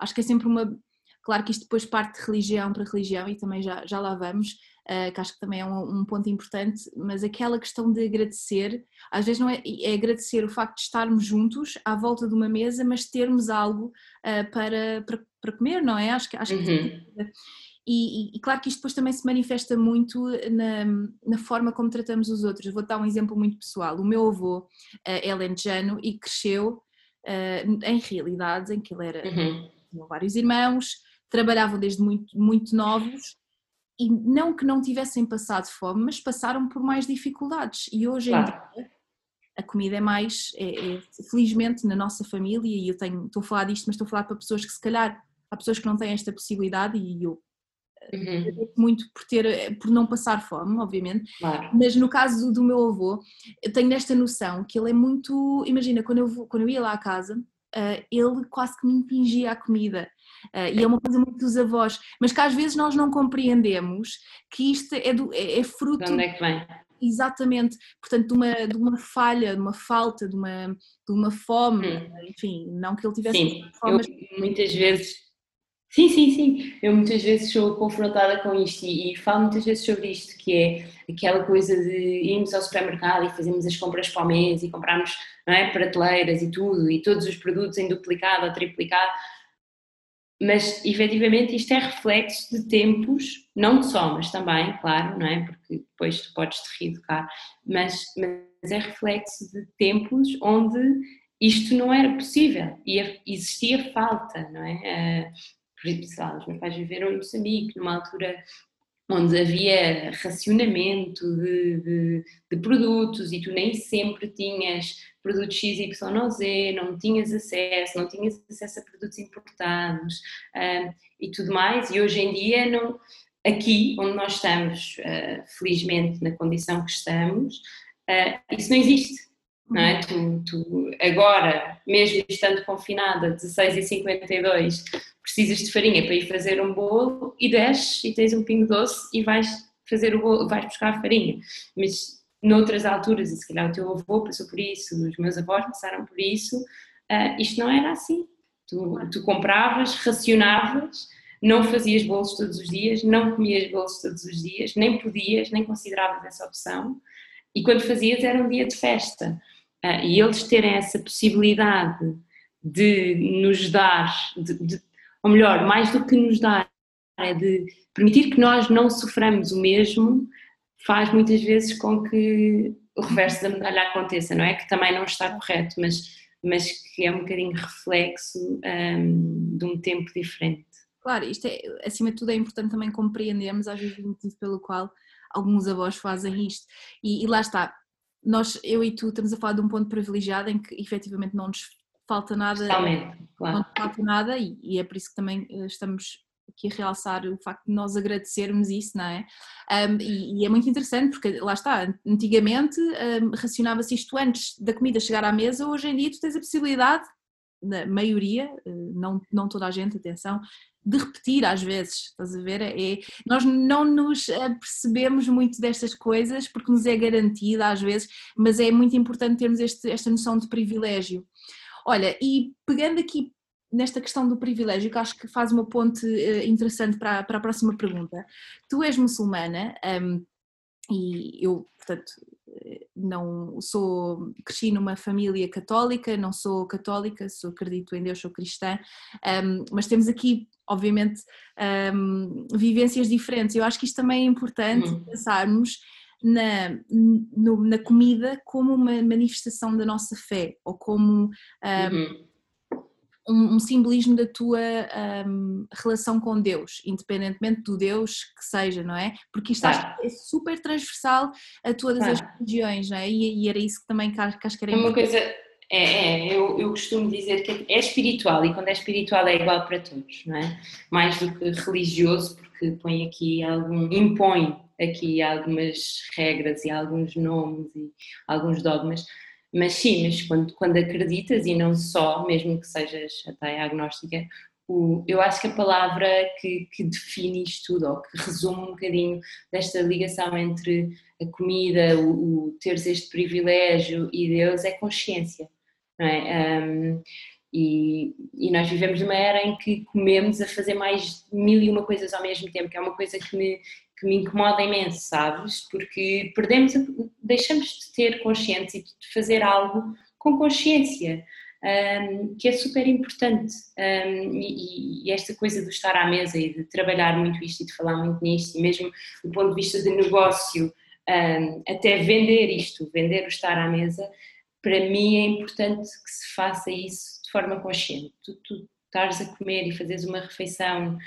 acho 0.00 0.14
que 0.14 0.20
é 0.20 0.24
sempre 0.24 0.46
uma, 0.46 0.78
claro 1.22 1.44
que 1.44 1.50
isto 1.50 1.62
depois 1.62 1.84
parte 1.84 2.20
de 2.20 2.26
religião 2.26 2.72
para 2.72 2.84
religião 2.84 3.28
e 3.28 3.36
também 3.36 3.62
já, 3.62 3.84
já 3.86 4.00
lá 4.00 4.14
vamos, 4.14 4.52
uh, 4.88 5.12
que 5.12 5.20
acho 5.20 5.34
que 5.34 5.40
também 5.40 5.60
é 5.60 5.64
um, 5.64 6.00
um, 6.00 6.04
ponto 6.04 6.28
importante, 6.28 6.90
mas 6.96 7.22
aquela 7.22 7.58
questão 7.58 7.92
de 7.92 8.04
agradecer, 8.04 8.84
às 9.10 9.26
vezes 9.26 9.40
não 9.40 9.48
é, 9.48 9.62
é 9.64 9.94
agradecer 9.94 10.44
o 10.44 10.48
facto 10.48 10.76
de 10.76 10.82
estarmos 10.82 11.24
juntos 11.24 11.78
à 11.84 11.94
volta 11.94 12.26
de 12.26 12.34
uma 12.34 12.48
mesa, 12.48 12.84
mas 12.84 13.08
termos 13.10 13.48
algo 13.48 13.86
uh, 13.86 14.50
para, 14.50 15.02
para, 15.06 15.22
para, 15.40 15.52
comer, 15.56 15.82
não 15.82 15.98
é? 15.98 16.10
Acho 16.10 16.30
que, 16.30 16.36
acho 16.36 16.56
que 16.56 16.70
uhum. 16.70 17.30
E, 17.92 18.28
e, 18.28 18.36
e, 18.36 18.40
claro 18.40 18.60
que 18.60 18.68
isto 18.68 18.78
depois 18.78 18.94
também 18.94 19.12
se 19.12 19.26
manifesta 19.26 19.76
muito 19.76 20.24
na, 20.48 20.84
na 21.26 21.38
forma 21.38 21.72
como 21.72 21.90
tratamos 21.90 22.28
os 22.28 22.44
outros. 22.44 22.72
vou 22.72 22.86
dar 22.86 22.98
um 22.98 23.04
exemplo 23.04 23.36
muito 23.36 23.58
pessoal. 23.58 23.96
O 23.96 24.04
meu 24.04 24.28
avô 24.28 24.58
uh, 24.58 24.68
é 25.04 25.34
lentejano 25.34 25.98
e 26.00 26.16
cresceu 26.16 26.84
uh, 27.26 27.84
em 27.84 27.98
realidades 27.98 28.70
em 28.70 28.80
que 28.80 28.94
ele 28.94 29.08
era 29.08 29.28
uhum. 29.28 30.06
vários 30.06 30.36
irmãos, 30.36 30.98
trabalhavam 31.28 31.80
desde 31.80 32.00
muito, 32.00 32.38
muito 32.38 32.76
novos 32.76 33.36
e 33.98 34.08
não 34.08 34.54
que 34.54 34.64
não 34.64 34.80
tivessem 34.80 35.26
passado 35.26 35.66
fome, 35.66 36.04
mas 36.04 36.20
passaram 36.20 36.68
por 36.68 36.84
mais 36.84 37.08
dificuldades. 37.08 37.90
E 37.92 38.06
hoje 38.06 38.30
claro. 38.30 38.52
em 38.76 38.82
dia 38.82 38.90
a 39.58 39.64
comida 39.64 39.96
é 39.96 40.00
mais, 40.00 40.52
é, 40.54 40.94
é, 40.94 41.02
felizmente 41.28 41.84
na 41.88 41.96
nossa 41.96 42.22
família, 42.22 42.70
e 42.70 42.88
eu 42.88 42.96
tenho, 42.96 43.26
estou 43.26 43.42
a 43.42 43.44
falar 43.44 43.64
disto, 43.64 43.86
mas 43.86 43.94
estou 43.94 44.06
a 44.06 44.08
falar 44.08 44.24
para 44.24 44.36
pessoas 44.36 44.64
que 44.64 44.70
se 44.70 44.80
calhar 44.80 45.20
há 45.50 45.56
pessoas 45.56 45.80
que 45.80 45.86
não 45.86 45.96
têm 45.96 46.12
esta 46.12 46.32
possibilidade 46.32 46.96
e 46.96 47.24
eu 47.24 47.42
Uhum. 48.12 48.68
muito 48.76 49.04
por 49.14 49.24
ter 49.24 49.78
por 49.78 49.90
não 49.90 50.06
passar 50.06 50.48
fome, 50.48 50.78
obviamente. 50.78 51.30
Claro. 51.38 51.70
Mas 51.72 51.94
no 51.94 52.08
caso 52.08 52.52
do, 52.52 52.62
meu 52.62 52.88
avô, 52.88 53.20
eu 53.62 53.72
tenho 53.72 53.92
esta 53.92 54.14
noção 54.14 54.64
que 54.68 54.78
ele 54.78 54.90
é 54.90 54.92
muito. 54.92 55.64
Imagina, 55.66 56.02
quando 56.02 56.18
eu, 56.18 56.26
vou, 56.26 56.46
quando 56.46 56.62
eu 56.62 56.68
ia 56.68 56.80
lá 56.80 56.92
à 56.92 56.98
casa, 56.98 57.36
uh, 57.36 58.04
ele 58.10 58.44
quase 58.48 58.78
que 58.78 58.86
me 58.86 58.94
impingia 58.94 59.52
a 59.52 59.56
comida. 59.56 60.10
Uh, 60.54 60.74
e 60.74 60.82
é 60.82 60.86
uma 60.86 61.00
coisa 61.00 61.18
muito 61.18 61.38
dos 61.38 61.56
avós, 61.56 62.00
mas 62.20 62.32
que 62.32 62.40
às 62.40 62.54
vezes 62.54 62.76
nós 62.76 62.94
não 62.94 63.10
compreendemos 63.10 64.18
que 64.50 64.72
isto 64.72 64.94
é, 64.94 65.12
do, 65.12 65.32
é, 65.32 65.60
é 65.60 65.64
fruto. 65.64 66.04
De 66.04 66.12
onde 66.12 66.24
é 66.24 66.32
que 66.32 66.40
vem? 66.40 66.66
Exatamente, 67.02 67.78
portanto, 68.00 68.28
de 68.28 68.34
uma, 68.34 68.66
de 68.66 68.76
uma 68.76 68.98
falha, 68.98 69.54
de 69.54 69.60
uma 69.60 69.72
falta, 69.72 70.28
de 70.28 70.36
uma, 70.36 70.66
de 70.68 71.14
uma 71.14 71.30
fome, 71.30 71.96
hum. 71.96 72.10
enfim, 72.28 72.66
não 72.72 72.94
que 72.94 73.06
ele 73.06 73.14
tivesse 73.14 73.38
Sim, 73.38 73.62
fome, 73.80 73.92
eu, 73.92 73.96
mas... 73.96 74.38
muitas 74.38 74.74
vezes 74.74 75.29
Sim, 75.90 76.08
sim, 76.08 76.30
sim. 76.30 76.78
Eu 76.80 76.94
muitas 76.94 77.20
vezes 77.22 77.52
sou 77.52 77.74
confrontada 77.74 78.38
com 78.42 78.54
isto 78.54 78.86
e, 78.86 79.12
e, 79.12 79.16
falo 79.16 79.42
muitas 79.42 79.64
vezes 79.64 79.84
sobre 79.84 80.08
isto, 80.12 80.38
que 80.38 80.52
é 80.54 80.88
aquela 81.12 81.44
coisa 81.44 81.76
de 81.76 81.96
irmos 82.32 82.54
ao 82.54 82.62
supermercado 82.62 83.26
e 83.26 83.30
fazermos 83.30 83.66
as 83.66 83.76
compras 83.76 84.08
para 84.08 84.22
o 84.22 84.26
mês 84.26 84.62
e 84.62 84.70
comprarmos 84.70 85.18
não 85.44 85.52
é, 85.52 85.70
prateleiras 85.72 86.42
e 86.42 86.50
tudo, 86.50 86.88
e 86.88 87.02
todos 87.02 87.26
os 87.26 87.36
produtos 87.36 87.76
em 87.76 87.88
duplicado 87.88 88.46
ou 88.46 88.52
triplicado. 88.52 89.10
Mas 90.40 90.84
efetivamente 90.84 91.56
isto 91.56 91.72
é 91.74 91.78
reflexo 91.80 92.56
de 92.56 92.68
tempos, 92.68 93.48
não 93.54 93.82
só, 93.82 94.14
mas 94.14 94.30
também, 94.30 94.76
claro, 94.78 95.18
não 95.18 95.26
é? 95.26 95.44
Porque 95.44 95.78
depois 95.78 96.20
tu 96.22 96.32
podes 96.34 96.58
te 96.60 96.84
reeducar, 96.84 97.28
mas, 97.66 98.04
mas 98.16 98.70
é 98.70 98.78
reflexo 98.78 99.50
de 99.52 99.66
tempos 99.76 100.28
onde 100.40 100.78
isto 101.40 101.74
não 101.74 101.92
era 101.92 102.14
possível 102.14 102.78
e 102.86 103.00
existia 103.26 103.92
falta, 103.92 104.48
não 104.50 104.64
é? 104.64 105.32
Por 105.80 105.88
exemplo, 105.88 106.38
os 106.38 106.46
meus 106.46 106.60
pais 106.60 106.76
viveram 106.76 107.12
em 107.12 107.16
Moçambique, 107.16 107.78
numa 107.78 107.96
altura 107.96 108.36
onde 109.10 109.38
havia 109.38 110.10
racionamento 110.12 111.36
de, 111.36 111.80
de, 111.80 112.24
de, 112.50 112.56
produtos 112.58 113.32
e 113.32 113.40
tu 113.40 113.50
nem 113.50 113.74
sempre 113.74 114.28
tinhas 114.28 114.96
produtos 115.22 115.56
XYZ, 115.56 116.00
não 116.74 116.98
tinhas 116.98 117.32
acesso, 117.32 117.98
não 117.98 118.08
tinhas 118.08 118.40
acesso 118.48 118.80
a 118.80 118.82
produtos 118.82 119.18
importados 119.18 120.20
uh, 120.54 120.94
e 121.20 121.30
tudo 121.30 121.52
mais, 121.52 121.90
e 121.90 122.00
hoje 122.00 122.20
em 122.20 122.32
dia 122.32 122.66
não, 122.66 122.98
aqui 123.44 123.96
onde 123.98 124.16
nós 124.16 124.34
estamos, 124.34 124.96
uh, 124.98 125.42
felizmente 125.58 126.22
na 126.22 126.30
condição 126.32 126.84
que 126.84 126.92
estamos, 126.92 127.56
uh, 128.08 128.56
isso 128.56 128.70
não 128.70 128.76
existe. 128.76 129.29
Não 129.70 129.80
é? 129.80 130.00
tu, 130.00 130.42
tu 130.48 130.90
agora, 131.00 131.80
mesmo 131.86 132.24
estando 132.28 132.64
confinada, 132.64 133.36
16h52, 133.36 134.82
precisas 135.22 135.58
de 135.58 135.72
farinha 135.72 136.04
para 136.04 136.14
ir 136.14 136.26
fazer 136.26 136.60
um 136.60 136.74
bolo 136.74 137.36
e 137.38 137.48
desces 137.48 138.02
e 138.02 138.12
tens 138.12 138.32
um 138.32 138.42
pingo 138.42 138.66
doce 138.66 139.08
e 139.14 139.22
vais 139.22 139.46
fazer 139.88 140.14
o 140.14 140.20
bolo, 140.20 140.48
vais 140.48 140.64
buscar 140.64 140.94
a 140.94 141.00
farinha. 141.00 141.38
Mas 141.76 142.20
noutras 142.42 142.84
alturas, 142.84 143.30
e 143.30 143.36
se 143.36 143.46
calhar 143.46 143.70
o 143.70 143.72
teu 143.72 143.90
avô 143.90 144.24
passou 144.24 144.48
por 144.48 144.58
isso, 144.58 144.94
os 145.06 145.16
meus 145.18 145.38
avós 145.38 145.64
passaram 145.66 146.04
por 146.04 146.18
isso, 146.18 146.56
uh, 146.58 147.40
isto 147.40 147.60
não 147.60 147.70
era 147.70 147.92
assim. 147.92 148.26
Tu, 148.66 149.10
tu 149.12 149.22
compravas, 149.22 149.94
racionavas, 149.96 151.08
não 151.42 151.64
fazias 151.64 152.02
bolos 152.02 152.36
todos 152.36 152.58
os 152.58 152.68
dias, 152.68 153.02
não 153.02 153.32
comias 153.32 153.70
bolos 153.70 154.00
todos 154.00 154.24
os 154.24 154.42
dias, 154.42 154.74
nem 154.74 154.98
podias, 154.98 155.50
nem 155.50 155.64
consideravas 155.64 156.24
essa 156.24 156.44
opção, 156.44 157.00
e 157.54 157.62
quando 157.62 157.80
fazias 157.80 158.22
era 158.22 158.42
um 158.42 158.48
dia 158.48 158.66
de 158.66 158.76
festa. 158.76 159.40
Uh, 159.84 160.04
e 160.04 160.20
eles 160.20 160.42
terem 160.44 160.74
essa 160.74 160.98
possibilidade 160.98 162.14
de 162.62 163.14
nos 163.42 163.70
dar, 163.70 164.14
de, 164.36 164.54
de, 164.54 164.82
ou 165.22 165.30
melhor, 165.30 165.66
mais 165.66 165.90
do 165.92 166.04
que 166.04 166.16
nos 166.16 166.38
dar, 166.38 166.68
é 167.18 167.34
de 167.34 167.66
permitir 167.94 168.30
que 168.30 168.40
nós 168.40 168.68
não 168.68 168.90
soframos 168.90 169.52
o 169.52 169.60
mesmo, 169.60 170.28
faz 170.86 171.12
muitas 171.12 171.42
vezes 171.42 171.78
com 171.78 172.02
que 172.02 172.74
o 172.96 173.02
reverso 173.02 173.42
da 173.42 173.48
medalha 173.48 173.82
aconteça, 173.88 174.34
não 174.34 174.44
é? 174.44 174.54
Que 174.54 174.68
também 174.68 174.94
não 174.94 175.04
está 175.04 175.30
correto, 175.30 175.80
mas, 175.80 176.16
mas 176.42 176.70
que 176.94 177.06
é 177.06 177.10
um 177.10 177.20
bocadinho 177.20 177.52
reflexo 177.52 178.60
um, 178.64 179.56
de 179.58 179.64
um 179.64 179.80
tempo 179.80 180.12
diferente. 180.14 180.66
Claro, 181.00 181.24
isto 181.24 181.46
é, 181.46 181.60
acima 181.84 182.10
de 182.10 182.18
tudo 182.18 182.30
é 182.30 182.34
importante 182.34 182.70
também 182.70 182.92
compreendermos 182.92 183.66
às 183.66 183.80
vezes 183.80 183.98
o 183.98 184.08
motivo 184.08 184.36
pelo 184.38 184.60
qual 184.60 184.90
alguns 185.30 185.66
avós 185.66 185.96
fazem 185.96 186.46
isto. 186.46 186.66
E, 187.02 187.24
e, 187.24 187.26
lá 187.26 187.40
está, 187.40 187.74
nós, 188.24 188.58
eu 188.62 188.84
e 188.84 188.94
tu, 188.94 189.08
estamos 189.08 189.32
a 189.32 189.36
falar 189.36 189.54
de 189.54 189.60
um 189.60 189.68
ponto 189.68 189.88
privilegiado 189.88 190.50
em 190.50 190.58
que 190.58 190.74
efetivamente 190.80 191.34
não 191.34 191.48
nos 191.48 191.68
falta 192.06 192.36
nada, 192.36 192.66
claro. 193.36 193.58
não 193.58 193.64
falta 193.76 194.02
nada 194.02 194.36
e, 194.36 194.58
e, 194.62 194.78
é 194.78 194.84
por 194.84 194.96
isso 194.96 195.10
que 195.10 195.14
também 195.14 195.46
eh, 195.48 195.66
estamos 195.66 196.18
aqui 196.48 196.66
a 196.66 196.76
realçar 196.76 197.24
o 197.26 197.38
facto 197.38 197.66
de 197.66 197.72
nós 197.72 197.96
agradecermos 197.96 198.68
isso, 198.68 198.98
não 198.98 199.04
é? 199.04 199.24
Um, 199.70 199.96
e, 200.00 200.40
e, 200.40 200.44
é 200.44 200.48
muito 200.48 200.68
interessante 200.68 201.12
porque 201.12 201.38
lá 201.40 201.54
está, 201.54 201.94
antigamente 202.04 202.80
um, 202.80 203.30
racionava-se 203.36 203.94
isto 203.94 204.18
antes 204.18 204.58
da 204.58 204.74
comida 204.74 204.98
chegar 204.98 205.24
à 205.24 205.32
mesa, 205.32 205.66
hoje 205.66 205.88
em 205.88 205.96
dia 205.96 206.10
tu 206.10 206.20
tens 206.20 206.34
a 206.34 206.40
possibilidade, 206.40 207.06
na 207.62 207.86
maioria, 207.86 208.50
eh, 208.64 208.70
não, 208.94 209.20
não 209.32 209.48
toda 209.48 209.66
a 209.66 209.70
gente, 209.70 209.96
atenção, 209.96 210.40
de 210.84 210.98
repetir 210.98 211.44
às 211.44 211.62
vezes, 211.62 212.10
estás 212.10 212.34
a 212.34 212.40
ver? 212.40 212.62
É, 212.62 212.98
nós 213.26 213.44
não 213.44 213.84
nos 213.84 214.26
percebemos 214.58 215.28
muito 215.28 215.60
destas 215.60 215.94
coisas 215.94 216.48
porque 216.48 216.72
nos 216.72 216.86
é 216.86 216.96
garantida 216.96 217.68
às 217.68 217.82
vezes, 217.82 218.08
mas 218.36 218.58
é 218.58 218.70
muito 218.70 218.96
importante 218.96 219.38
termos 219.38 219.60
este, 219.60 219.90
esta 219.90 220.10
noção 220.10 220.38
de 220.38 220.48
privilégio. 220.48 221.26
Olha, 221.86 222.16
e 222.20 222.52
pegando 222.66 223.00
aqui 223.00 223.32
nesta 223.72 224.00
questão 224.00 224.28
do 224.28 224.36
privilégio, 224.36 224.90
que 224.90 224.98
acho 224.98 225.16
que 225.16 225.28
faz 225.28 225.52
uma 225.52 225.64
ponte 225.64 226.04
uh, 226.04 226.46
interessante 226.46 226.98
para, 226.98 227.22
para 227.22 227.38
a 227.38 227.40
próxima 227.40 227.76
pergunta. 227.76 228.24
Tu 228.68 228.82
és 228.82 228.96
muçulmana 228.96 229.74
um, 230.02 230.24
e 230.90 231.44
eu, 231.46 231.68
portanto, 231.78 232.12
eh, 232.18 232.36
não 233.02 233.60
sou, 233.60 234.32
cresci 234.44 234.70
numa 234.70 234.96
família 234.96 235.48
católica, 235.48 236.16
não 236.16 236.32
sou 236.32 236.66
católica, 236.66 237.28
sou, 237.28 237.50
acredito 237.50 237.94
em 237.96 238.02
Deus, 238.02 238.18
sou 238.18 238.30
cristã, 238.30 238.78
um, 239.44 239.64
mas 239.72 239.86
temos 239.86 240.08
aqui, 240.08 240.48
obviamente, 240.68 241.22
um, 241.94 242.46
vivências 242.52 243.08
diferentes. 243.08 243.56
Eu 243.56 243.64
acho 243.64 243.78
que 243.78 243.86
isto 243.86 243.96
também 243.96 244.22
é 244.22 244.30
importante 244.30 244.88
uhum. 244.88 245.04
pensarmos 245.04 245.78
na, 246.22 246.78
no, 246.90 247.64
na 247.64 247.78
comida 247.78 248.40
como 248.44 248.74
uma 248.74 249.02
manifestação 249.02 249.76
da 249.76 249.86
nossa 249.86 250.14
fé 250.16 250.56
ou 250.64 250.76
como 250.76 251.24
um, 251.24 251.96
uhum. 251.96 252.29
Um, 253.30 253.54
um 253.54 253.60
simbolismo 253.60 254.16
da 254.16 254.26
tua 254.26 254.58
um, 255.26 255.66
relação 255.72 256.18
com 256.18 256.40
Deus, 256.40 256.82
independentemente 256.84 257.62
do 257.62 257.76
Deus 257.76 258.24
que 258.36 258.44
seja, 258.44 258.82
não 258.82 258.96
é? 258.96 259.14
Porque 259.32 259.52
isto 259.52 259.62
Claro. 259.62 259.96
é 260.02 260.08
super 260.08 260.60
transversal 260.60 261.30
a 261.64 261.72
todas 261.72 262.02
as 262.06 262.20
Claro. 262.20 262.34
religiões, 262.38 262.90
não 262.90 262.96
é? 262.96 263.08
E, 263.08 263.44
e 263.44 263.48
era 263.48 263.58
isso 263.58 263.80
que 263.80 263.86
também 263.86 264.10
que 264.10 264.20
acho 264.20 264.58
que 264.58 264.64
era 264.64 264.72
É 264.72 264.76
uma 264.76 264.92
coisa, 264.92 265.16
é, 265.18 265.36
é, 265.70 266.36
eu, 266.36 266.58
eu 266.58 266.70
costumo 266.70 267.08
dizer 267.10 267.42
que 267.42 267.64
é 267.72 267.78
espiritual 267.78 268.44
e 268.44 268.52
quando 268.52 268.68
é 268.68 268.72
espiritual 268.72 269.26
é 269.28 269.36
igual 269.36 269.64
para 269.66 269.78
todos, 269.80 270.22
não 270.26 270.36
é? 270.36 270.60
Mais 270.90 271.18
do 271.18 271.32
que 271.32 271.50
religioso, 271.50 272.36
porque 272.36 272.72
põe 272.72 273.06
aqui 273.06 273.42
algum, 273.44 273.90
impõe 273.92 274.56
aqui 274.80 275.22
algumas 275.22 276.00
regras 276.16 276.64
e 276.64 276.70
alguns 276.70 277.14
nomes 277.14 277.70
e 277.76 277.92
alguns 278.26 278.62
dogmas, 278.62 279.04
mas 279.52 279.74
sim, 279.74 280.06
mas 280.06 280.22
quando, 280.22 280.54
quando 280.54 280.76
acreditas 280.76 281.44
e 281.46 281.54
não 281.54 281.74
só, 281.74 282.24
mesmo 282.26 282.60
que 282.60 282.66
sejas 282.66 283.12
até 283.26 283.60
agnóstica, 283.60 284.26
o, 284.68 285.04
eu 285.08 285.20
acho 285.20 285.40
que 285.40 285.48
a 285.48 285.54
palavra 285.54 286.06
que, 286.40 286.68
que 286.72 286.84
define 286.84 287.42
isto 287.42 287.74
tudo, 287.74 287.88
ou 287.88 288.02
que 288.02 288.16
resume 288.16 288.62
um 288.62 288.66
bocadinho 288.66 289.20
desta 289.52 289.82
ligação 289.82 290.38
entre 290.38 290.90
a 291.20 291.26
comida, 291.26 291.98
o, 291.98 292.46
o 292.46 292.58
teres 292.60 292.86
este 292.86 293.10
privilégio 293.10 294.08
e 294.12 294.28
Deus 294.28 294.64
é 294.64 294.70
consciência, 294.70 295.48
não 295.98 296.06
é? 296.06 296.60
Um, 296.60 297.02
e, 297.52 298.14
e 298.32 298.50
nós 298.52 298.68
vivemos 298.70 299.00
numa 299.00 299.14
era 299.14 299.44
em 299.44 299.56
que 299.56 299.84
comemos 299.86 300.40
a 300.40 300.46
fazer 300.46 300.74
mais 300.74 301.26
mil 301.32 301.60
e 301.60 301.68
uma 301.68 301.82
coisas 301.82 302.14
ao 302.14 302.22
mesmo 302.22 302.50
tempo, 302.52 302.68
que 302.68 302.76
é 302.76 302.80
uma 302.80 302.94
coisa 302.94 303.18
que 303.18 303.36
me, 303.36 303.60
que 304.00 304.06
me 304.06 304.16
incomoda 304.16 304.62
imenso, 304.62 305.00
sabes? 305.00 305.68
Porque 305.70 306.32
perdemos, 306.34 306.72
deixamos 307.22 307.66
de 307.66 307.92
ter 307.94 308.22
consciência 308.22 308.78
e 308.78 308.82
de 308.82 309.12
fazer 309.12 309.42
algo 309.42 309.94
com 310.18 310.38
consciência, 310.38 311.22
um, 311.62 312.34
que 312.36 312.48
é 312.48 312.52
super 312.52 312.86
importante. 312.86 313.54
Um, 313.78 314.34
e, 314.34 315.06
e 315.06 315.10
esta 315.12 315.34
coisa 315.34 315.62
do 315.62 315.68
estar 315.68 315.94
à 315.94 316.08
mesa 316.08 316.38
e 316.38 316.54
de 316.54 316.64
trabalhar 316.64 317.18
muito 317.18 317.44
isto 317.44 317.62
e 317.62 317.66
de 317.66 317.74
falar 317.74 317.96
muito 317.98 318.22
nisto, 318.22 318.58
e 318.58 318.62
mesmo 318.62 318.90
do 319.22 319.30
ponto 319.30 319.50
de 319.50 319.62
vista 319.62 319.82
de 319.82 319.90
negócio, 319.90 320.72
um, 321.08 321.62
até 321.68 321.98
vender 321.98 322.46
isto, 322.48 322.90
vender 322.92 323.24
o 323.24 323.28
estar 323.28 323.58
à 323.58 323.68
mesa, 323.68 324.10
para 324.62 324.80
mim 324.88 325.16
é 325.16 325.26
importante 325.26 325.88
que 325.88 326.10
se 326.10 326.34
faça 326.34 326.70
isso 326.70 327.22
de 327.24 327.30
forma 327.30 327.60
consciente. 327.60 328.14
Tu, 328.24 328.34
tu 328.36 328.68
a 328.92 329.36
comer 329.36 329.68
e 329.68 329.76
fazeres 329.76 330.04
uma 330.04 330.20
refeição 330.20 330.98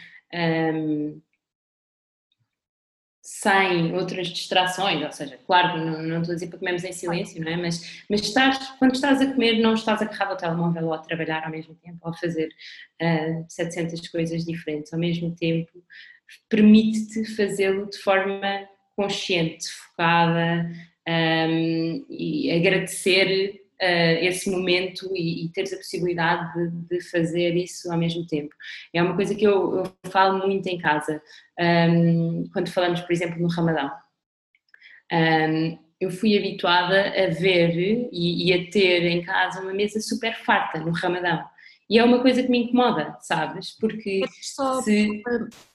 sem 3.23 3.95
outras 3.95 4.27
distrações, 4.27 5.01
ou 5.01 5.11
seja, 5.13 5.39
claro, 5.47 5.77
não, 5.77 6.03
não 6.03 6.19
estou 6.19 6.33
a 6.33 6.35
dizer 6.35 6.47
para 6.47 6.59
comermos 6.59 6.83
em 6.83 6.91
silêncio, 6.91 7.41
não 7.41 7.49
é? 7.49 7.55
Mas, 7.55 8.03
mas 8.09 8.19
estás, 8.19 8.57
quando 8.77 8.95
estás 8.95 9.21
a 9.21 9.31
comer, 9.31 9.61
não 9.61 9.75
estás 9.75 10.01
agarrado 10.01 10.31
ao 10.31 10.37
telemóvel 10.37 10.87
ou 10.87 10.93
a 10.93 10.97
trabalhar 10.97 11.45
ao 11.45 11.49
mesmo 11.49 11.73
tempo, 11.75 11.99
ou 12.01 12.11
a 12.11 12.17
fazer 12.17 12.49
uh, 13.01 13.45
700 13.47 14.09
coisas 14.09 14.43
diferentes 14.43 14.91
ao 14.91 14.99
mesmo 14.99 15.33
tempo, 15.37 15.71
permite-te 16.49 17.23
fazê-lo 17.33 17.89
de 17.89 17.97
forma 17.99 18.67
consciente, 18.93 19.69
focada 19.71 20.69
um, 21.07 22.05
e 22.09 22.51
agradecer 22.51 23.62
esse 23.83 24.49
momento 24.49 25.09
e, 25.15 25.45
e 25.45 25.49
teres 25.49 25.73
a 25.73 25.77
possibilidade 25.77 26.53
de, 26.53 26.97
de, 26.97 27.01
fazer 27.09 27.55
isso 27.55 27.91
ao 27.91 27.97
mesmo 27.97 28.25
tempo. 28.25 28.53
É 28.93 29.01
uma 29.01 29.15
coisa 29.15 29.35
que 29.35 29.45
eu, 29.45 29.77
eu 29.77 30.11
falo 30.11 30.45
muito 30.45 30.67
em 30.67 30.77
casa, 30.77 31.21
um, 31.59 32.45
quando 32.53 32.71
falamos, 32.71 33.01
por 33.01 33.11
exemplo, 33.11 33.41
no 33.41 33.47
Ramadão. 33.47 33.91
Um, 35.11 35.77
eu 35.99 36.11
fui 36.11 36.37
habituada 36.37 37.09
a 37.09 37.29
ver 37.29 38.09
e, 38.11 38.49
e, 38.49 38.53
a 38.53 38.69
ter 38.69 39.05
em 39.05 39.23
casa 39.23 39.61
uma 39.61 39.73
mesa 39.73 40.01
super 40.01 40.35
farta 40.43 40.79
no 40.79 40.91
Ramadão. 40.91 41.43
E 41.89 41.97
é 41.97 42.03
uma 42.03 42.21
coisa 42.21 42.43
que 42.43 42.49
me 42.49 42.63
incomoda, 42.63 43.17
sabes? 43.21 43.77
Porque 43.79 44.21
só, 44.41 44.81
se... 44.81 45.21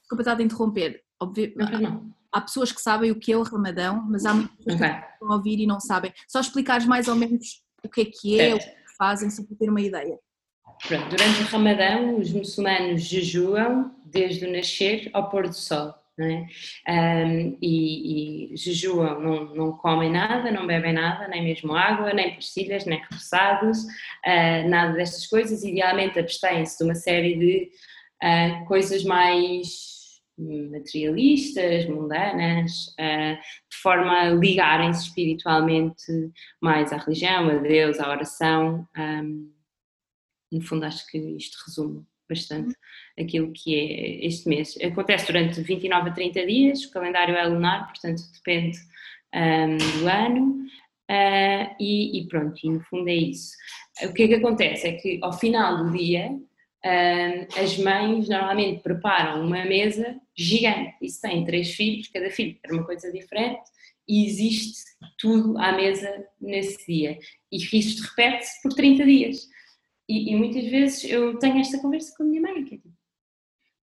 Desculpa 0.01 0.23
estar 0.23 0.37
a 0.37 0.43
interromper. 0.43 1.03
Obvi... 1.21 1.55
Não, 1.57 1.81
não. 1.81 2.15
Há 2.31 2.43
pessoas 2.43 2.73
que 2.73 2.81
sabem 2.81 3.11
o 3.11 3.19
que 3.19 3.33
é 3.33 3.37
o 3.37 3.43
Ramadão, 3.43 4.05
mas 4.09 4.27
há 4.27 4.35
muitas 4.35 4.57
pessoas 4.57 4.81
okay. 4.81 4.89
que 4.89 5.13
estão 5.13 5.33
a 5.33 5.37
ouvir 5.37 5.61
e 5.61 5.67
não 5.67 5.81
sabem. 5.81 6.13
Só 6.27 6.41
explicares 6.41 6.87
mais 6.87 7.09
ou 7.09 7.15
menos 7.15 7.63
o 7.85 7.89
que 7.89 8.01
é 8.03 8.05
que 8.05 8.41
é, 8.41 8.51
certo. 8.51 8.65
o 8.65 8.87
que 8.87 8.97
fazem, 8.97 9.31
só 9.31 9.43
para 9.45 9.57
ter 9.57 9.71
uma 9.71 9.81
ideia. 9.81 10.19
Pronto, 10.87 11.09
durante 11.09 11.43
o 11.43 11.47
Ramadão, 11.47 12.19
os 12.19 12.33
muçulmanos 12.33 13.03
jejuam 13.03 13.95
desde 14.05 14.47
o 14.47 14.53
nascer 14.53 15.11
ao 15.13 15.29
pôr 15.29 15.49
do 15.49 15.55
sol. 15.55 15.95
É? 16.21 17.25
Um, 17.25 17.57
e, 17.63 18.53
e, 18.53 18.57
jejuam, 18.57 19.21
não, 19.21 19.55
não, 19.55 19.73
comem 19.73 20.11
nada, 20.11 20.51
não 20.51 20.67
bebem 20.67 20.93
nada, 20.93 21.29
nem 21.29 21.45
mesmo 21.45 21.77
água, 21.77 22.13
nem 22.13 22.35
pastilhas, 22.35 22.85
nem 22.87 22.99
repousados, 22.99 23.85
uh, 23.85 24.69
nada 24.69 24.95
destas 24.95 25.27
coisas. 25.29 25.63
Idealmente 25.63 26.19
abstêm-se 26.19 26.79
de 26.79 26.85
uma 26.85 26.97
série 26.97 27.37
de 27.37 27.71
uh, 28.25 28.65
coisas 28.67 29.05
mais 29.05 29.98
materialistas, 30.39 31.87
mundanas, 31.87 32.89
uh, 32.99 33.37
de 33.71 33.77
forma 33.83 34.13
a 34.13 34.31
ligarem-se 34.31 35.09
espiritualmente 35.09 36.31
mais 36.61 36.93
à 36.93 36.99
religião, 36.99 37.49
a 37.49 37.57
Deus, 37.57 37.99
à 37.99 38.11
oração. 38.11 38.87
No 40.51 40.63
fundo, 40.63 40.85
acho 40.85 41.07
que 41.09 41.19
isto 41.19 41.59
resume 41.67 42.07
bastante 42.29 42.75
aquilo 43.19 43.53
que 43.53 43.75
é 43.75 44.27
este 44.27 44.49
mês. 44.49 44.77
Acontece 44.83 45.27
durante 45.27 45.61
29 45.61 46.11
a 46.11 46.13
30 46.13 46.47
dias, 46.47 46.85
o 46.85 46.91
calendário 46.91 47.35
é 47.35 47.47
lunar, 47.47 47.87
portanto 47.89 48.23
depende 48.33 48.79
do 50.01 50.09
ano, 50.09 50.67
uh, 51.11 51.77
e, 51.81 52.21
e, 52.21 52.29
pronto, 52.29 52.59
e 52.63 52.71
no 52.71 52.81
fundo 52.81 53.09
é 53.09 53.15
isso. 53.15 53.53
O 54.05 54.13
que 54.13 54.25
é 54.25 54.29
que 54.29 54.35
acontece? 54.35 54.87
É 54.87 54.93
que 54.93 55.19
ao 55.23 55.33
final 55.33 55.85
do 55.85 55.91
dia, 55.97 56.31
um, 56.85 57.61
as 57.61 57.77
mães 57.79 58.29
normalmente 58.29 58.83
preparam 58.83 59.45
uma 59.45 59.65
mesa 59.65 60.21
gigante, 60.37 60.97
e 61.03 61.09
se 61.09 61.21
têm 61.21 61.45
três 61.45 61.75
filhos, 61.75 62.09
cada 62.09 62.31
filho 62.31 62.57
quer 62.63 62.73
uma 62.73 62.85
coisa 62.85 63.11
diferente, 63.13 63.63
e 64.07 64.25
existe 64.25 64.85
tudo 65.19 65.59
à 65.59 65.73
mesa 65.73 66.27
nesse 66.41 66.87
dia. 66.87 67.19
E 67.53 67.57
isto 67.57 68.03
repete-se 68.03 68.63
por 68.63 68.73
30 68.73 69.05
dias. 69.05 69.47
E, 70.09 70.33
e, 70.33 70.37
muitas 70.37 70.65
vezes 70.65 71.05
eu 71.05 71.39
tenho 71.39 71.59
esta 71.59 71.79
conversa 71.79 72.15
com 72.17 72.23
a 72.23 72.27
minha 72.27 72.41
mãe, 72.41 72.65
que 72.65 72.77
é 72.77 72.79
tipo, 72.79 72.99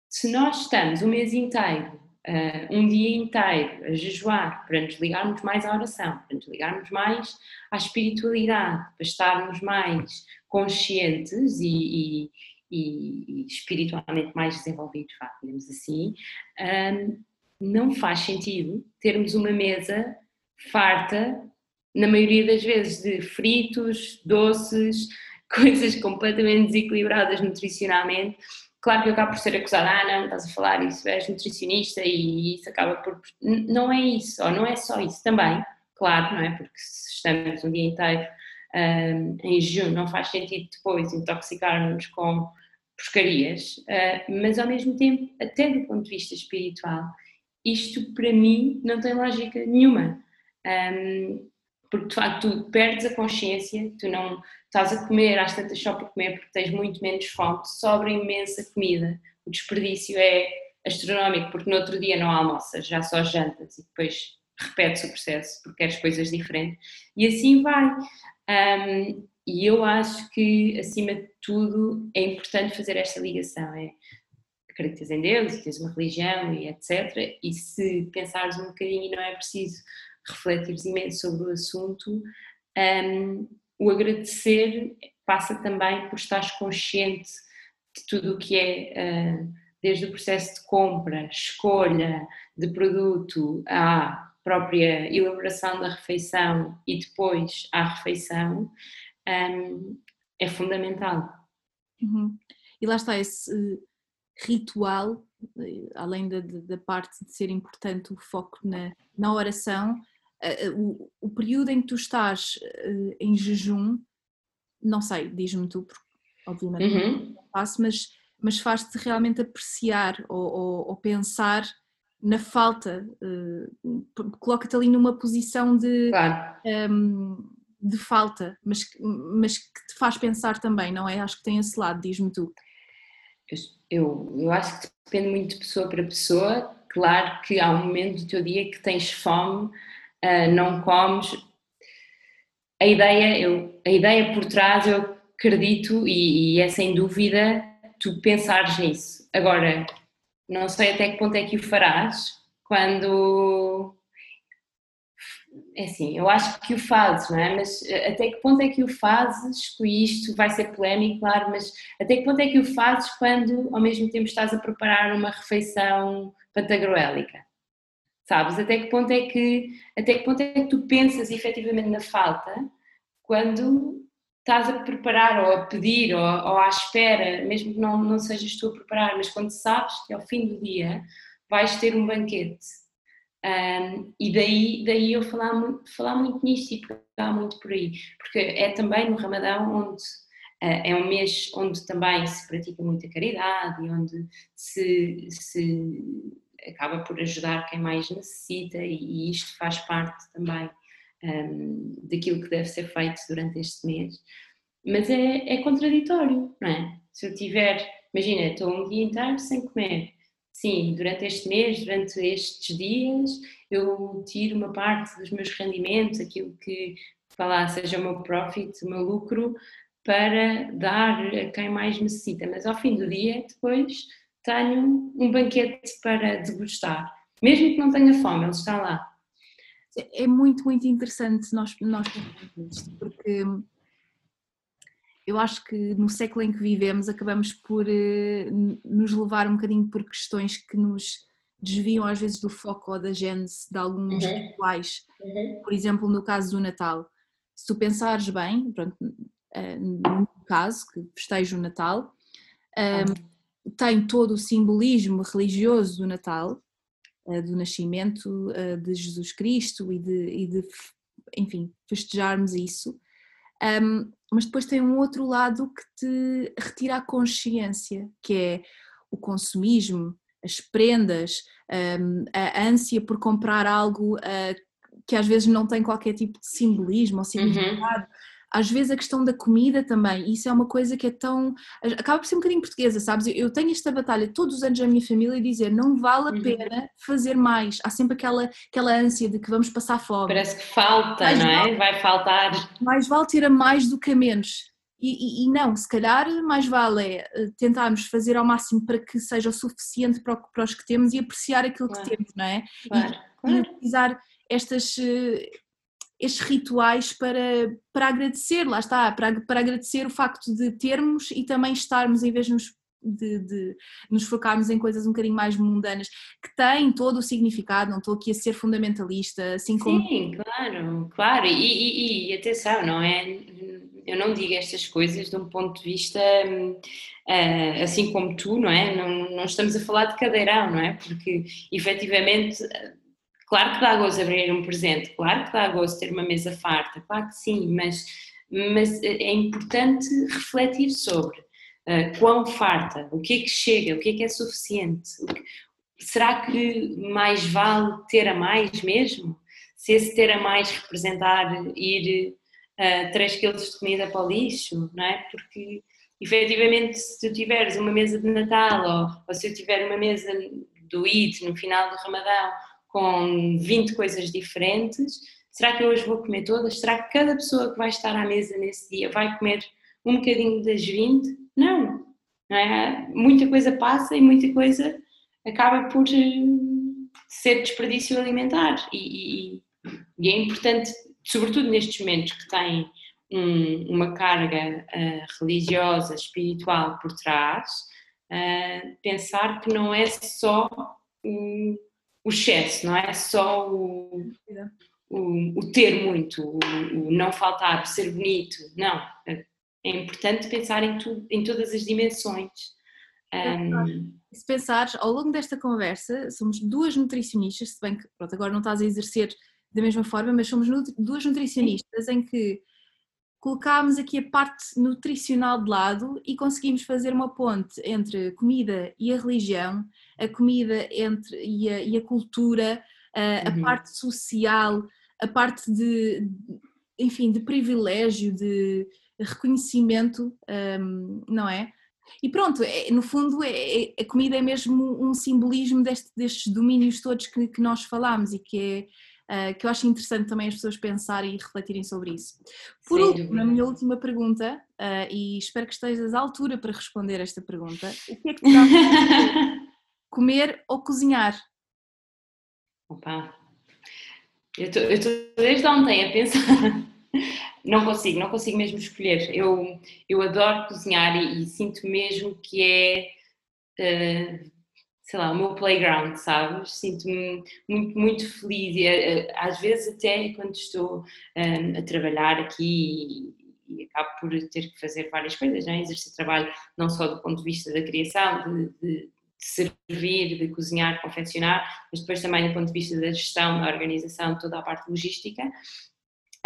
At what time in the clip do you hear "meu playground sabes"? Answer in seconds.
465.34-466.72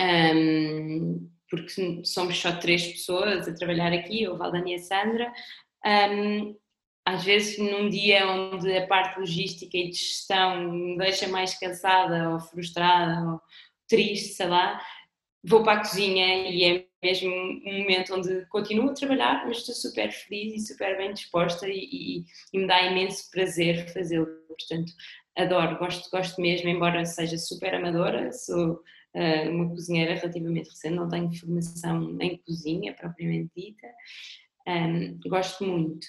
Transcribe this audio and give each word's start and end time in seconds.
um, 0.01 1.28
porque 1.51 2.05
somos 2.05 2.39
só 2.39 2.57
três 2.57 2.86
pessoas 2.86 3.49
a 3.49 3.55
trabalhar 3.55 3.93
aqui, 3.93 4.22
eu, 4.22 4.36
Valdania 4.36 4.76
e 4.76 4.78
a 4.78 4.82
Sandra. 4.82 5.32
Um, 5.84 6.57
às 7.05 7.24
vezes, 7.24 7.59
num 7.59 7.89
dia 7.89 8.28
onde 8.28 8.70
a 8.76 8.86
parte 8.86 9.18
logística 9.18 9.76
e 9.76 9.91
de 9.91 9.97
gestão 9.97 10.70
me 10.70 10.99
deixa 10.99 11.26
mais 11.26 11.59
cansada 11.59 12.30
ou 12.30 12.39
frustrada 12.39 13.32
ou 13.32 13.41
triste, 13.89 14.34
sei 14.34 14.47
lá, 14.47 14.80
vou 15.45 15.62
para 15.62 15.80
a 15.80 15.84
cozinha 15.84 16.49
e 16.51 16.64
é 16.64 16.86
mesmo 17.03 17.30
um 17.30 17.78
momento 17.80 18.14
onde 18.14 18.47
continuo 18.47 18.91
a 18.91 18.95
trabalhar, 18.95 19.47
mas 19.47 19.59
estou 19.59 19.74
super 19.74 20.11
feliz 20.11 20.55
e 20.55 20.66
super 20.66 20.97
bem 20.97 21.12
disposta 21.12 21.68
e, 21.68 21.78
e, 21.78 22.24
e 22.53 22.59
me 22.59 22.66
dá 22.66 22.82
imenso 22.82 23.30
prazer 23.30 23.93
fazê-lo. 23.93 24.26
Portanto, 24.49 24.93
adoro, 25.36 25.78
gosto, 25.78 26.11
gosto 26.11 26.41
mesmo, 26.41 26.68
embora 26.68 27.05
seja 27.05 27.39
super 27.39 27.74
amadora, 27.74 28.32
sou 28.32 28.82
uh, 29.14 29.51
uma 29.51 29.68
cozinheira 29.68 30.14
relativamente 30.14 30.70
recente, 30.70 30.97
não 30.97 31.09
tenho 31.09 31.32
formação 31.32 32.18
em 32.20 32.36
cozinha 32.39 32.93
propriamente 32.95 33.51
dita, 33.57 33.86
um, 34.66 35.18
gosto 35.28 35.64
muito. 35.64 36.07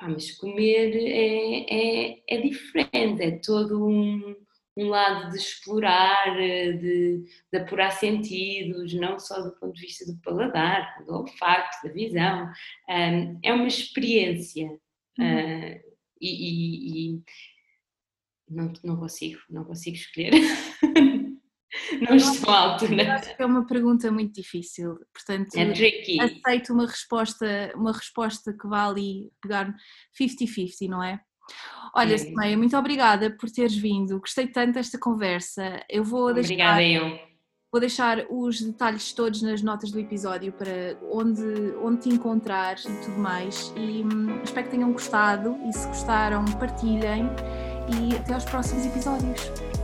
Ah, 0.00 0.08
mas 0.08 0.30
comer 0.30 0.96
é, 0.96 2.14
é, 2.14 2.22
é 2.26 2.40
diferente, 2.40 3.22
é 3.22 3.32
todo 3.32 3.86
um, 3.86 4.34
um 4.80 4.88
lado 4.88 5.30
de 5.30 5.36
explorar, 5.36 6.36
de, 6.36 7.24
de 7.52 7.58
apurar 7.58 7.90
sentidos, 7.90 8.94
não 8.94 9.18
só 9.18 9.42
do 9.42 9.52
ponto 9.58 9.74
de 9.74 9.82
vista 9.82 10.06
do 10.06 10.18
paladar, 10.20 11.04
do 11.04 11.14
olfato, 11.14 11.86
da 11.86 11.92
visão. 11.92 12.50
Um, 12.88 13.38
é 13.42 13.52
uma 13.52 13.66
experiência. 13.66 14.66
Uhum. 15.18 15.74
Uh, 15.76 15.80
e, 16.20 16.28
e, 16.30 17.14
e 17.14 17.22
não, 18.48 18.72
não 18.82 18.96
consigo, 18.96 19.40
não 19.50 19.64
consigo 19.64 19.96
escolher. 19.96 20.32
não 22.00 22.16
estou 22.16 22.50
à 22.50 22.58
altura. 22.58 23.14
Acho 23.14 23.36
que 23.36 23.42
é 23.42 23.46
uma 23.46 23.66
pergunta 23.66 24.10
muito 24.10 24.34
difícil, 24.34 24.98
portanto 25.12 25.54
é 25.56 25.70
aceito 26.24 26.72
uma 26.72 26.86
resposta, 26.86 27.72
uma 27.74 27.92
resposta 27.92 28.52
que 28.52 28.66
vale 28.66 29.30
pegar 29.42 29.74
50-50, 30.20 30.88
não 30.88 31.02
é? 31.02 31.20
Olha, 31.94 32.14
é. 32.14 32.56
muito 32.56 32.76
obrigada 32.76 33.30
por 33.30 33.50
teres 33.50 33.76
vindo, 33.76 34.20
gostei 34.20 34.46
tanto 34.46 34.74
desta 34.74 34.98
conversa. 34.98 35.84
Eu 35.88 36.04
vou 36.04 36.32
deixar. 36.32 36.52
Obrigada 36.52 36.82
eu. 36.82 37.30
Vou 37.72 37.80
deixar 37.80 38.26
os 38.28 38.60
detalhes 38.60 39.12
todos 39.12 39.42
nas 39.42 39.62
notas 39.62 39.92
do 39.92 40.00
episódio 40.00 40.52
para 40.52 40.98
onde, 41.08 41.42
onde 41.80 42.00
te 42.02 42.08
encontrar 42.08 42.76
e 42.80 43.04
tudo 43.04 43.18
mais. 43.18 43.72
E 43.76 44.02
hum, 44.02 44.40
espero 44.42 44.66
que 44.66 44.72
tenham 44.72 44.92
gostado 44.92 45.56
e 45.68 45.72
se 45.72 45.86
gostaram, 45.86 46.44
partilhem. 46.58 47.30
E 47.88 48.16
até 48.16 48.34
aos 48.34 48.44
próximos 48.44 48.86
episódios. 48.86 49.79